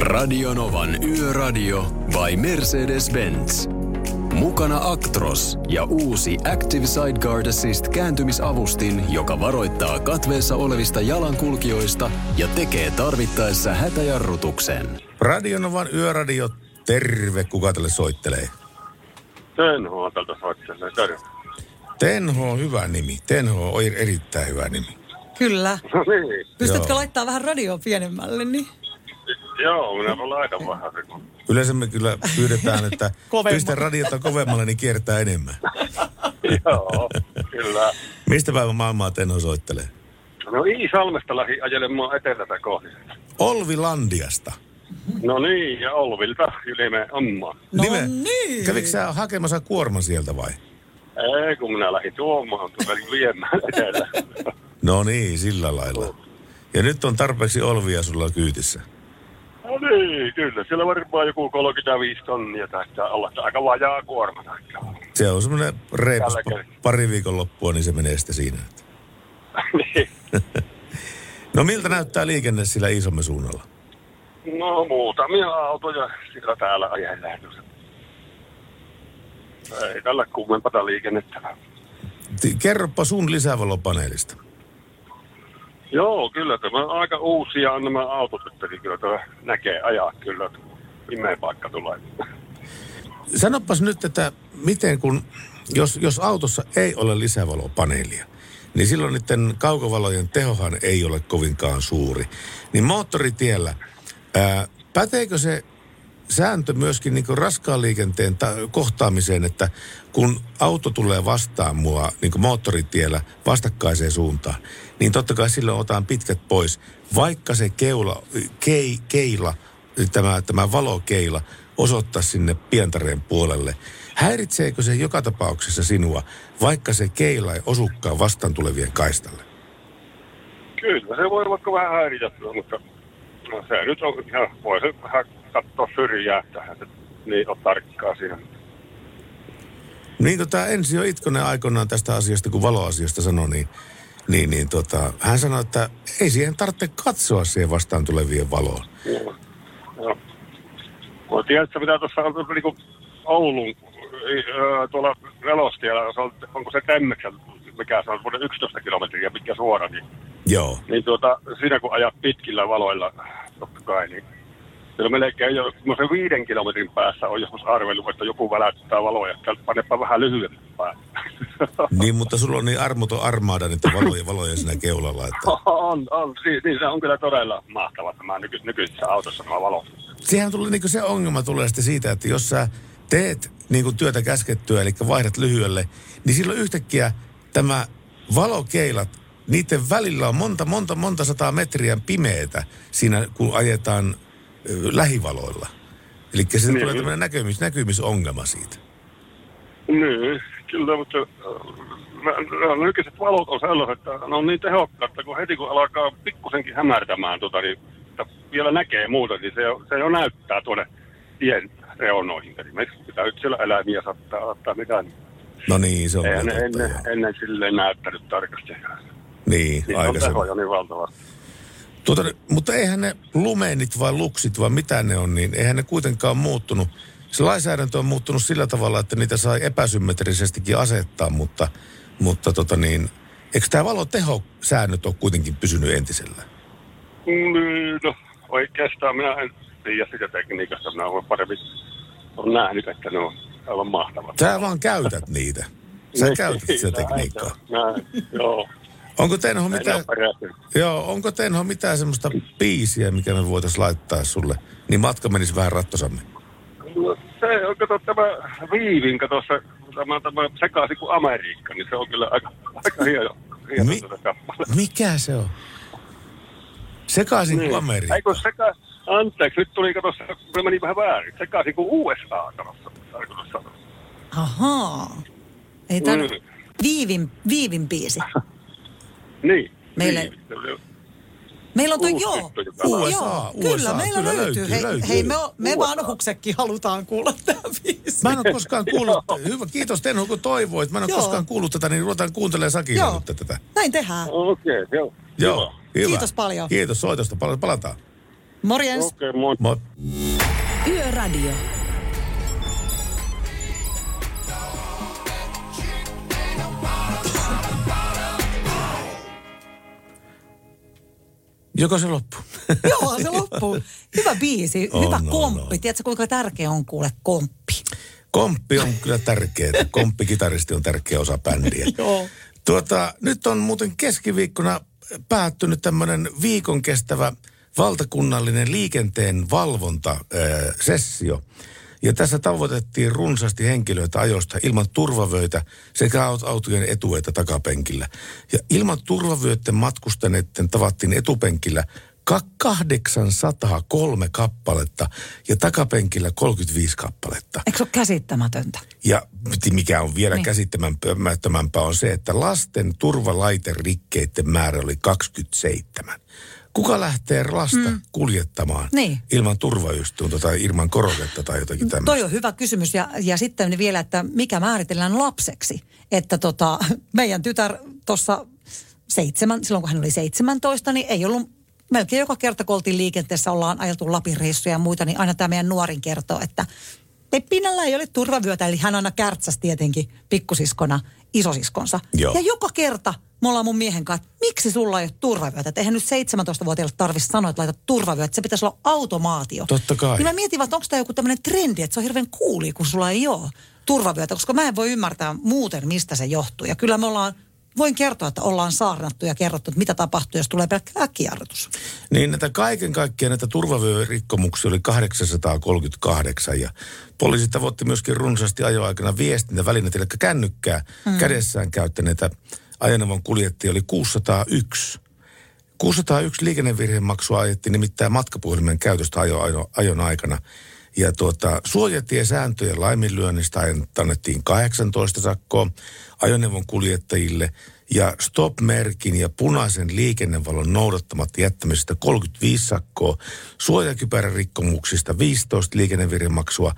[0.00, 3.75] Radionovan Yöradio by Mercedes-Benz.
[4.36, 12.90] Mukana Actros ja uusi Active Sideguard Assist kääntymisavustin, joka varoittaa katveessa olevista jalankulkijoista ja tekee
[12.90, 14.86] tarvittaessa hätäjarrutuksen.
[15.20, 16.48] Radionovan yöradio,
[16.86, 18.48] terve, kuka tälle soittelee?
[19.56, 20.90] Tenho tältä soittelee.
[20.90, 21.16] Terve.
[21.98, 23.18] Tenho on hyvä nimi.
[23.26, 24.98] Tenho on erittäin hyvä nimi.
[25.38, 25.78] Kyllä.
[25.94, 26.46] No niin.
[26.58, 26.96] Pystytkö Joo.
[26.98, 28.66] laittaa vähän radioa pienemmälle, niin?
[29.62, 31.22] Joo, minä laitan vähän sen.
[31.48, 33.10] Yleensä me kyllä pyydetään, että
[33.50, 35.54] pistä radiota kovemmalle, niin kiertää enemmän.
[36.64, 37.08] Joo,
[37.50, 37.92] kyllä.
[38.26, 39.88] Mistä päivän maailmaa Tenho soittelee?
[40.52, 42.88] No Iisalmesta lähi ajelemaan etelätä kohti.
[43.38, 44.52] Olvilandiasta.
[45.22, 47.56] No niin, ja Olvilta Ylime Amma.
[47.72, 48.66] No Nime- niin.
[48.66, 50.50] Kävikö sä hakemassa kuorman sieltä vai?
[51.48, 54.08] Ei, kun minä lähdin tuomaan, tulin viemään etelä.
[54.82, 56.14] No niin, sillä lailla.
[56.74, 58.80] Ja nyt on tarpeeksi olvia sulla kyytissä.
[59.66, 60.64] No niin, kyllä.
[60.68, 64.94] Siellä varmaan joku 35 tonnia taitaa olla aika vajaa kuorma taitaa.
[65.14, 66.34] Se on semmoinen reipas
[66.82, 68.58] pari viikon loppua, niin se menee sitten siinä.
[69.94, 70.08] niin.
[71.56, 73.62] No miltä näyttää liikenne sillä Iisomme suunnalla?
[74.58, 77.38] No muutamia autoja siellä täällä ajellaan.
[79.94, 81.40] Ei tällä kummempata liikennettä.
[82.62, 84.45] Kerropa sun lisävalopaneelista.
[85.96, 90.50] Joo, kyllä tämä on aika uusia on nämä autot, että kyllä tämä näkee ajaa kyllä,
[91.06, 91.98] pimeä paikka tulee.
[93.36, 94.32] Sanopas nyt, että
[94.64, 95.22] miten kun,
[95.74, 98.26] jos, jos autossa ei ole lisävalopaneelia,
[98.74, 102.24] niin silloin niiden kaukovalojen tehohan ei ole kovinkaan suuri.
[102.72, 103.74] Niin moottoritiellä,
[104.34, 105.64] ää, päteekö se
[106.28, 109.68] sääntö myöskin niin raskaan liikenteen ta- kohtaamiseen, että
[110.16, 114.54] kun auto tulee vastaan mua niin moottoritiellä vastakkaiseen suuntaan,
[115.00, 116.80] niin totta kai silloin otan pitkät pois,
[117.14, 118.22] vaikka se keula,
[118.64, 119.54] kei, keila,
[120.12, 121.40] tämä, tämä valokeila
[121.78, 123.74] osoittaa sinne pientareen puolelle.
[124.14, 126.22] Häiritseekö se joka tapauksessa sinua,
[126.60, 129.42] vaikka se keila ei osukaan vastaan tulevien kaistalle?
[130.80, 132.80] Kyllä, se voi vaikka vähän häiritä, mutta
[133.48, 136.76] no, se nyt on ihan, voi se vähän katsoa syrjää tähän,
[137.26, 138.55] niin on tarkkaa siinä.
[140.18, 143.68] Niin tämä Ensio Itkonen aikoinaan tästä asiasta, kun valoasiasta sanoi, niin,
[144.28, 145.90] niin, niin tota, hän sanoi, että
[146.20, 148.84] ei siihen tarvitse katsoa siihen vastaan tulevien valoon.
[149.04, 149.34] Joo.
[149.96, 150.18] Joo.
[151.30, 152.76] Mä tiedätkö, mitä tuossa on niin kuin
[153.24, 153.76] Oulun
[154.90, 157.32] tuolla Velostiellä, se on, onko se Temmeksän,
[157.78, 160.04] mikä se on, semmoinen 11 kilometriä pitkä suora, niin,
[160.46, 160.78] Joo.
[160.88, 163.12] niin tuota, siinä kun ajat pitkillä valoilla,
[163.58, 164.24] totta kai, niin
[164.96, 169.50] Kyllä melkein jo semmoisen viiden kilometrin päässä on joskus arvellut, että joku väläyttää valoja, että
[169.66, 171.00] panepa vähän lyhyemmin päälle.
[172.00, 175.50] Niin, mutta sulla on niin armoton armaada niitä valoja, valoja siinä keulalla, että...
[175.90, 176.34] on, on.
[176.44, 179.86] Niin, niin se on kyllä todella mahtava tämä nyky, nykyisessä autossa nämä valot.
[180.20, 182.68] Siihen tulee niin se ongelma tulee sitten siitä, että jos sä
[183.10, 185.88] teet niin kuin työtä käskettyä, eli vaihdat lyhyelle,
[186.24, 187.12] niin silloin yhtäkkiä
[187.52, 187.86] tämä
[188.34, 189.08] valokeilat,
[189.48, 194.16] niiden välillä on monta, monta, monta sataa metriä pimeätä siinä, kun ajetaan
[194.92, 195.66] lähivaloilla.
[196.34, 196.80] Eli siitä Niin.
[196.80, 198.76] tulee tämmöinen näkymis, näkymisongelma siitä.
[199.88, 200.40] Niin,
[200.70, 205.36] kyllä, mutta äh, nämä nykyiset valot on sellaiset, että ne on niin tehokkaat, että kun
[205.36, 207.78] heti kun alkaa pikkusenkin hämärtämään, tota, niin,
[208.10, 210.86] että vielä näkee muuta, niin se se jo näyttää tuonne
[211.38, 212.54] tien reunoihin.
[212.60, 215.14] Esimerkiksi pitää nyt siellä eläimiä saattaa ottaa mitä, niin
[215.70, 218.72] No niin, se on eihän ne ennen, ennen silleen näyttänyt tarkasti.
[219.46, 220.34] Niin, Niin on aikaisemmin.
[220.34, 221.35] tehoja niin valtavasti.
[222.06, 226.36] Tuota, mutta eihän ne lumeenit vai luksit vai mitä ne on, niin eihän ne kuitenkaan
[226.36, 226.88] muuttunut.
[227.30, 231.68] Se lainsäädäntö on muuttunut sillä tavalla, että niitä sai epäsymmetrisestikin asettaa, mutta,
[232.20, 233.10] mutta tota niin,
[233.54, 236.42] eikö tämä valotehosäännöt ole kuitenkin pysynyt entisellä?
[238.04, 238.14] No
[238.48, 239.50] oikeastaan minä en
[239.84, 240.90] tiedä sitä tekniikasta.
[240.90, 241.58] Minä olen paremmin
[242.36, 243.34] on nähnyt, että ne on
[243.66, 244.38] aivan mahtavat.
[244.38, 245.64] Sä vaan käytät niitä.
[246.14, 247.56] Sä Niin, käytät sitä tekniikkaa.
[247.70, 248.68] Näin, joo.
[249.18, 250.04] Onko Tenho En mitään,
[250.74, 254.54] joo, onko Tenho mitään semmoista biisiä, mikä me voitaisiin laittaa sulle?
[254.88, 256.22] Niin matka menisi vähän rattosammin.
[256.96, 258.22] No, se on, kato tämä
[258.72, 259.60] Viivin, kato se,
[259.94, 263.36] tämä, tämä sekaisin kuin Amerikka, niin se on kyllä aika, aika hieno,
[263.70, 264.74] hieno Mi- kappale.
[264.76, 265.48] Mikä se on?
[267.06, 267.78] Sekaisin kuin Niin.
[267.78, 268.14] Amerikka.
[268.14, 268.72] Eikö seka...
[269.06, 270.24] Anteeksi, nyt tuli, kato, se
[270.62, 271.34] meni vähän väärin.
[271.38, 272.74] Sekaisin kuin USA, kato,
[273.12, 273.72] tarkoitus sanoa.
[274.36, 275.22] Ahaa.
[275.90, 276.20] Ei tämän...
[276.20, 276.28] Mm.
[276.82, 278.20] Viivin, Viivin biisi.
[279.46, 279.70] Niin.
[279.96, 280.80] Meille- oli-
[281.74, 282.52] Meillä on toi, Uusi joo.
[282.84, 284.44] USA, joo, USA, kyllä, meillä kyllä löytyy.
[284.62, 285.08] löytyy, hei, löytyy.
[285.08, 288.22] hei, me, o- me vanhuksetkin halutaan kuulla tämä biisi.
[288.22, 290.90] Mä en ole koskaan kuullut, hyvä, kiitos Tenho kun toivoit.
[290.90, 291.18] Mä en ole Joo.
[291.20, 293.14] koskaan kuullut tätä, niin ruvetaan kuuntelemaan Sakin Joo.
[293.14, 293.58] nyt tätä.
[293.74, 294.28] Näin tehdään.
[294.30, 295.12] Okei, okay, joo.
[295.38, 296.06] Joo, hyvä.
[296.06, 296.68] Kiitos paljon.
[296.68, 297.96] Kiitos soitosta, Pal- palataan.
[298.62, 299.04] Morjens.
[299.04, 299.56] Okei, okay, moi.
[299.58, 299.76] Moi.
[300.88, 301.50] Yöradio.
[311.78, 312.36] Joko se loppu?
[312.90, 313.78] Joo, se loppuu.
[314.16, 315.74] Hyvä biisi, On, hyvä on, komppi.
[315.74, 315.80] on.
[315.80, 317.82] Tiedätkö, kuinka tärkeä on kuule komppi?
[318.30, 319.72] Komppi on kyllä tärkeä.
[319.90, 321.86] Komppi kitaristi on tärkeä osa bändiä.
[321.98, 322.28] Joo.
[322.64, 324.80] Tuota, nyt on muuten keskiviikkona
[325.28, 327.32] päättynyt tämmöinen viikon kestävä
[327.78, 331.42] valtakunnallinen liikenteen valvontasessio.
[332.02, 335.64] Ja tässä tavoitettiin runsaasti henkilöitä ajosta ilman turvavöitä
[335.94, 338.08] sekä aut- autojen etu- että takapenkillä.
[338.52, 341.84] Ja ilman turvavyöiden matkustaneiden tavattiin etupenkillä
[342.24, 345.08] ka- 803 kappaletta
[345.48, 347.60] ja takapenkillä 35 kappaletta.
[347.66, 348.78] Eikö se ole käsittämätöntä?
[349.04, 349.26] Ja
[349.72, 350.44] mikä on vielä Niin.
[350.44, 356.20] käsittämättömämpää on se, että lasten turvalaiteriikkeiden määrä oli 27.
[356.76, 358.00] Kuka lähtee lasta mm.
[358.12, 359.18] kuljettamaan Niin.
[359.32, 362.12] ilman turvaystuunta tai ilman koroketta tai jotakin tämmöistä?
[362.12, 365.80] Toi on hyvä kysymys ja, ja sitten vielä, että mikä määritellään lapseksi.
[366.12, 366.78] Että tota,
[367.12, 367.76] meidän tytär
[368.06, 368.46] tuossa
[369.08, 371.50] seitsemän, silloin kun hän oli 17, niin ei ollut
[371.90, 375.48] melkein joka kerta, kun oltiin liikenteessä, ollaan ajeltu Lapin reissuja ja muita, niin aina tämä
[375.48, 376.66] meidän nuorin kertoo, että
[377.50, 381.00] Pinnalla ei ole turvavyötä, eli hän aina kärtsäsi tietenkin pikkusiskona
[381.34, 382.00] isosiskonsa.
[382.14, 382.34] Joo.
[382.34, 385.68] Ja joka kerta me ollaan mun miehen kanssa, että miksi sulla ei ole turvavyötä?
[385.68, 388.34] Et eihän nyt 17-vuotiaalle tarvitsisi sanoa, että laita turvavyötä.
[388.34, 389.64] Se pitäisi olla automaatio.
[389.68, 390.16] Totta kai.
[390.16, 392.86] Niin mä mietin, että onko tämä joku tämmöinen trendi, että se on hirveän kuuli, kun
[392.86, 393.50] sulla ei ole
[393.86, 394.34] turvavyötä.
[394.34, 396.66] Koska mä en voi ymmärtää muuten, mistä se johtuu.
[396.66, 397.34] Ja kyllä me ollaan,
[397.78, 401.70] voin kertoa, että ollaan saarnattu ja kerrottu, että mitä tapahtuu, jos tulee pelkkä äkkijarrutus.
[402.10, 406.70] Niin näitä kaiken kaikkiaan näitä turvavyörikkomuksia oli 838 ja
[407.18, 411.18] poliisi tavoitti myöskin runsaasti ajoaikana viestintävälineitä, eli kännykkää mm.
[411.18, 412.30] kädessään käyttäneitä
[412.80, 415.00] ajoneuvon kuljettajia oli 601.
[415.78, 420.38] 601 liikennevirhemaksua ajettiin nimittäin matkapuhelimen käytöstä ajo, ajo, ajon aikana.
[420.96, 423.60] Ja tuota, suojatiesääntöjen laiminlyönnistä
[423.98, 425.70] annettiin 18 sakkoa
[426.22, 427.50] ajoneuvon kuljettajille
[427.94, 433.18] ja stop-merkin ja punaisen liikennevalon noudattamatta jättämisestä 35 sakkoa,
[433.58, 436.74] suojakypärän rikkomuksista 15 liikennevirhemaksua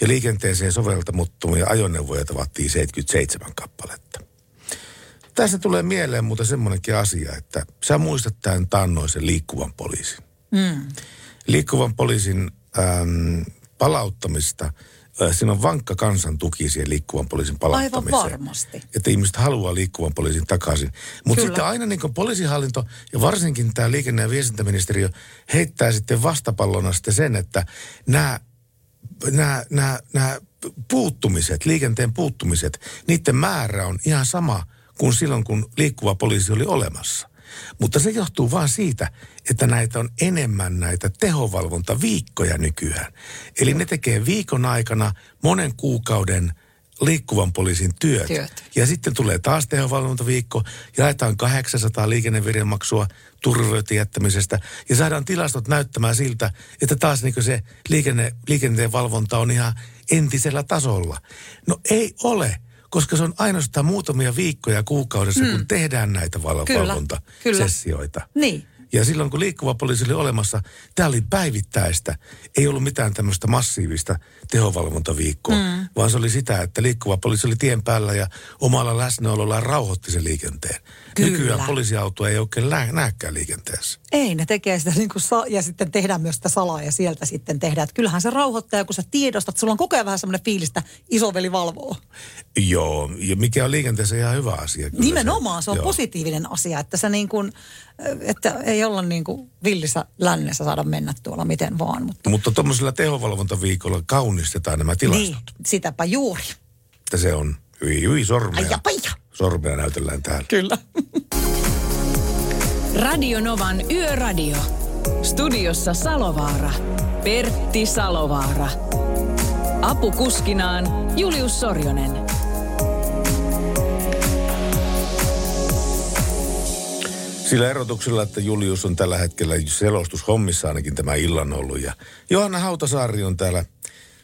[0.00, 4.20] ja liikenteeseen soveltamattomia ajoneuvoja tavattiin 77 kappaletta.
[5.34, 10.24] Tässä tulee mieleen muuten semmoinenkin asia, että sä muistat tämän taannoisen liikkuvan poliisin.
[10.50, 10.88] Mm.
[11.46, 13.44] Liikkuvan poliisin äm,
[13.82, 14.72] palauttamista,
[15.32, 18.30] siinä on vankka kansan tuki siihen liikkuvan poliisin Aivan palauttamiseen.
[18.30, 18.82] varmasti.
[18.96, 20.92] Että ihmiset haluaa liikkuvan poliisin takaisin.
[21.24, 25.08] Mutta sitten aina niin kuin poliisihallinto ja varsinkin tämä liikenne- ja viestintäministeriö
[25.52, 27.66] heittää sitten vastapallona sitten sen, että
[28.06, 28.40] nämä
[29.30, 30.38] nämä, nämä, nämä
[30.90, 34.66] puuttumiset, liikenteen puuttumiset, niiden määrä on ihan sama
[34.98, 37.28] kuin silloin, kun liikkuva poliisi oli olemassa.
[37.80, 39.10] Mutta se johtuu vaan siitä,
[39.50, 43.12] että näitä on enemmän näitä tehovalvontaviikkoja nykyään.
[43.60, 45.12] Eli ne tekee viikon aikana
[45.42, 46.52] monen kuukauden
[47.00, 48.26] liikkuvan poliisin työt.
[48.26, 48.64] Työt.
[48.76, 50.62] Ja sitten tulee taas tehovalvontaviikko,
[50.96, 53.06] jaetaan 800 liikennevirhemaksua
[53.42, 56.52] turvavöiden jättämisestä ja saadaan tilastot näyttämään siltä,
[56.82, 59.74] että taas niin se liikenne, liikenteen valvonta on ihan
[60.10, 61.18] entisellä tasolla.
[61.66, 62.56] No ei ole,
[62.92, 65.50] koska se on ainoastaan muutamia viikkoja kuukaudessa, mm.
[65.50, 68.20] kun tehdään näitä val- Kyllä, valvontasessioita.
[68.34, 68.66] Niin.
[68.92, 70.62] Ja silloin kun liikkuva poliisi oli olemassa,
[70.94, 72.16] tämä oli päivittäistä.
[72.56, 74.18] Ei ollut mitään tämmöistä massiivista
[74.50, 75.88] tehovalvontaviikkoa, mm.
[75.96, 78.26] vaan se oli sitä, että liikkuva poliisi oli tien päällä ja
[78.60, 80.80] omalla läsnäolollaan rauhoitti sen liikenteen.
[81.16, 81.30] Kyllä.
[81.30, 84.00] Nykyään poliisiautoa ei oikein lää, näkään liikenteessä.
[84.12, 87.26] Ei, ne tekee sitä niin kuin sa- ja sitten tehdään myös sitä salaa ja sieltä
[87.26, 87.84] sitten tehdään.
[87.84, 90.82] Että kyllähän se rauhoittaa, kun sä tiedostat, sulla on koko ajan vähän semmoinen fiilis, että
[91.10, 91.96] isoveli valvoo.
[92.56, 94.90] Joo, ja mikä on liikenteessä ihan hyvä asia.
[94.90, 95.84] Kyllä Nimenomaan se on joo.
[95.84, 97.52] positiivinen asia, että sä niin kuin,
[98.20, 102.02] että ei olla niin kuin villissä lännessä saada mennä tuolla miten vaan.
[102.06, 105.26] Mutta Mutta tuommoisella tehovalvontaviikolla kaunistetaan nämä tilastot.
[105.28, 105.36] niin,
[105.66, 106.42] sitäpä juuri.
[107.00, 108.64] Että se on hyvin, hyvin sormea.
[108.64, 109.10] Ai ja paija.
[109.42, 110.44] Sormea näytellään täällä.
[110.48, 110.78] Kyllä.
[113.00, 114.56] Radio Novan Yöradio.
[115.22, 116.70] Studiossa Salovaara.
[117.24, 118.68] Pertti Salovaara.
[119.80, 120.84] Apukuskinaan
[121.18, 122.10] Julius Sorjonen.
[127.44, 131.80] Sillä erotuksella, että Julius on tällä hetkellä selostushommissa ainakin tämä illan ollut.
[131.80, 131.92] Ja
[132.30, 133.64] Johanna Hautasaari on täällä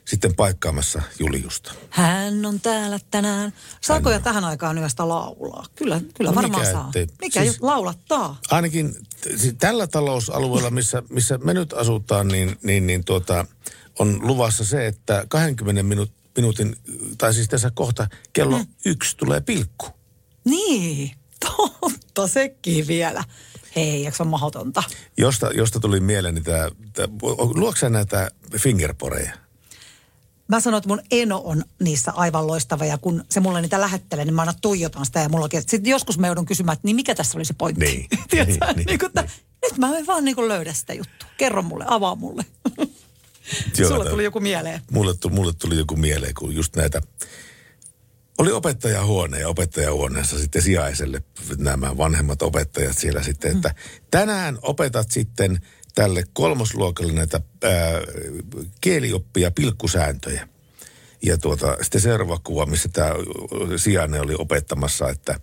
[0.08, 1.72] sitten paikkaamassa Juliusta.
[1.90, 3.52] Hän on täällä tänään.
[3.80, 5.64] Saako jo tähän aikaan yöstä laulaa?
[5.74, 6.84] Kyllä, kyllä No varmaan mikä saa.
[6.86, 7.06] ettei.
[7.20, 8.38] Mikä Siis- laulattaa?
[8.50, 8.96] Ainakin
[9.36, 13.46] siis tällä talousalueella, missä, missä me nyt asutaan, niin, niin, niin tuota,
[13.98, 16.76] on luvassa se, että 20 minuut, minuutin,
[17.18, 18.66] tai siis tässä kohta kello mm.
[18.84, 19.86] yksi tulee pilkku.
[20.44, 21.10] Niin,
[21.80, 23.24] totta sekin vielä.
[23.76, 24.82] Hei, eikö se ole mahdotonta?
[25.16, 26.68] Josta, josta tuli mieleeni tämä,
[27.54, 29.47] luokse näitä fingerporeja?
[30.48, 34.24] Mä sanoin, että mun eno on niissä aivan loistava ja kun se mulle niitä lähettelee,
[34.24, 37.14] niin mä aina tuijotan sitä ja mulla Sitten joskus me joudun kysymään, että niin mikä
[37.14, 37.84] tässä oli se pointti?
[37.84, 38.66] Niin, Tiedätkö?
[38.66, 39.24] niin, niin, niin, että
[39.62, 41.28] Nyt mä en vaan niin löydä sitä juttua.
[41.36, 42.44] Kerro mulle, avaa mulle.
[43.78, 44.80] Joo, Sulla tuli joku mieleen.
[44.90, 47.02] Mulle, tu- mulle tuli joku mieleen, kun just näitä...
[48.38, 51.22] Oli opettajahuone ja opettajahuoneessa sitten sijaiselle
[51.56, 53.74] nämä vanhemmat opettajat siellä sitten, että
[54.10, 55.60] tänään opetat sitten
[55.98, 57.72] tälle kolmosluokalle näitä ää,
[58.80, 60.48] kielioppia pilkkusääntöjä.
[61.22, 63.10] Ja tuota, sitten seuraava kuva, missä tämä
[63.76, 65.40] sijainen oli opettamassa, että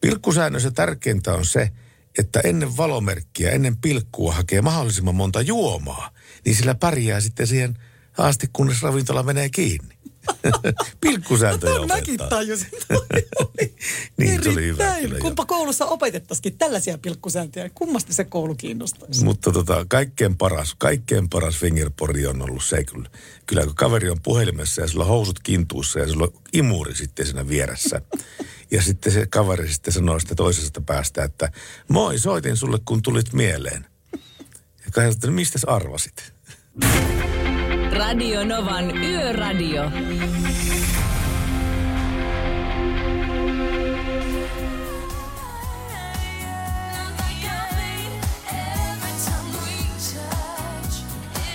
[0.00, 1.70] pilkkusäännössä tärkeintä on se,
[2.18, 6.10] että ennen valomerkkiä, ennen pilkkua hakee mahdollisimman monta juomaa,
[6.44, 7.78] niin sillä pärjää sitten siihen
[8.18, 9.94] asti, kunnes ravintola menee kiinni.
[11.00, 12.68] Pilkkusääntöjä Ton mäkin tajusin.
[14.16, 15.18] Niin, se oli hyvä kyllä.
[15.18, 17.70] Kumpa koulussa opetettaisikin tällaisia pilkkusääntöjä.
[17.74, 19.24] Kummasti se koulu kiinnostaisi?
[19.24, 23.10] Mutta tota, kaikkein paras, kaikkein paras fingerpori on ollut se kyllä.
[23.46, 27.26] Kyllä kun kaveri on puhelimessa ja sulla on housut kintuussa ja sulla on imuri sitten
[27.26, 28.02] siinä vieressä.
[28.70, 31.52] Ja sitten se kaveri sitten sanoo sitä toisesta päästä, että
[31.88, 33.86] moi, soitin sulle kun tulit mieleen.
[34.84, 36.32] Ja kai että no, mistä arvasit?
[37.92, 39.82] Radio Novan Yöradio.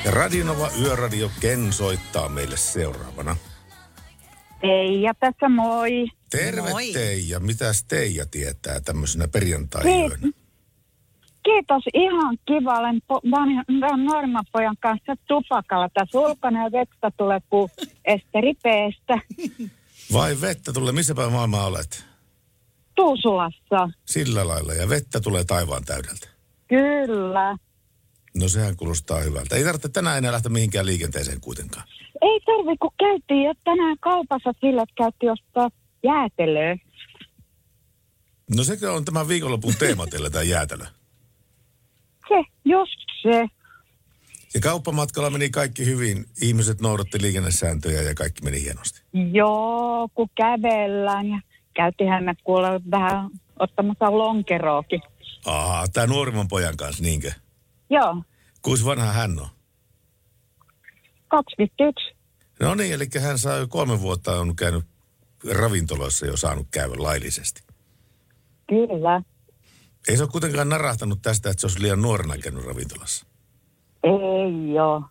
[0.05, 3.35] Ja Radionova Yöradio Ken soittaa meille seuraavana.
[4.61, 6.07] Teija tässä moi.
[6.30, 6.93] Terve Moi.
[6.93, 7.39] Teija.
[7.39, 10.46] Mitäs Teija tietää tämmöisenä perjantai-yönä?
[11.47, 12.79] Kiitos, ihan kiva.
[12.79, 13.21] Olen po-
[14.51, 15.89] pojan kanssa tupakalla.
[15.93, 17.71] Tässä ulkona ja vettä tulee kuin
[18.05, 19.19] Esteri Peestä.
[20.13, 22.05] Vai vettä tulee, missä päin maailmaa olet?
[22.95, 23.89] Tuusulassa.
[24.05, 24.73] Sillä lailla.
[24.73, 26.27] Ja vettä tulee taivaan täydeltä.
[26.67, 27.57] Kyllä.
[28.35, 29.55] No sehän kuulostaa hyvältä.
[29.55, 31.87] Ei tarvitse tänään enää lähteä mihinkään liikenteeseen kuitenkaan.
[32.21, 35.69] Ei tarvi, kun käytiin jo tänään kaupassa sillä, että käytiin ostaa
[36.03, 36.77] jäätelöä.
[38.55, 40.85] No sekö on tämä viikonlopun teema teillä, tämä jäätelö?
[42.27, 43.47] Se, just se.
[44.53, 46.25] Ja kauppamatkalla meni kaikki hyvin.
[46.41, 49.01] Ihmiset noudatti liikennesääntöjä ja kaikki meni hienosti.
[49.31, 51.39] Joo, kun kävellään ja
[51.73, 53.29] käytiinhän me kuulla vähän
[53.59, 55.01] ottamassa lonkeroakin.
[55.45, 57.31] Aa, tämä nuorimman pojan kanssa, niinkö?
[57.89, 58.23] Joo,
[58.61, 59.47] Kuinka vanha hän on?
[61.27, 62.15] 21.
[62.59, 64.85] No niin, eli hän saa jo kolme vuotta on käynyt
[65.51, 67.61] ravintoloissa jo saanut käydä laillisesti.
[68.69, 69.21] Kyllä.
[70.07, 73.25] Ei se ole kuitenkaan narahtanut tästä, että se olisi liian nuorena käynyt ravintolassa.
[74.03, 75.03] Ei joo.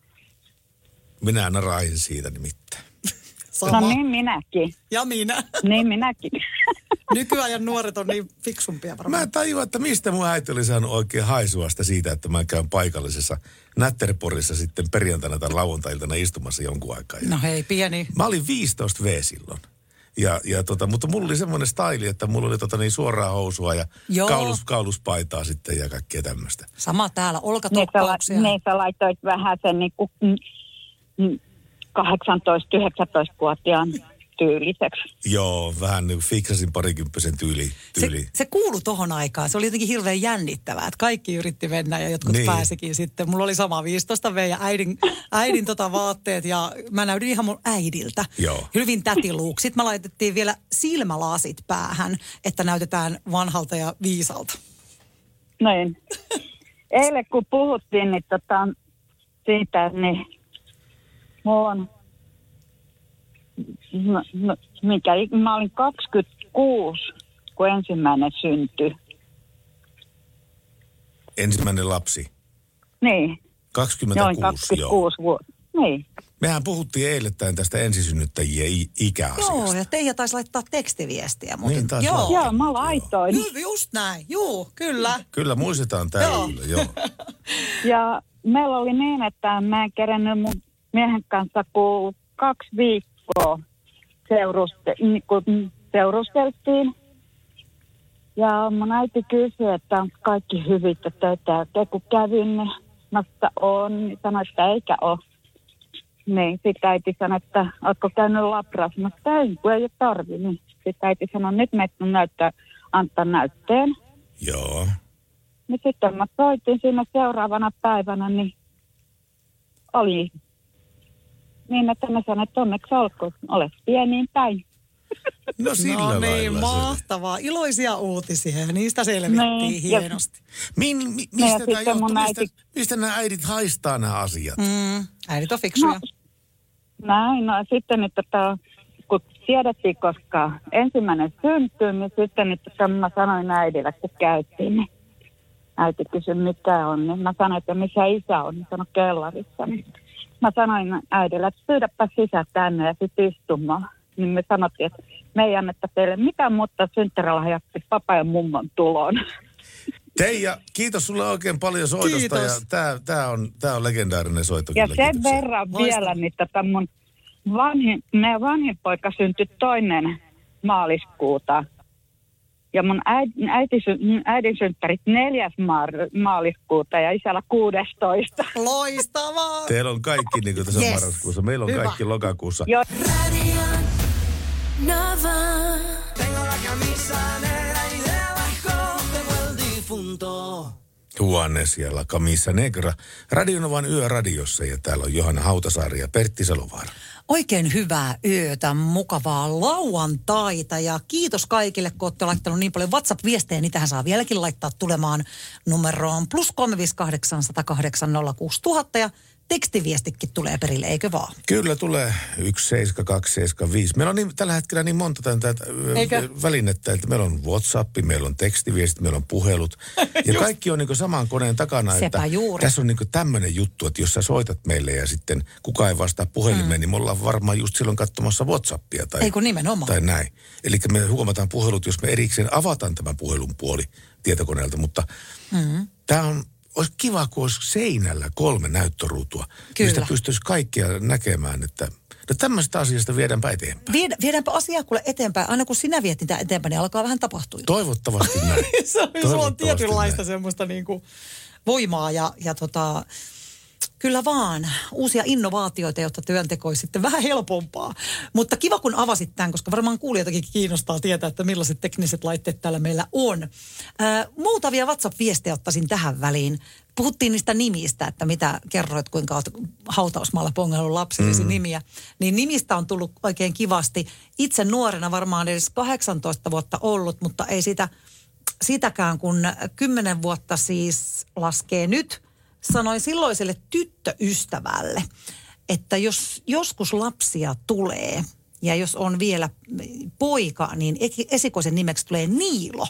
[1.21, 2.85] Minä narahin siitä nimittäin.
[3.73, 4.75] No niin minäkin.
[4.91, 5.43] Ja minä.
[5.63, 6.31] Niin minäkin.
[7.15, 9.11] Nykyajan nuoret on niin fiksumpia varmaan.
[9.21, 12.45] Mä en tajua, että mistä mun äiti oli saanut oikein haisua sitä siitä, että mä
[12.45, 13.37] käyn paikallisessa
[13.77, 17.21] Nätterporissa sitten perjantaina tai lauantailtana istumassa jonkun aikaa.
[17.29, 18.07] No hei, pieni.
[18.17, 19.61] Mä olin 15 V silloin.
[20.19, 23.75] Ja, ja tota, mutta mulla oli semmoinen staili, että mulla oli tota niin suoraa housua
[23.75, 24.29] ja Joo.
[24.29, 26.67] kaulus, kauluspaitaa sitten ja kaikkea tämmöistä.
[26.77, 28.37] Sama täällä, Niin olkatoppauksia.
[28.37, 30.37] la- niin sä laitoit vähän sen niin kuin mm,
[31.19, 31.39] mm,
[31.99, 33.89] 18-19-vuotiaan
[34.39, 35.17] tyyliseksi.
[35.25, 37.71] Joo, vähän niin kuin fiksasin parikymppisen tyyli.
[38.01, 38.23] tyyli.
[38.23, 39.49] Se, se kuului tohon aikaan.
[39.51, 42.47] Se oli jotenkin hirveän jännittävää, että kaikki yritti mennä ja jotkut Niin.
[42.47, 43.31] pääsikin sitten.
[43.31, 44.99] Mulla oli sama 15 V ja äidin,
[45.33, 48.25] äidin tota vaatteet ja mä näytin ihan mun äidiltä.
[48.39, 48.69] Joo.
[48.75, 49.61] Hyvin tätiluuk.
[49.61, 54.59] Sitten me laitettiin vielä silmälasit päähän, että näytetään vanhalta ja viisalta.
[55.61, 55.97] Niin.
[56.91, 58.69] Eilen kun puhuttiin niin tota,
[59.47, 60.27] siitä, niin
[61.45, 61.91] mulla on,
[64.05, 65.11] no, no, mikä,
[65.43, 67.03] mä olin 26,
[67.55, 68.95] kun ensimmäinen syntyi.
[71.37, 72.31] Ensimmäinen lapsi.
[73.01, 73.39] Niin,
[73.73, 74.41] 26, noin joo.
[74.51, 75.53] 26 vuotta.
[75.77, 76.07] Niin.
[76.41, 78.71] Mehän puhuttiin eilettäin tästä ensisynnyttäjien
[79.01, 79.53] ikäasiasta.
[79.53, 81.57] Joo, ja Teija taisi laittaa tekstiviestiä.
[81.57, 82.17] Mutta Niin taisi joo.
[82.17, 82.43] laittaa.
[82.45, 83.35] Joo, mä laitoin.
[83.37, 85.25] Ju- Just näin, juu, kyllä.
[85.31, 86.25] Kyllä muistetaan tämä.
[86.25, 86.47] Joo.
[86.49, 86.85] Kyllä, joo.
[87.85, 90.53] Ja meillä oli niin, että mä en kerennyt mun
[90.93, 93.59] miehen kanssa kuin kaksi viikkoa
[94.29, 96.95] seuruste, niin seurusteltiin.
[98.37, 102.71] Ja mun äiti kysyi, että on kaikki hyvin, että töitä kun kävin, niin
[103.21, 105.19] että on, niin sanoi, että eikä ole.
[106.27, 109.01] Niin, sitten äiti sanoi, että ootko käynyt labrassa?
[109.01, 110.39] Mä ei, kun ei ole tarvi.
[110.39, 112.51] Niin sitten äiti sanoi, nyt meitä näyttää,
[112.93, 113.95] antaa näytteen.
[114.47, 114.87] Joo.
[115.69, 118.53] Niin sitten mä soitin sinne seuraavana päivänä, niin
[119.93, 120.31] oli
[121.69, 124.65] niin, että mä sanoin, että onneksi olkoon, olet pieniin päin.
[125.59, 126.61] No sillä no niin, se.
[126.61, 127.39] mahtavaa.
[127.39, 130.41] Iloisia uutisia ja niistä selvittiin Niin, hienosti.
[130.77, 131.95] Min, mi, No mistä, ja tämä johtuu?
[132.09, 134.59] mun Mistä, äiti- mistä nämä äidit haistaa nämä asiat?
[134.59, 135.93] Mm, äidit on fiksuja.
[135.93, 135.99] No,
[137.03, 138.59] näin, no sitten nyt tota,
[139.09, 144.89] kun tiedettiin, koska ensimmäinen syntyi, niin sitten nyt tota, mä sanoin äidille, kun käytiin, niin
[145.77, 149.67] äiti kysyi, mitä on, niin mä sanoin, että missä isä on, niin sanoi kellarissa.
[149.67, 149.85] Niin
[150.41, 153.89] mä sanoin äidille, että pyydäpä sisä tänne ja sitten istumaan.
[154.17, 155.03] Niin me sanottiin, että
[155.35, 159.15] me ei annetta teille mitään muuta synttärälahjaksi papa ja mummon tuloon.
[160.17, 162.19] Teija, kiitos sulle oikein paljon soitosta.
[162.19, 162.61] Kiitos.
[162.61, 164.73] Ja tämä, tämä, on, tämä on legendaarinen soitto.
[164.75, 165.37] Ja kyllä, sen kiitoksia.
[165.37, 166.89] verran vielä, niin tota mun
[167.53, 170.23] vanhin, meidän vanhin poika syntyi toinen
[170.63, 171.65] maaliskuuta.
[172.77, 173.35] Ja mun äiti,
[174.25, 178.45] äidin synttärit neljäs maar- maaliskuuta ja isällä 16.
[178.57, 179.67] Loistavaa.
[179.67, 180.93] Teillä on kaikki niin kuin tässä Yes.
[180.95, 181.43] marraskuussa.
[181.43, 181.83] Meillä on Hyvä.
[181.85, 182.65] kaikki lokakuussa.
[182.69, 182.83] Jo,
[191.21, 192.93] Juanes ja La Camisa Negra.
[193.33, 196.89] Radionovan yöradiossa ja täällä on Johanna Hautasaari ja Pertti Salovaara.
[197.29, 203.61] Oikein hyvää yötä, mukavaa lauantaita ja kiitos kaikille, kun olette laittanut niin paljon WhatsApp-viestejä.
[203.61, 205.25] Niitähän saa vieläkin laittaa tulemaan
[205.67, 209.11] numeroon plus 358 108 06000 ja
[209.49, 211.35] tekstiviestikin tulee perille, eikö vaan?
[211.47, 213.97] Kyllä tulee 17275.
[213.97, 215.65] Meillä on niin, tällä hetkellä niin monta tätä
[215.95, 216.29] Eikö?
[216.43, 219.77] välinettä, että meillä on WhatsApp, meillä on tekstiviestit, meillä on puhelut.
[220.25, 221.93] Ja kaikki on niin saman koneen takana.
[221.93, 222.63] Sepä että juuri.
[222.63, 226.27] Tässä on niin tämmöinen juttu, että jos sä soitat meille ja sitten kukaan ei vastaa
[226.27, 226.81] puhelimeen, mm.
[226.81, 229.07] niin me ollaan varmaan just silloin katsomassa WhatsAppia.
[229.07, 229.87] Tai, Ei kun nimenomaan.
[229.87, 230.33] Tai näin.
[230.65, 233.85] Eli me huomataan puhelut, jos me erikseen avataan tämä puhelun puoli
[234.23, 235.03] tietokoneelta, mutta
[235.53, 235.89] mm.
[236.07, 236.45] tämä on
[236.77, 239.91] olisi kiva, kun olisi seinällä kolme näyttöruutua, Kyllä.
[239.91, 241.89] mistä pystyisi kaikkia näkemään, että
[242.31, 243.93] no tämmöistä asiasta viedäänpä eteenpäin.
[243.93, 245.51] Viedä, viedäänpä asiaa kuule eteenpäin.
[245.51, 247.61] Aina kun sinä viet niitä eteenpäin, niin alkaa vähän tapahtua.
[247.67, 248.65] Toivottavasti näin.
[248.85, 250.27] se on, sulla on tietynlaista näin.
[250.27, 251.03] semmoista niin kuin
[251.67, 253.05] voimaa ja, ja tota,
[253.99, 257.95] kyllä vaan uusia innovaatioita, jotta työnteko olisi sitten vähän helpompaa.
[258.33, 262.79] Mutta kiva kun avasit tämän, koska varmaan kuulijoitakin kiinnostaa tietää, että millaiset tekniset laitteet täällä
[262.79, 263.49] meillä on.
[263.99, 266.59] Ää, muutamia WhatsApp-viestejä ottaisin tähän väliin.
[266.95, 269.51] Puhuttiin niistä nimistä, että mitä kerroit, kuinka olet
[269.89, 271.49] hautausmaalla pongaillut lapsillesi mm.
[271.49, 271.83] nimiä.
[272.19, 274.07] Niin nimistä on tullut oikein kivasti.
[274.39, 277.89] Itse nuorena varmaan edes 18 vuotta ollut, mutta ei sitä
[278.63, 279.43] sitäkään, kun
[279.77, 282.26] kymmenen vuotta siis laskee nyt,
[282.61, 285.03] sanoin silloiselle tyttöystävälle,
[285.69, 288.25] että jos joskus lapsia tulee
[288.63, 289.51] ja jos on vielä
[290.19, 290.97] poika, niin
[291.31, 292.87] esikoisen nimeksi tulee Niilo.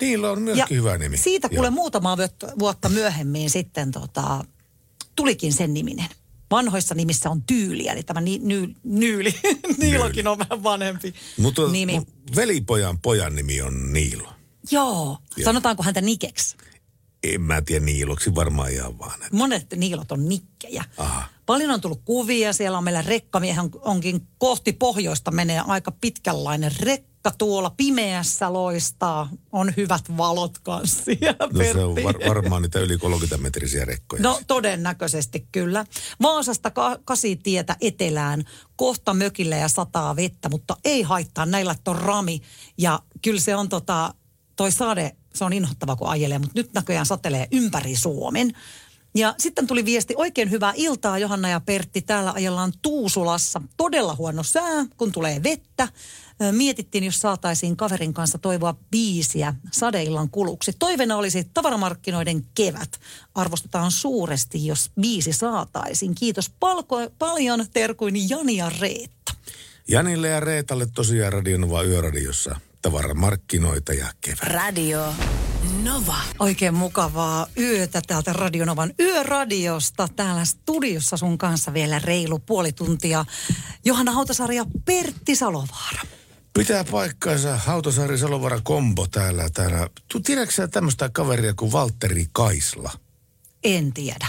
[0.00, 1.16] Niillä on myöskin hyvä nimi.
[1.18, 4.44] Siitä kuule vuotta- vuotta myöhemmin sitten tota,
[5.16, 6.06] tulikin sen niminen.
[6.50, 9.34] Vanhoissa nimissä on tyyli, eli tämä ni, ny, Nyyli.
[9.78, 11.92] Niilokin on vähän vanhempi Mutta nimi.
[11.92, 12.06] mun
[12.36, 14.32] velipojan pojan nimi on Niilo.
[14.70, 15.44] Joo, Joo.
[15.44, 16.56] sanotaanko häntä Nikeksi?
[17.22, 19.14] En mä tiedä Niiloksi, varmaan ihan vaan.
[19.22, 20.84] että- Monet niilot on nikkejä.
[20.98, 21.24] Aha.
[21.46, 27.30] Paljon on tullut kuvia, siellä on meillä rekkamiehen onkin kohti pohjoista menee aika pitkänlainen rekka
[27.38, 29.28] tuolla pimeässä loistaa.
[29.52, 34.22] On hyvät valot kanssa siellä, No se on var, varmaan niitä yli 30 metrisiä rekkoja.
[34.22, 35.84] No todennäköisesti kyllä.
[36.22, 38.44] Vaasasta ka- kasitietä etelään,
[38.76, 42.40] kohta mökille ja sataa vettä, mutta ei haittaa, näillä on rami.
[42.78, 44.14] Ja kyllä se on tota,
[44.56, 48.52] toi sade, se on inhottava kun ajelee, mutta nyt näköjään satelee ympäri Suomen.
[49.14, 52.02] Ja sitten tuli viesti, oikein hyvää iltaa Johanna ja Pertti.
[52.02, 53.62] Täällä ajellaan Tuusulassa.
[53.76, 55.88] Todella huono sää, kun tulee vettä.
[56.52, 60.72] Mietittiin, jos saataisiin kaverin kanssa toivoa biisiä sadeillan kuluksi.
[60.78, 63.00] Toiveena olisi tavaramarkkinoiden kevät.
[63.34, 66.14] Arvostetaan suuresti, jos biisi saataisiin.
[66.14, 69.32] Kiitos palko, paljon terkuin Jani ja Reetta.
[69.88, 74.38] Janille ja Reetalle tosiaan Radionova Yöradiossa tavaramarkkinoita ja kevät.
[74.42, 75.14] Radio
[75.82, 76.16] Nova.
[76.38, 80.08] Oikein mukavaa yötä täältä Radionovan yöradiosta.
[80.16, 83.24] Täällä studiossa sun kanssa vielä reilu puoli tuntia.
[83.84, 86.00] Johanna Hautasaari ja Pertti Salovaara.
[86.58, 89.48] Pitää paikkaansa Hautasaari Salovara kombo täällä.
[89.54, 89.88] täällä.
[90.08, 92.90] Tu- Tiedätkö sä tämmöistä kaveria kuin Valtteri Kaisla?
[93.64, 94.26] En tiedä.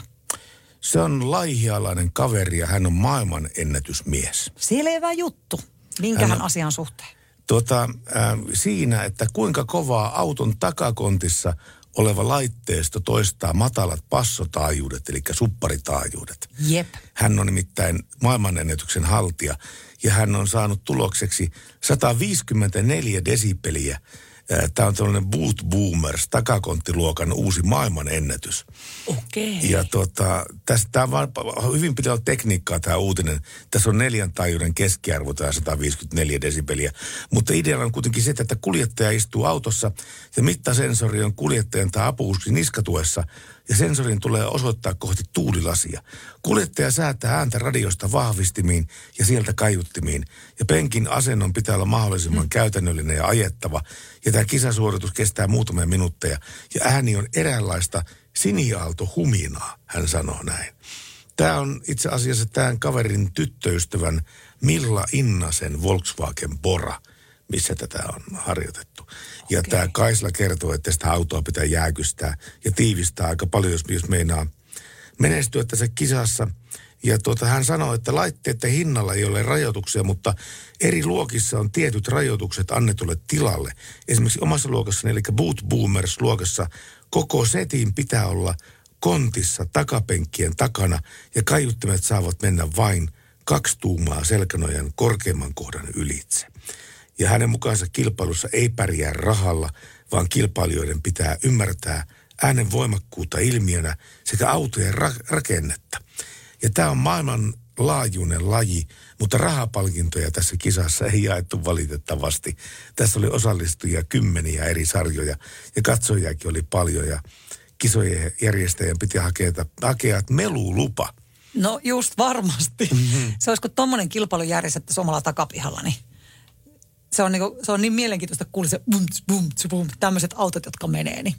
[0.81, 4.51] Se on laihialainen kaveri ja hän on maailman ennätysmies.
[4.55, 5.59] Selvä juttu.
[6.01, 7.16] Minkähän Hän on- asian suhteen?
[7.47, 11.53] Tota, äh, siinä, että kuinka kovaa auton takakontissa
[11.97, 16.49] oleva laitteisto toistaa matalat passotaajuudet, eli supparitaajuudet.
[16.59, 16.87] Jep.
[17.13, 19.55] Hän on nimittäin maailmanennätyksen haltija
[20.03, 21.51] ja hän on saanut tulokseksi
[21.83, 23.99] 154 desibeliä.
[24.75, 28.65] Tämä on tällainen Boot Boomers, takakonttiluokan uusi maailmanennätys.
[29.07, 29.71] Okei.
[29.71, 31.31] Ja tota, tästä on vaan
[31.73, 33.41] hyvin pitää tekniikkaa tämä uutinen.
[33.71, 36.91] Tässä on neljän taajuuden keskiarvo, tämä 154 desibeliä.
[37.31, 39.91] Mutta ideana on kuitenkin se, että kuljettaja istuu autossa
[40.37, 43.23] ja mittasensori on kuljettajan tai apuuski niskatuessa
[43.69, 46.03] ja sensorin tulee osoittaa kohti tuulilasia.
[46.41, 48.87] Kuljettaja säätää ääntä radiosta vahvistimiin
[49.19, 50.25] ja sieltä kaiuttimiin.
[50.59, 53.81] Ja penkin asennon pitää olla mahdollisimman käytännöllinen ja ajettava.
[54.25, 56.39] Ja tämä kisasuoritus kestää muutamia minuutteja.
[56.75, 58.03] Ja ääni on eräänlaista
[58.35, 60.73] siniaalto huminaa, hän sanoo näin.
[61.35, 64.21] Tämä on itse asiassa tämän kaverin tyttöystävän
[64.61, 67.01] Milla Innasen Volkswagen Bora,
[67.51, 69.07] missä tätä on harjoitettu.
[69.49, 74.07] Ja tämä Kaisla kertoo, että sitä autoa pitää jääkystää ja tiivistää aika paljon, jos, jos
[74.07, 74.47] meinaa
[75.19, 76.47] menestyä tässä kisassa.
[77.03, 80.33] Ja tuota, hän sanoi, että laitteiden hinnalla ei ole rajoituksia, mutta
[80.81, 83.71] eri luokissa on tietyt rajoitukset annetulle tilalle.
[84.07, 86.69] Esimerkiksi omassa luokassani, eli Boot Boomers luokassa,
[87.09, 88.55] koko setin pitää olla
[88.99, 90.99] kontissa takapenkkien takana
[91.35, 93.09] ja kaiuttimet saavat mennä vain
[93.45, 96.47] kaksi tuumaa selkänojan korkeimman kohdan ylitse.
[97.19, 99.69] Ja hänen mukaansa kilpailussa ei pärjää rahalla,
[100.11, 102.05] vaan kilpailijoiden pitää ymmärtää
[102.41, 106.01] äänen voimakkuutta ilmiönä sekä autojen ra- rakennetta.
[106.61, 108.87] Ja tämä on maailman laajuinen laji,
[109.19, 112.57] mutta rahapalkintoja tässä kisassa ei jaettu valitettavasti.
[112.95, 115.35] Tässä oli osallistujia kymmeniä eri sarjoja
[115.75, 117.21] ja katsojiakin oli paljon ja
[117.77, 121.13] kisojen järjestäjän piti hakea, hakea melulupa.
[121.53, 122.89] No just varmasti.
[122.93, 123.33] Mm-hmm.
[123.39, 125.95] Se olisi, kun tuommoinen kilpailu järjestettäisiin omalla takapihalla, niin
[127.11, 130.65] se on, niinku, se on niin mielenkiintoista, kun kuuli se bum, bum, bum, tämmöiset autot,
[130.65, 131.35] jotka menee, niin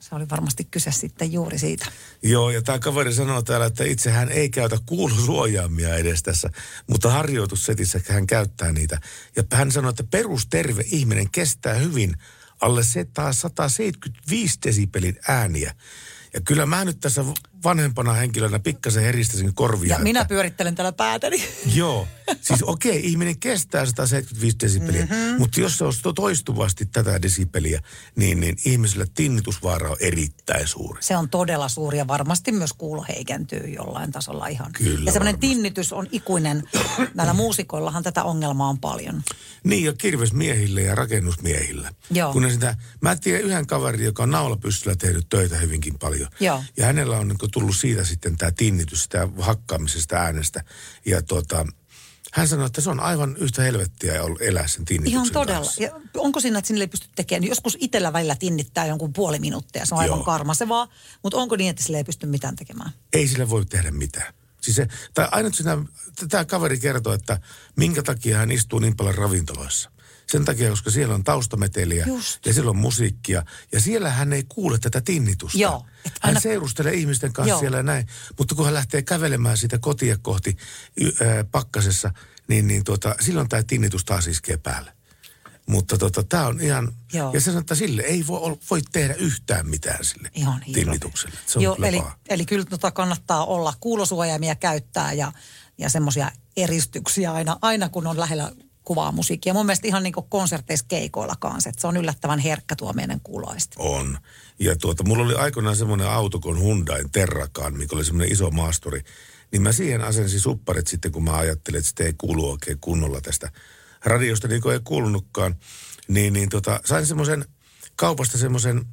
[0.00, 1.86] se oli varmasti kyse sitten juuri siitä.
[2.22, 6.50] Joo, ja tämä kaveri sanoo täällä, että itse hän ei käytä kuulusuojaamia edes tässä,
[6.86, 9.00] mutta harjoitussetissä hän käyttää niitä.
[9.36, 12.16] Ja hän sanoo, että perusterve ihminen kestää hyvin
[12.60, 15.74] alle 175 desibelin ääniä.
[16.34, 17.24] Ja kyllä mä nyt tässä
[17.64, 19.94] vanhempana henkilönä pikkasen heristäisin korvia.
[19.94, 21.44] Ja minä pyörittelen täällä päätäni.
[21.74, 22.08] Joo,
[22.40, 25.38] siis okei, okay, ihminen kestää 175 desibeliä, mm-hmm.
[25.38, 27.80] mutta jos se on toistuvasti tätä desibeliä,
[28.16, 31.02] niin, niin ihmiselle tinnitusvaara on erittäin suuri.
[31.02, 34.72] Se on todella suuri ja varmasti myös kuulo heikentyy jollain tasolla ihan.
[34.72, 36.62] Kyllä, ja semmoinen tinnitys on ikuinen.
[37.14, 39.22] Näillä muusikoillahan tätä ongelmaa on paljon.
[39.64, 41.88] Niin, ja kirvesmiehille ja rakennusmiehille.
[42.10, 42.32] Joo.
[42.32, 46.28] Kun sitä, mä tiedän yhden kaverin, joka on naulapyssyllä tehnyt töitä hyvinkin paljon.
[46.40, 46.62] Joo.
[46.76, 50.64] Ja hänellä on niin tullut siitä sitten tämä tinnitys, sitä hakkaamisesta äänestä.
[51.06, 51.66] Ja tuota,
[52.32, 55.60] hän sanoi, että se on aivan yhtä helvettiä elää sen tinnityksen Ihan todella.
[55.60, 55.82] kanssa.
[55.82, 57.48] Ja onko siinä, että sinne ei pysty tekemään?
[57.48, 59.86] Joskus itsellä välillä tinnittää jonkun puoli minuuttia.
[59.86, 60.88] Se on aivan karmasevaa.
[61.22, 62.90] Mutta onko niin, että sille ei pysty mitään tekemään?
[63.12, 64.34] Ei sille voi tehdä mitään.
[64.60, 65.78] Siis se, tai ainut siinä,
[66.28, 67.40] tämä kaveri kertoo, että
[67.76, 69.90] minkä takia hän istuu niin paljon ravintoloissa.
[70.26, 72.46] Sen takia, koska siellä on taustameteliä Just.
[72.46, 73.44] ja siellä on musiikkia.
[73.72, 75.58] Ja siellä hän ei kuule tätä tinnitusta.
[75.58, 75.86] Joo.
[76.04, 76.40] Hän aina...
[76.40, 77.60] seurustelee ihmisten kanssa Joo.
[77.60, 78.06] siellä ja näin.
[78.38, 80.56] Mutta kun hän lähtee kävelemään sitä kotia kohti
[81.20, 82.10] ää, pakkasessa,
[82.48, 84.92] niin, niin tuota, silloin tämä tinnitus taas iskee päälle.
[85.66, 86.92] Mutta tota, tämä on ihan...
[87.12, 87.32] Joo.
[87.32, 91.36] Ja se sanoo, että sille ei voi, voi tehdä yhtään mitään sille Ihan tinnitukselle.
[91.46, 95.32] Se on Joo, eli, eli kyllä tota kannattaa olla kuulosuojaimia käyttää ja,
[95.78, 98.52] ja semmoisia eristyksiä aina, aina, kun on lähellä
[98.90, 99.54] kuvaa musiikkia.
[99.54, 103.20] Mun mielestä ihan niin kuin konserteissa keikoilla kanssa, että se on yllättävän herkkä tuo meidän
[103.20, 103.76] kuuloista.
[103.78, 104.18] On.
[104.58, 109.00] Ja tuota, mulla oli aikoinaan semmoinen auto kuin Hyundai Terrakaan, mikä oli semmoinen iso maasturi.
[109.52, 113.20] Niin mä siihen asensin supparit sitten, kun mä ajattelin, että sitä ei kuulu oikein kunnolla
[113.20, 113.50] tästä
[114.04, 115.56] radiosta, niin kuin ei kuulunutkaan.
[116.08, 117.44] Niin, niin tota, sain semmoisen
[117.96, 118.84] kaupasta semmoisen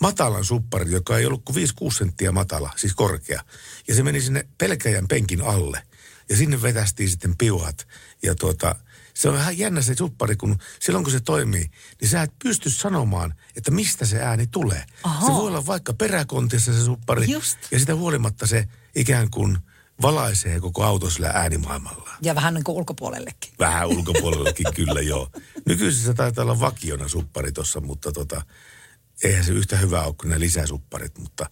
[0.00, 1.56] matalan supparin, joka ei ollut kuin
[1.90, 3.42] 5-6 senttiä matala, siis korkea.
[3.88, 5.82] Ja se meni sinne pelkäjän penkin alle.
[6.28, 7.86] Ja sinne vetästiin sitten piuhat.
[8.22, 8.76] Ja tuota,
[9.14, 11.70] se on vähän jännä se suppari, kun silloin kun se toimii,
[12.00, 14.84] niin sä et pysty sanomaan, että mistä se ääni tulee.
[15.02, 15.26] Aha.
[15.26, 17.58] Se voi olla vaikka peräkontissa se suppari, Just.
[17.70, 19.58] ja sitä huolimatta se ikään kuin
[20.02, 22.10] valaisee koko auto sillä äänimaailmalla.
[22.22, 23.52] Ja vähän niin kuin ulkopuolellekin.
[23.58, 25.30] Vähän ulkopuolellakin kyllä joo.
[25.66, 28.42] Nykyisessä taitaa olla vakiona suppari tuossa, mutta tota,
[29.22, 31.46] eihän se yhtä hyvä ole kuin ne lisäsupparit, mutta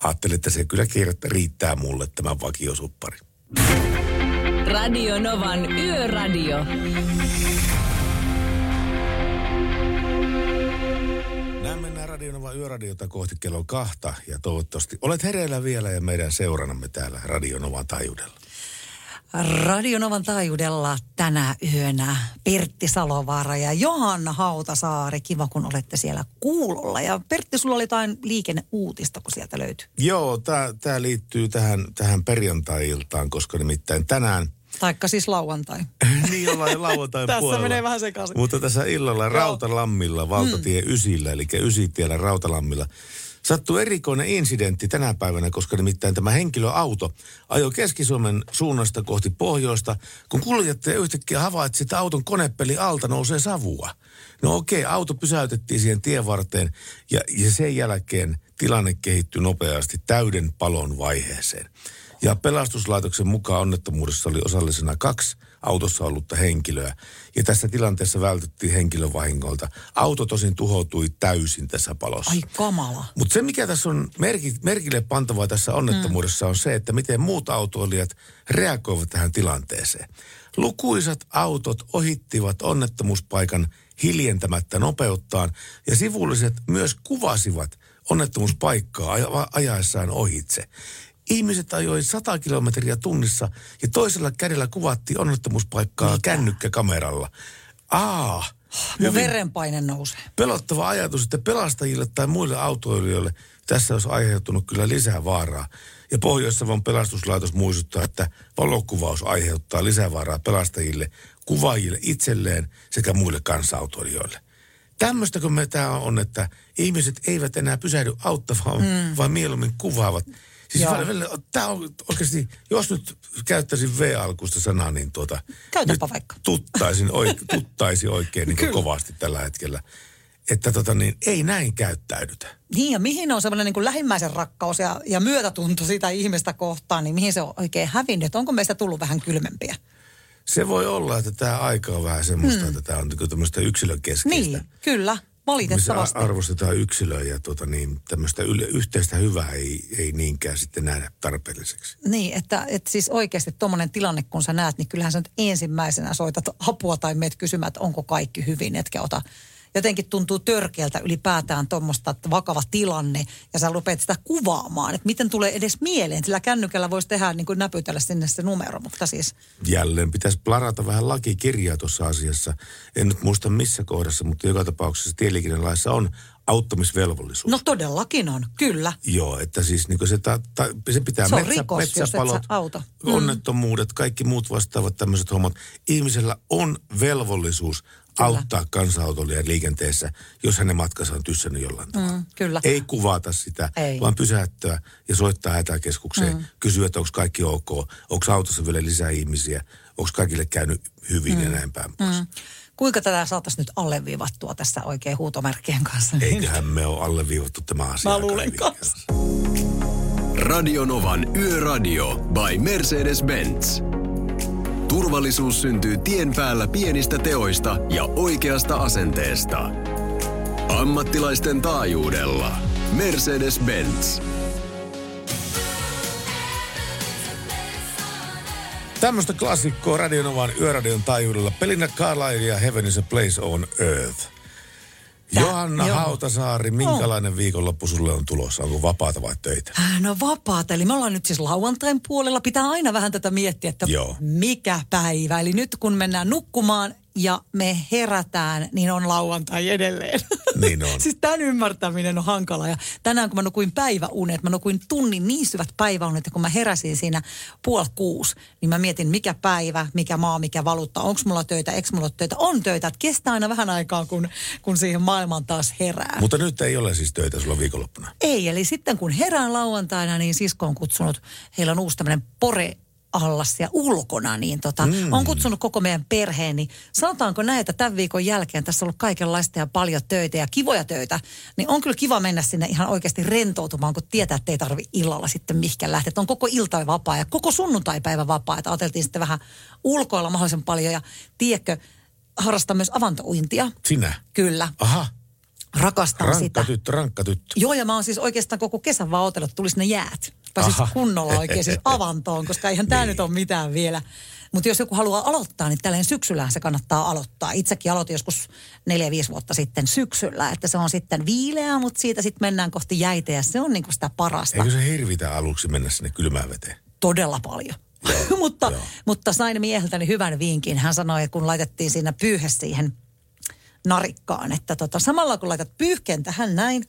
[0.00, 0.86] ajattelin, että se kyllä
[1.24, 3.18] riittää mulle tämä vakiosuppari.
[4.66, 6.64] Radio Novan Yöradio.
[11.62, 16.88] Näin mennään Radionova Yöradiota kohti kello kahta ja toivottavasti olet hereillä vielä ja meidän seuranamme
[16.88, 18.34] täällä Radionovan taajuudella.
[19.42, 25.20] Radionovan taajuudella tänä yönä Pertti Salovaara ja Johanna Hautasaari.
[25.20, 27.00] Kiva, kun olette siellä kuulolla.
[27.00, 29.88] Ja Pertti, sulla oli jotain liikenneuutista, kun sieltä löytyy.
[29.98, 30.38] Joo,
[30.80, 34.46] tämä liittyy tähän, tähän perjantai-iltaan, koska nimittäin tänään
[34.80, 35.80] Taikka siis lauantai.
[36.30, 37.62] niin ollaan jo lauantain Tässä puolella.
[37.62, 38.38] menee vähän sekaisin.
[38.38, 40.88] Mutta tässä illalla Rautalammilla, valtatie mm.
[40.88, 42.86] ysillä, eli ysitiellä Rautalammilla,
[43.44, 47.14] sattuu erikoinen incidentti tänä päivänä, koska nimittäin tämä henkilöauto
[47.48, 49.96] ajoi Keski-Suomen suunnasta kohti pohjoista,
[50.28, 53.90] kun kuljettaja yhtäkkiä havaitsi, että auton konepeli alta nousee savua.
[54.42, 56.70] No okei, auto pysäytettiin siihen tien varteen
[57.10, 61.70] ja, ja sen jälkeen tilanne kehittyi nopeasti täyden palon vaiheeseen.
[62.22, 66.94] Ja pelastuslaitoksen mukaan onnettomuudessa oli osallisena kaksi autossa ollutta henkilöä.
[67.36, 69.68] Ja tässä tilanteessa vältyttiin henkilövahingolta.
[69.94, 72.30] Auto tosin tuhoutui täysin tässä palossa.
[72.30, 73.04] Ai kamala.
[73.18, 77.48] Mutta se, mikä tässä on merki, merkille pantavaa tässä onnettomuudessa, on se, että miten muut
[77.48, 78.10] autoilijat
[78.50, 80.08] reagoivat tähän tilanteeseen.
[80.56, 83.66] Lukuisat autot ohittivat onnettomuuspaikan
[84.02, 85.52] hiljentämättä nopeuttaan,
[85.86, 87.78] ja sivulliset myös kuvasivat
[88.10, 90.68] onnettomuuspaikkaa aja- ajaessaan ohitse.
[91.30, 93.48] Ihmiset ajoi 100 kilometriä tunnissa
[93.82, 96.20] ja toisella kädellä kuvattiin onnettomuuspaikkaa Mitä?
[96.22, 97.30] kännykkäkameralla.
[97.90, 98.44] Aa,
[98.98, 100.20] Mun verenpaine nousee.
[100.36, 103.34] pelottava ajatus, että pelastajille tai muille autoilijoille
[103.66, 105.68] tässä olisi aiheutunut kyllä lisää vaaraa.
[106.10, 111.10] Ja Pohjois-Savon pelastuslaitos muistuttaa, että valokuvaus aiheuttaa lisävaaraa pelastajille,
[111.46, 114.40] kuvaajille itselleen sekä muille kansautoilijoille.
[114.98, 116.48] Tämmöistä kun me tämä on, että
[116.78, 119.16] ihmiset eivät enää pysähdy auttamaan, mm.
[119.16, 120.24] vaan mieluummin kuvaavat.
[120.74, 121.38] Siis Joo.
[121.52, 125.42] tämä on oikeasti, jos nyt käyttäisin V-alkuista sanaa, niin tuota...
[125.70, 126.36] Käytäpä vaikka.
[126.42, 129.82] Tuttaisin, oike, tuttaisi oikein niin kovasti tällä hetkellä.
[130.50, 132.46] Että tota niin, ei näin käyttäydytä.
[132.74, 137.04] Niin ja mihin on semmoinen niin kuin lähimmäisen rakkaus ja, ja myötätunto sitä ihmistä kohtaan,
[137.04, 138.34] niin mihin se on oikein hävinnyt?
[138.34, 139.76] Onko meistä tullut vähän kylmempiä?
[140.44, 142.68] Se voi olla, että tämä aika on vähän semmoista, Hmm.
[142.68, 144.28] että tämä on niin tämmöistä yksilökeskeistä.
[144.28, 146.18] Niin, kyllä, valitettavasti.
[146.18, 151.98] arvostetaan yksilöä ja tota niin, tämmöistä yle, yhteistä hyvää ei, ei niinkään sitten nähdä tarpeelliseksi.
[152.04, 156.14] Niin, että, että siis oikeasti tuommoinen tilanne, kun sä näet, niin kyllähän sä nyt ensimmäisenä
[156.14, 159.22] soitat apua tai meet kysymään, että onko kaikki hyvin, etkä ota.
[159.74, 165.30] Jotenkin tuntuu törkeältä ylipäätään tuommoista, että vakava tilanne, ja sä rupeat sitä kuvaamaan, että miten
[165.30, 166.24] tulee edes mieleen.
[166.24, 169.34] Sillä kännykällä voisi tehdä niin kuin näpytellä sinne se numero, mutta siis
[169.66, 172.54] Jälleen pitäisi plarata vähän lakikirjaa tuossa asiassa.
[172.96, 176.10] En nyt muista missä kohdassa, mutta joka tapauksessa tieliikennelaissa on
[176.46, 177.50] auttamisvelvollisuus.
[177.50, 178.92] No todellakin on, kyllä.
[179.06, 182.46] Joo, että siis niin se, ta, ta, se pitää Se on metsä, rikos, metsäpalot, sä
[182.48, 182.82] auta.
[183.02, 183.14] Mm.
[183.14, 185.54] onnettomuudet, kaikki muut vastaavat tämmöiset hommat.
[185.88, 187.84] Ihmisellä on velvollisuus
[188.14, 188.38] Kyllä.
[188.38, 190.12] auttaa kansanautolia liikenteessä,
[190.42, 192.12] jos hänen matkansa on tyssännyt jollain tavalla.
[192.12, 192.60] Mm, kyllä.
[192.64, 194.00] Ei kuvata sitä, Ei.
[194.00, 196.36] vaan pysäyttää ja soittaa hätäkeskukseen.
[196.36, 196.44] Mm.
[196.60, 197.70] Kysyä, että onko kaikki ok,
[198.10, 199.64] onko autossa vielä lisää ihmisiä,
[199.98, 200.80] onko kaikille käynyt
[201.10, 201.54] hyvin ja Mm.
[201.54, 202.20] näin päin pois.
[202.20, 202.26] Mm.
[202.76, 206.16] Kuinka tätä saataisiin nyt alleviivattua tässä oikein huutomerkkien kanssa?
[206.20, 208.10] Eiköhän me ole alleviivattu tämä asia.
[208.10, 208.96] Mä luulen kanssa.
[210.38, 214.03] Radionovan Yöradio by Mercedes-Benz.
[214.88, 219.70] Turvallisuus syntyy tien päällä pienistä teoista ja oikeasta asenteesta.
[220.68, 222.56] Ammattilaisten taajuudella.
[222.92, 224.22] Mercedes-Benz.
[229.00, 231.52] Tämmöistä klassikkoa Radionovan yöradion taajuudella.
[231.60, 234.33] Pelinä Carlisle ja Heaven is a place on earth.
[235.40, 235.96] Johanna joo.
[235.96, 238.62] Hautasaari, minkälainen viikonloppu sulle on tulossa?
[238.62, 239.72] Onko vapaata vai töitä?
[240.00, 242.40] No vapaata, eli me ollaan nyt siis lauantain puolella.
[242.40, 244.16] Pitää aina vähän tätä miettiä, että Joo.
[244.20, 245.40] mikä päivä.
[245.40, 250.20] Eli nyt kun mennään nukkumaan ja me herätään, niin on lauantai edelleen.
[250.60, 251.00] Niin on.
[251.00, 252.68] siis tämän ymmärtäminen on hankala.
[252.68, 256.48] Ja tänään kun mä nukuin päiväunet, mä nukuin tunnin niin syvät päiväunet, että kun mä
[256.48, 257.22] heräsin siinä
[257.64, 261.88] puoli kuusi, niin mä mietin mikä päivä, mikä maa, mikä valuutta, onko mulla töitä, eikö
[261.92, 262.36] mulla töitä.
[262.38, 264.28] On töitä, että kestää aina vähän aikaa, kun,
[264.62, 266.18] kun siihen maailmaan taas herää.
[266.20, 268.12] Mutta nyt ei ole siis töitä sulla viikonloppuna.
[268.20, 271.22] Ei, eli sitten kun herään lauantaina, niin sisko on kutsunut,
[271.58, 272.76] heillä on uusi tämmöinen pore
[273.14, 275.12] allas ja ulkona, niin tota, mm.
[275.12, 278.98] on kutsunut koko meidän perheen, niin sanotaanko näin, että tämän viikon jälkeen tässä on ollut
[278.98, 281.20] kaikenlaista ja paljon töitä ja kivoja töitä,
[281.56, 285.28] niin on kyllä kiva mennä sinne ihan oikeasti rentoutumaan, kun tietää, että ei tarvi illalla
[285.28, 286.08] sitten mihinkään lähteä.
[286.08, 289.38] Että on koko ilta vapaa ja koko sunnuntaipäivä vapaa, että ajateltiin sitten vähän
[289.84, 291.00] ulkoilla mahdollisimman paljon ja
[291.38, 291.76] tiedätkö,
[292.36, 293.70] harrastaa myös avantouintia.
[293.84, 294.14] Sinä?
[294.32, 294.68] Kyllä.
[294.78, 295.06] Aha.
[295.76, 296.64] Rakastan Rankka sitä.
[296.64, 297.54] tyttö, rankka tyttö.
[297.56, 300.34] Joo, ja mä oon siis oikeastaan koko kesän vaan otellut, että tulisi ne jäät.
[300.54, 300.92] Pääsis Aha.
[300.92, 304.02] kunnolla oikein siis avantoon, koska eihän tämä nyt ole mitään vielä.
[304.52, 307.52] Mutta jos joku haluaa aloittaa, niin tälleen syksyllä se kannattaa aloittaa.
[307.52, 308.48] Itsekin aloitin joskus
[308.86, 313.00] neljä, viisi vuotta sitten syksyllä, että se on sitten viileä, mutta siitä sitten mennään kohti
[313.00, 314.56] jäitä ja se on niinku sitä parasta.
[314.56, 316.76] Eikö se hirvitä aluksi mennä sinne kylmään veteen?
[317.00, 317.76] Todella paljon.
[318.38, 318.72] mutta,
[319.06, 320.78] mutta sain mieheltäni hyvän vinkin.
[320.78, 322.92] Hän sanoi, että kun laitettiin siinä pyyhe siihen
[323.86, 326.88] narikkaan, että tota, samalla kun laitat pyyhkeen tähän näin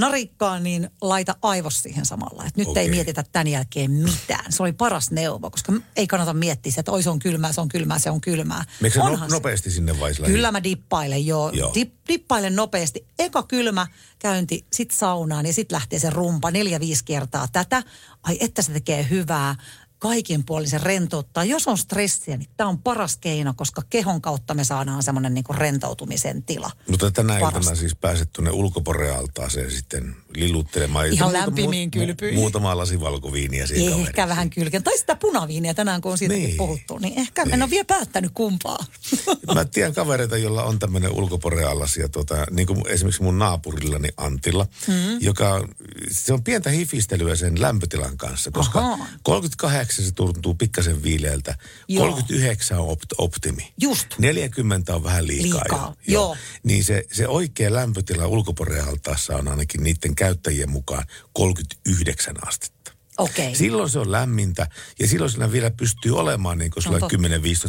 [0.00, 2.44] narikkaan, niin laita aivos siihen samalla.
[2.44, 2.82] Et nyt okay.
[2.82, 4.52] ei mietitä tämän jälkeen mitään.
[4.52, 7.68] Se oli paras neuvo, koska ei kannata miettiä, että oi se on kylmää, se on
[7.68, 8.64] kylmää, se on kylmää.
[8.80, 9.34] Meikö se no, se.
[9.34, 11.50] nopeasti sinne vai sillä Kyllä mä dippailen, joo.
[11.50, 11.72] Joo.
[11.74, 13.06] Dip, dippailen nopeasti.
[13.18, 13.86] Eka kylmä
[14.18, 17.82] käynti, sit saunaan ja sit lähtee se rumpa neljä-viisi kertaa tätä.
[18.22, 19.56] Ai että se tekee hyvää.
[20.00, 21.44] Kaikin puolin se rentouttaa.
[21.44, 25.52] Jos on stressiä, niin tämä on paras keino, koska kehon kautta me saadaan semmoinen niinku
[25.52, 26.70] rentoutumisen tila.
[26.90, 27.58] Mutta tänä Parasta.
[27.58, 31.06] iltana siis pääset tuonne ulkoporealtaaseen sitten liluttelemaan.
[31.06, 32.38] Ihan Muutama- lämpimiin kylpyihin.
[32.38, 34.28] Muutama lasi valkoviiniä siinä Ehkä kaveriksi.
[34.28, 34.82] vähän kylken.
[34.82, 36.56] Tai sitä punaviiniä tänään, kun on siitäkin Niin.
[36.56, 36.98] puhuttu.
[36.98, 38.78] Niin ehkä en ole vielä päättänyt kumpaa.
[39.54, 44.66] Mä tiedän kavereita, jolla on tämmöinen ulkoporealas ja tota, niin kuin esimerkiksi mun naapurillani Antilla,
[44.88, 44.94] Mm.
[45.20, 45.68] joka,
[46.10, 49.06] se on pientä hifistelyä sen lämpötilan kanssa, koska Ahaa.
[49.22, 51.54] 38 se tuntuu pikkasen viileältä,
[51.88, 52.04] Joo.
[52.06, 53.72] 39 on opt- optimi.
[53.80, 54.06] Just.
[54.18, 56.12] 40 on vähän liikaa, Liikaa, jo.
[56.12, 56.36] joo.
[56.62, 62.92] Niin se, se oikea lämpötila ulkoporealtaassa on ainakin niiden käyttäjien mukaan 39 astetta.
[63.18, 63.54] Okei.
[63.54, 64.66] Silloin se on lämmintä
[64.98, 67.16] ja silloin siinä vielä pystyy olemaan niin kuin No totta.
[67.16, 67.20] 10-15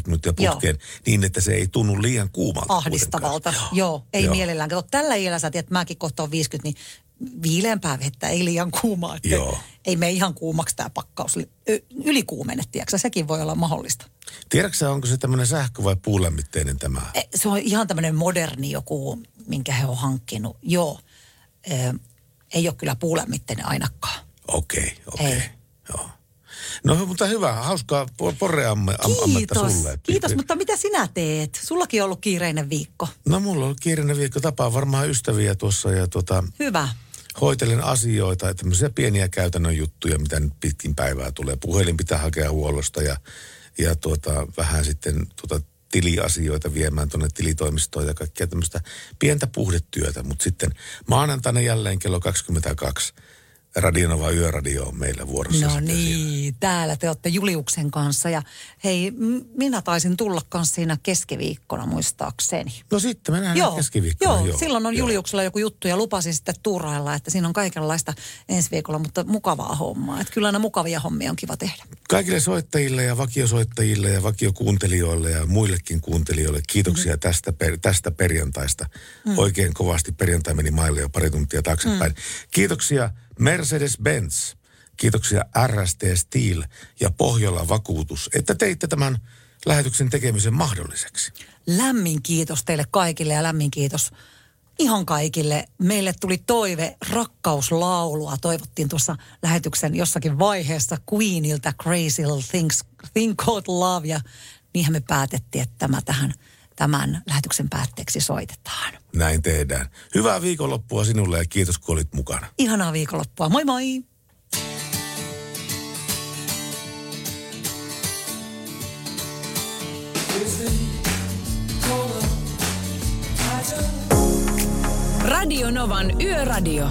[0.06, 0.54] minuuttia Joo.
[0.54, 2.74] putkeen niin, että se ei tunnu liian kuumalta.
[2.74, 3.54] ahdistavalta.
[3.72, 4.36] Joo, ei Joo.
[4.36, 4.70] mielellään.
[4.70, 6.76] Kato, tällä iällä sä tiedät, mäkin kohta on 50, niin
[7.42, 9.18] viileämpää vettä, ei liian kuumaa.
[9.24, 9.58] Joo.
[9.86, 11.36] Ei me ihan kuumaksi tämä pakkaus.
[12.06, 14.06] Ylikuumene, tiedätkö, sekin voi olla mahdollista.
[14.50, 17.02] Tiedätkö onko se tämmöinen sähkö- vai puulämmitteinen tämä?
[17.14, 20.58] E, Se on ihan tämmöinen moderni joku, minkä he on hankkinut.
[20.62, 21.00] Joo,
[21.64, 21.76] e,
[22.54, 24.20] ei ole kyllä puulämmitteinen ainakaan.
[24.48, 25.26] Okei, okei.
[25.28, 25.42] Ei.
[26.84, 30.00] No mutta hyvä, hauskaa po- porreamme am, Kiitos, sulle.
[30.04, 31.60] kiitos, mutta mitä sinä teet?
[31.64, 33.08] Sullakin on ollut kiireinen viikko.
[33.26, 36.90] No mulla on kiireinen viikko, tapaa varmaan ystäviä tuossa ja tota, Hyvä.
[37.42, 41.56] Hoitelen asioita, että tämmöisiä pieniä käytännön juttuja, mitä nyt pitkin päivää tulee.
[41.56, 43.18] Puhelin pitää hakea huollosta ja,
[43.78, 48.82] ja tuota, vähän sitten tuota, tiliasioita viemään tuonne tilitoimistoon ja kaikkea tämmöistä
[49.20, 50.24] pientä puhdetyötä.
[50.24, 50.72] Mutta sitten
[51.08, 53.14] maanantaina jälleen kello 22
[53.76, 55.68] Radionova Yöradio on meillä vuorossa.
[55.68, 58.42] No niin, täällä te olette Juliuksen kanssa ja
[58.84, 59.12] hei,
[59.58, 62.82] minä taisin tulla kanssa siinä keskiviikkona muistaakseni.
[62.92, 64.32] No sitten me nähdään keskiviikkona.
[64.32, 68.14] Joo, joo, silloin on Juliuksella joku juttu ja lupasin sitten tuurailla, että siinä on kaikenlaista
[68.50, 70.22] ensi viikolla, mutta mukavaa hommaa.
[70.22, 71.84] Että kyllä aina mukavia hommia on kiva tehdä.
[72.10, 77.20] Kaikille soittajille ja vakiosoittajille ja vakiokuuntelijoille ja muillekin kuuntelijoille kiitoksia mm-hmm.
[77.20, 78.86] tästä, per, tästä perjantaista.
[79.26, 79.38] Mm.
[79.38, 82.12] Oikein kovasti perjantai meni maille jo pari tuntia taaksepäin.
[82.12, 82.22] Mm.
[82.52, 83.10] Kiitoksia
[83.42, 84.56] Mercedes-Benz,
[84.98, 86.64] kiitoksia RST Steel
[87.00, 89.18] ja Pohjola Vakuutus, että teitte tämän
[89.66, 91.34] lähetyksen tekemisen mahdolliseksi.
[91.68, 94.12] Lämmin kiitos teille kaikille ja lämmin kiitos
[94.80, 95.68] ihan kaikille.
[95.78, 98.38] Meille tuli toive rakkauslaulua.
[98.38, 104.08] Toivottiin tuossa lähetyksen jossakin vaiheessa Queenilta Crazy Things, Thing Called Love.
[104.08, 104.22] Ja
[104.74, 106.34] niinhän me päätettiin, että tämä tähän
[106.76, 109.01] tämän lähetyksen päätteeksi soitetaan.
[109.16, 109.86] Näin tehdään.
[110.16, 112.48] Hyvää viikonloppua sinulle ja kiitos kun olit mukana.
[112.58, 113.50] Ihanaa viikonloppua.
[113.50, 114.04] Moi moi!
[125.22, 126.88] Radio Novan Yöradio.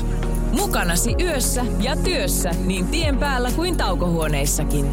[0.53, 4.93] Mukanasi yössä ja työssä niin tien päällä kuin taukohuoneissakin.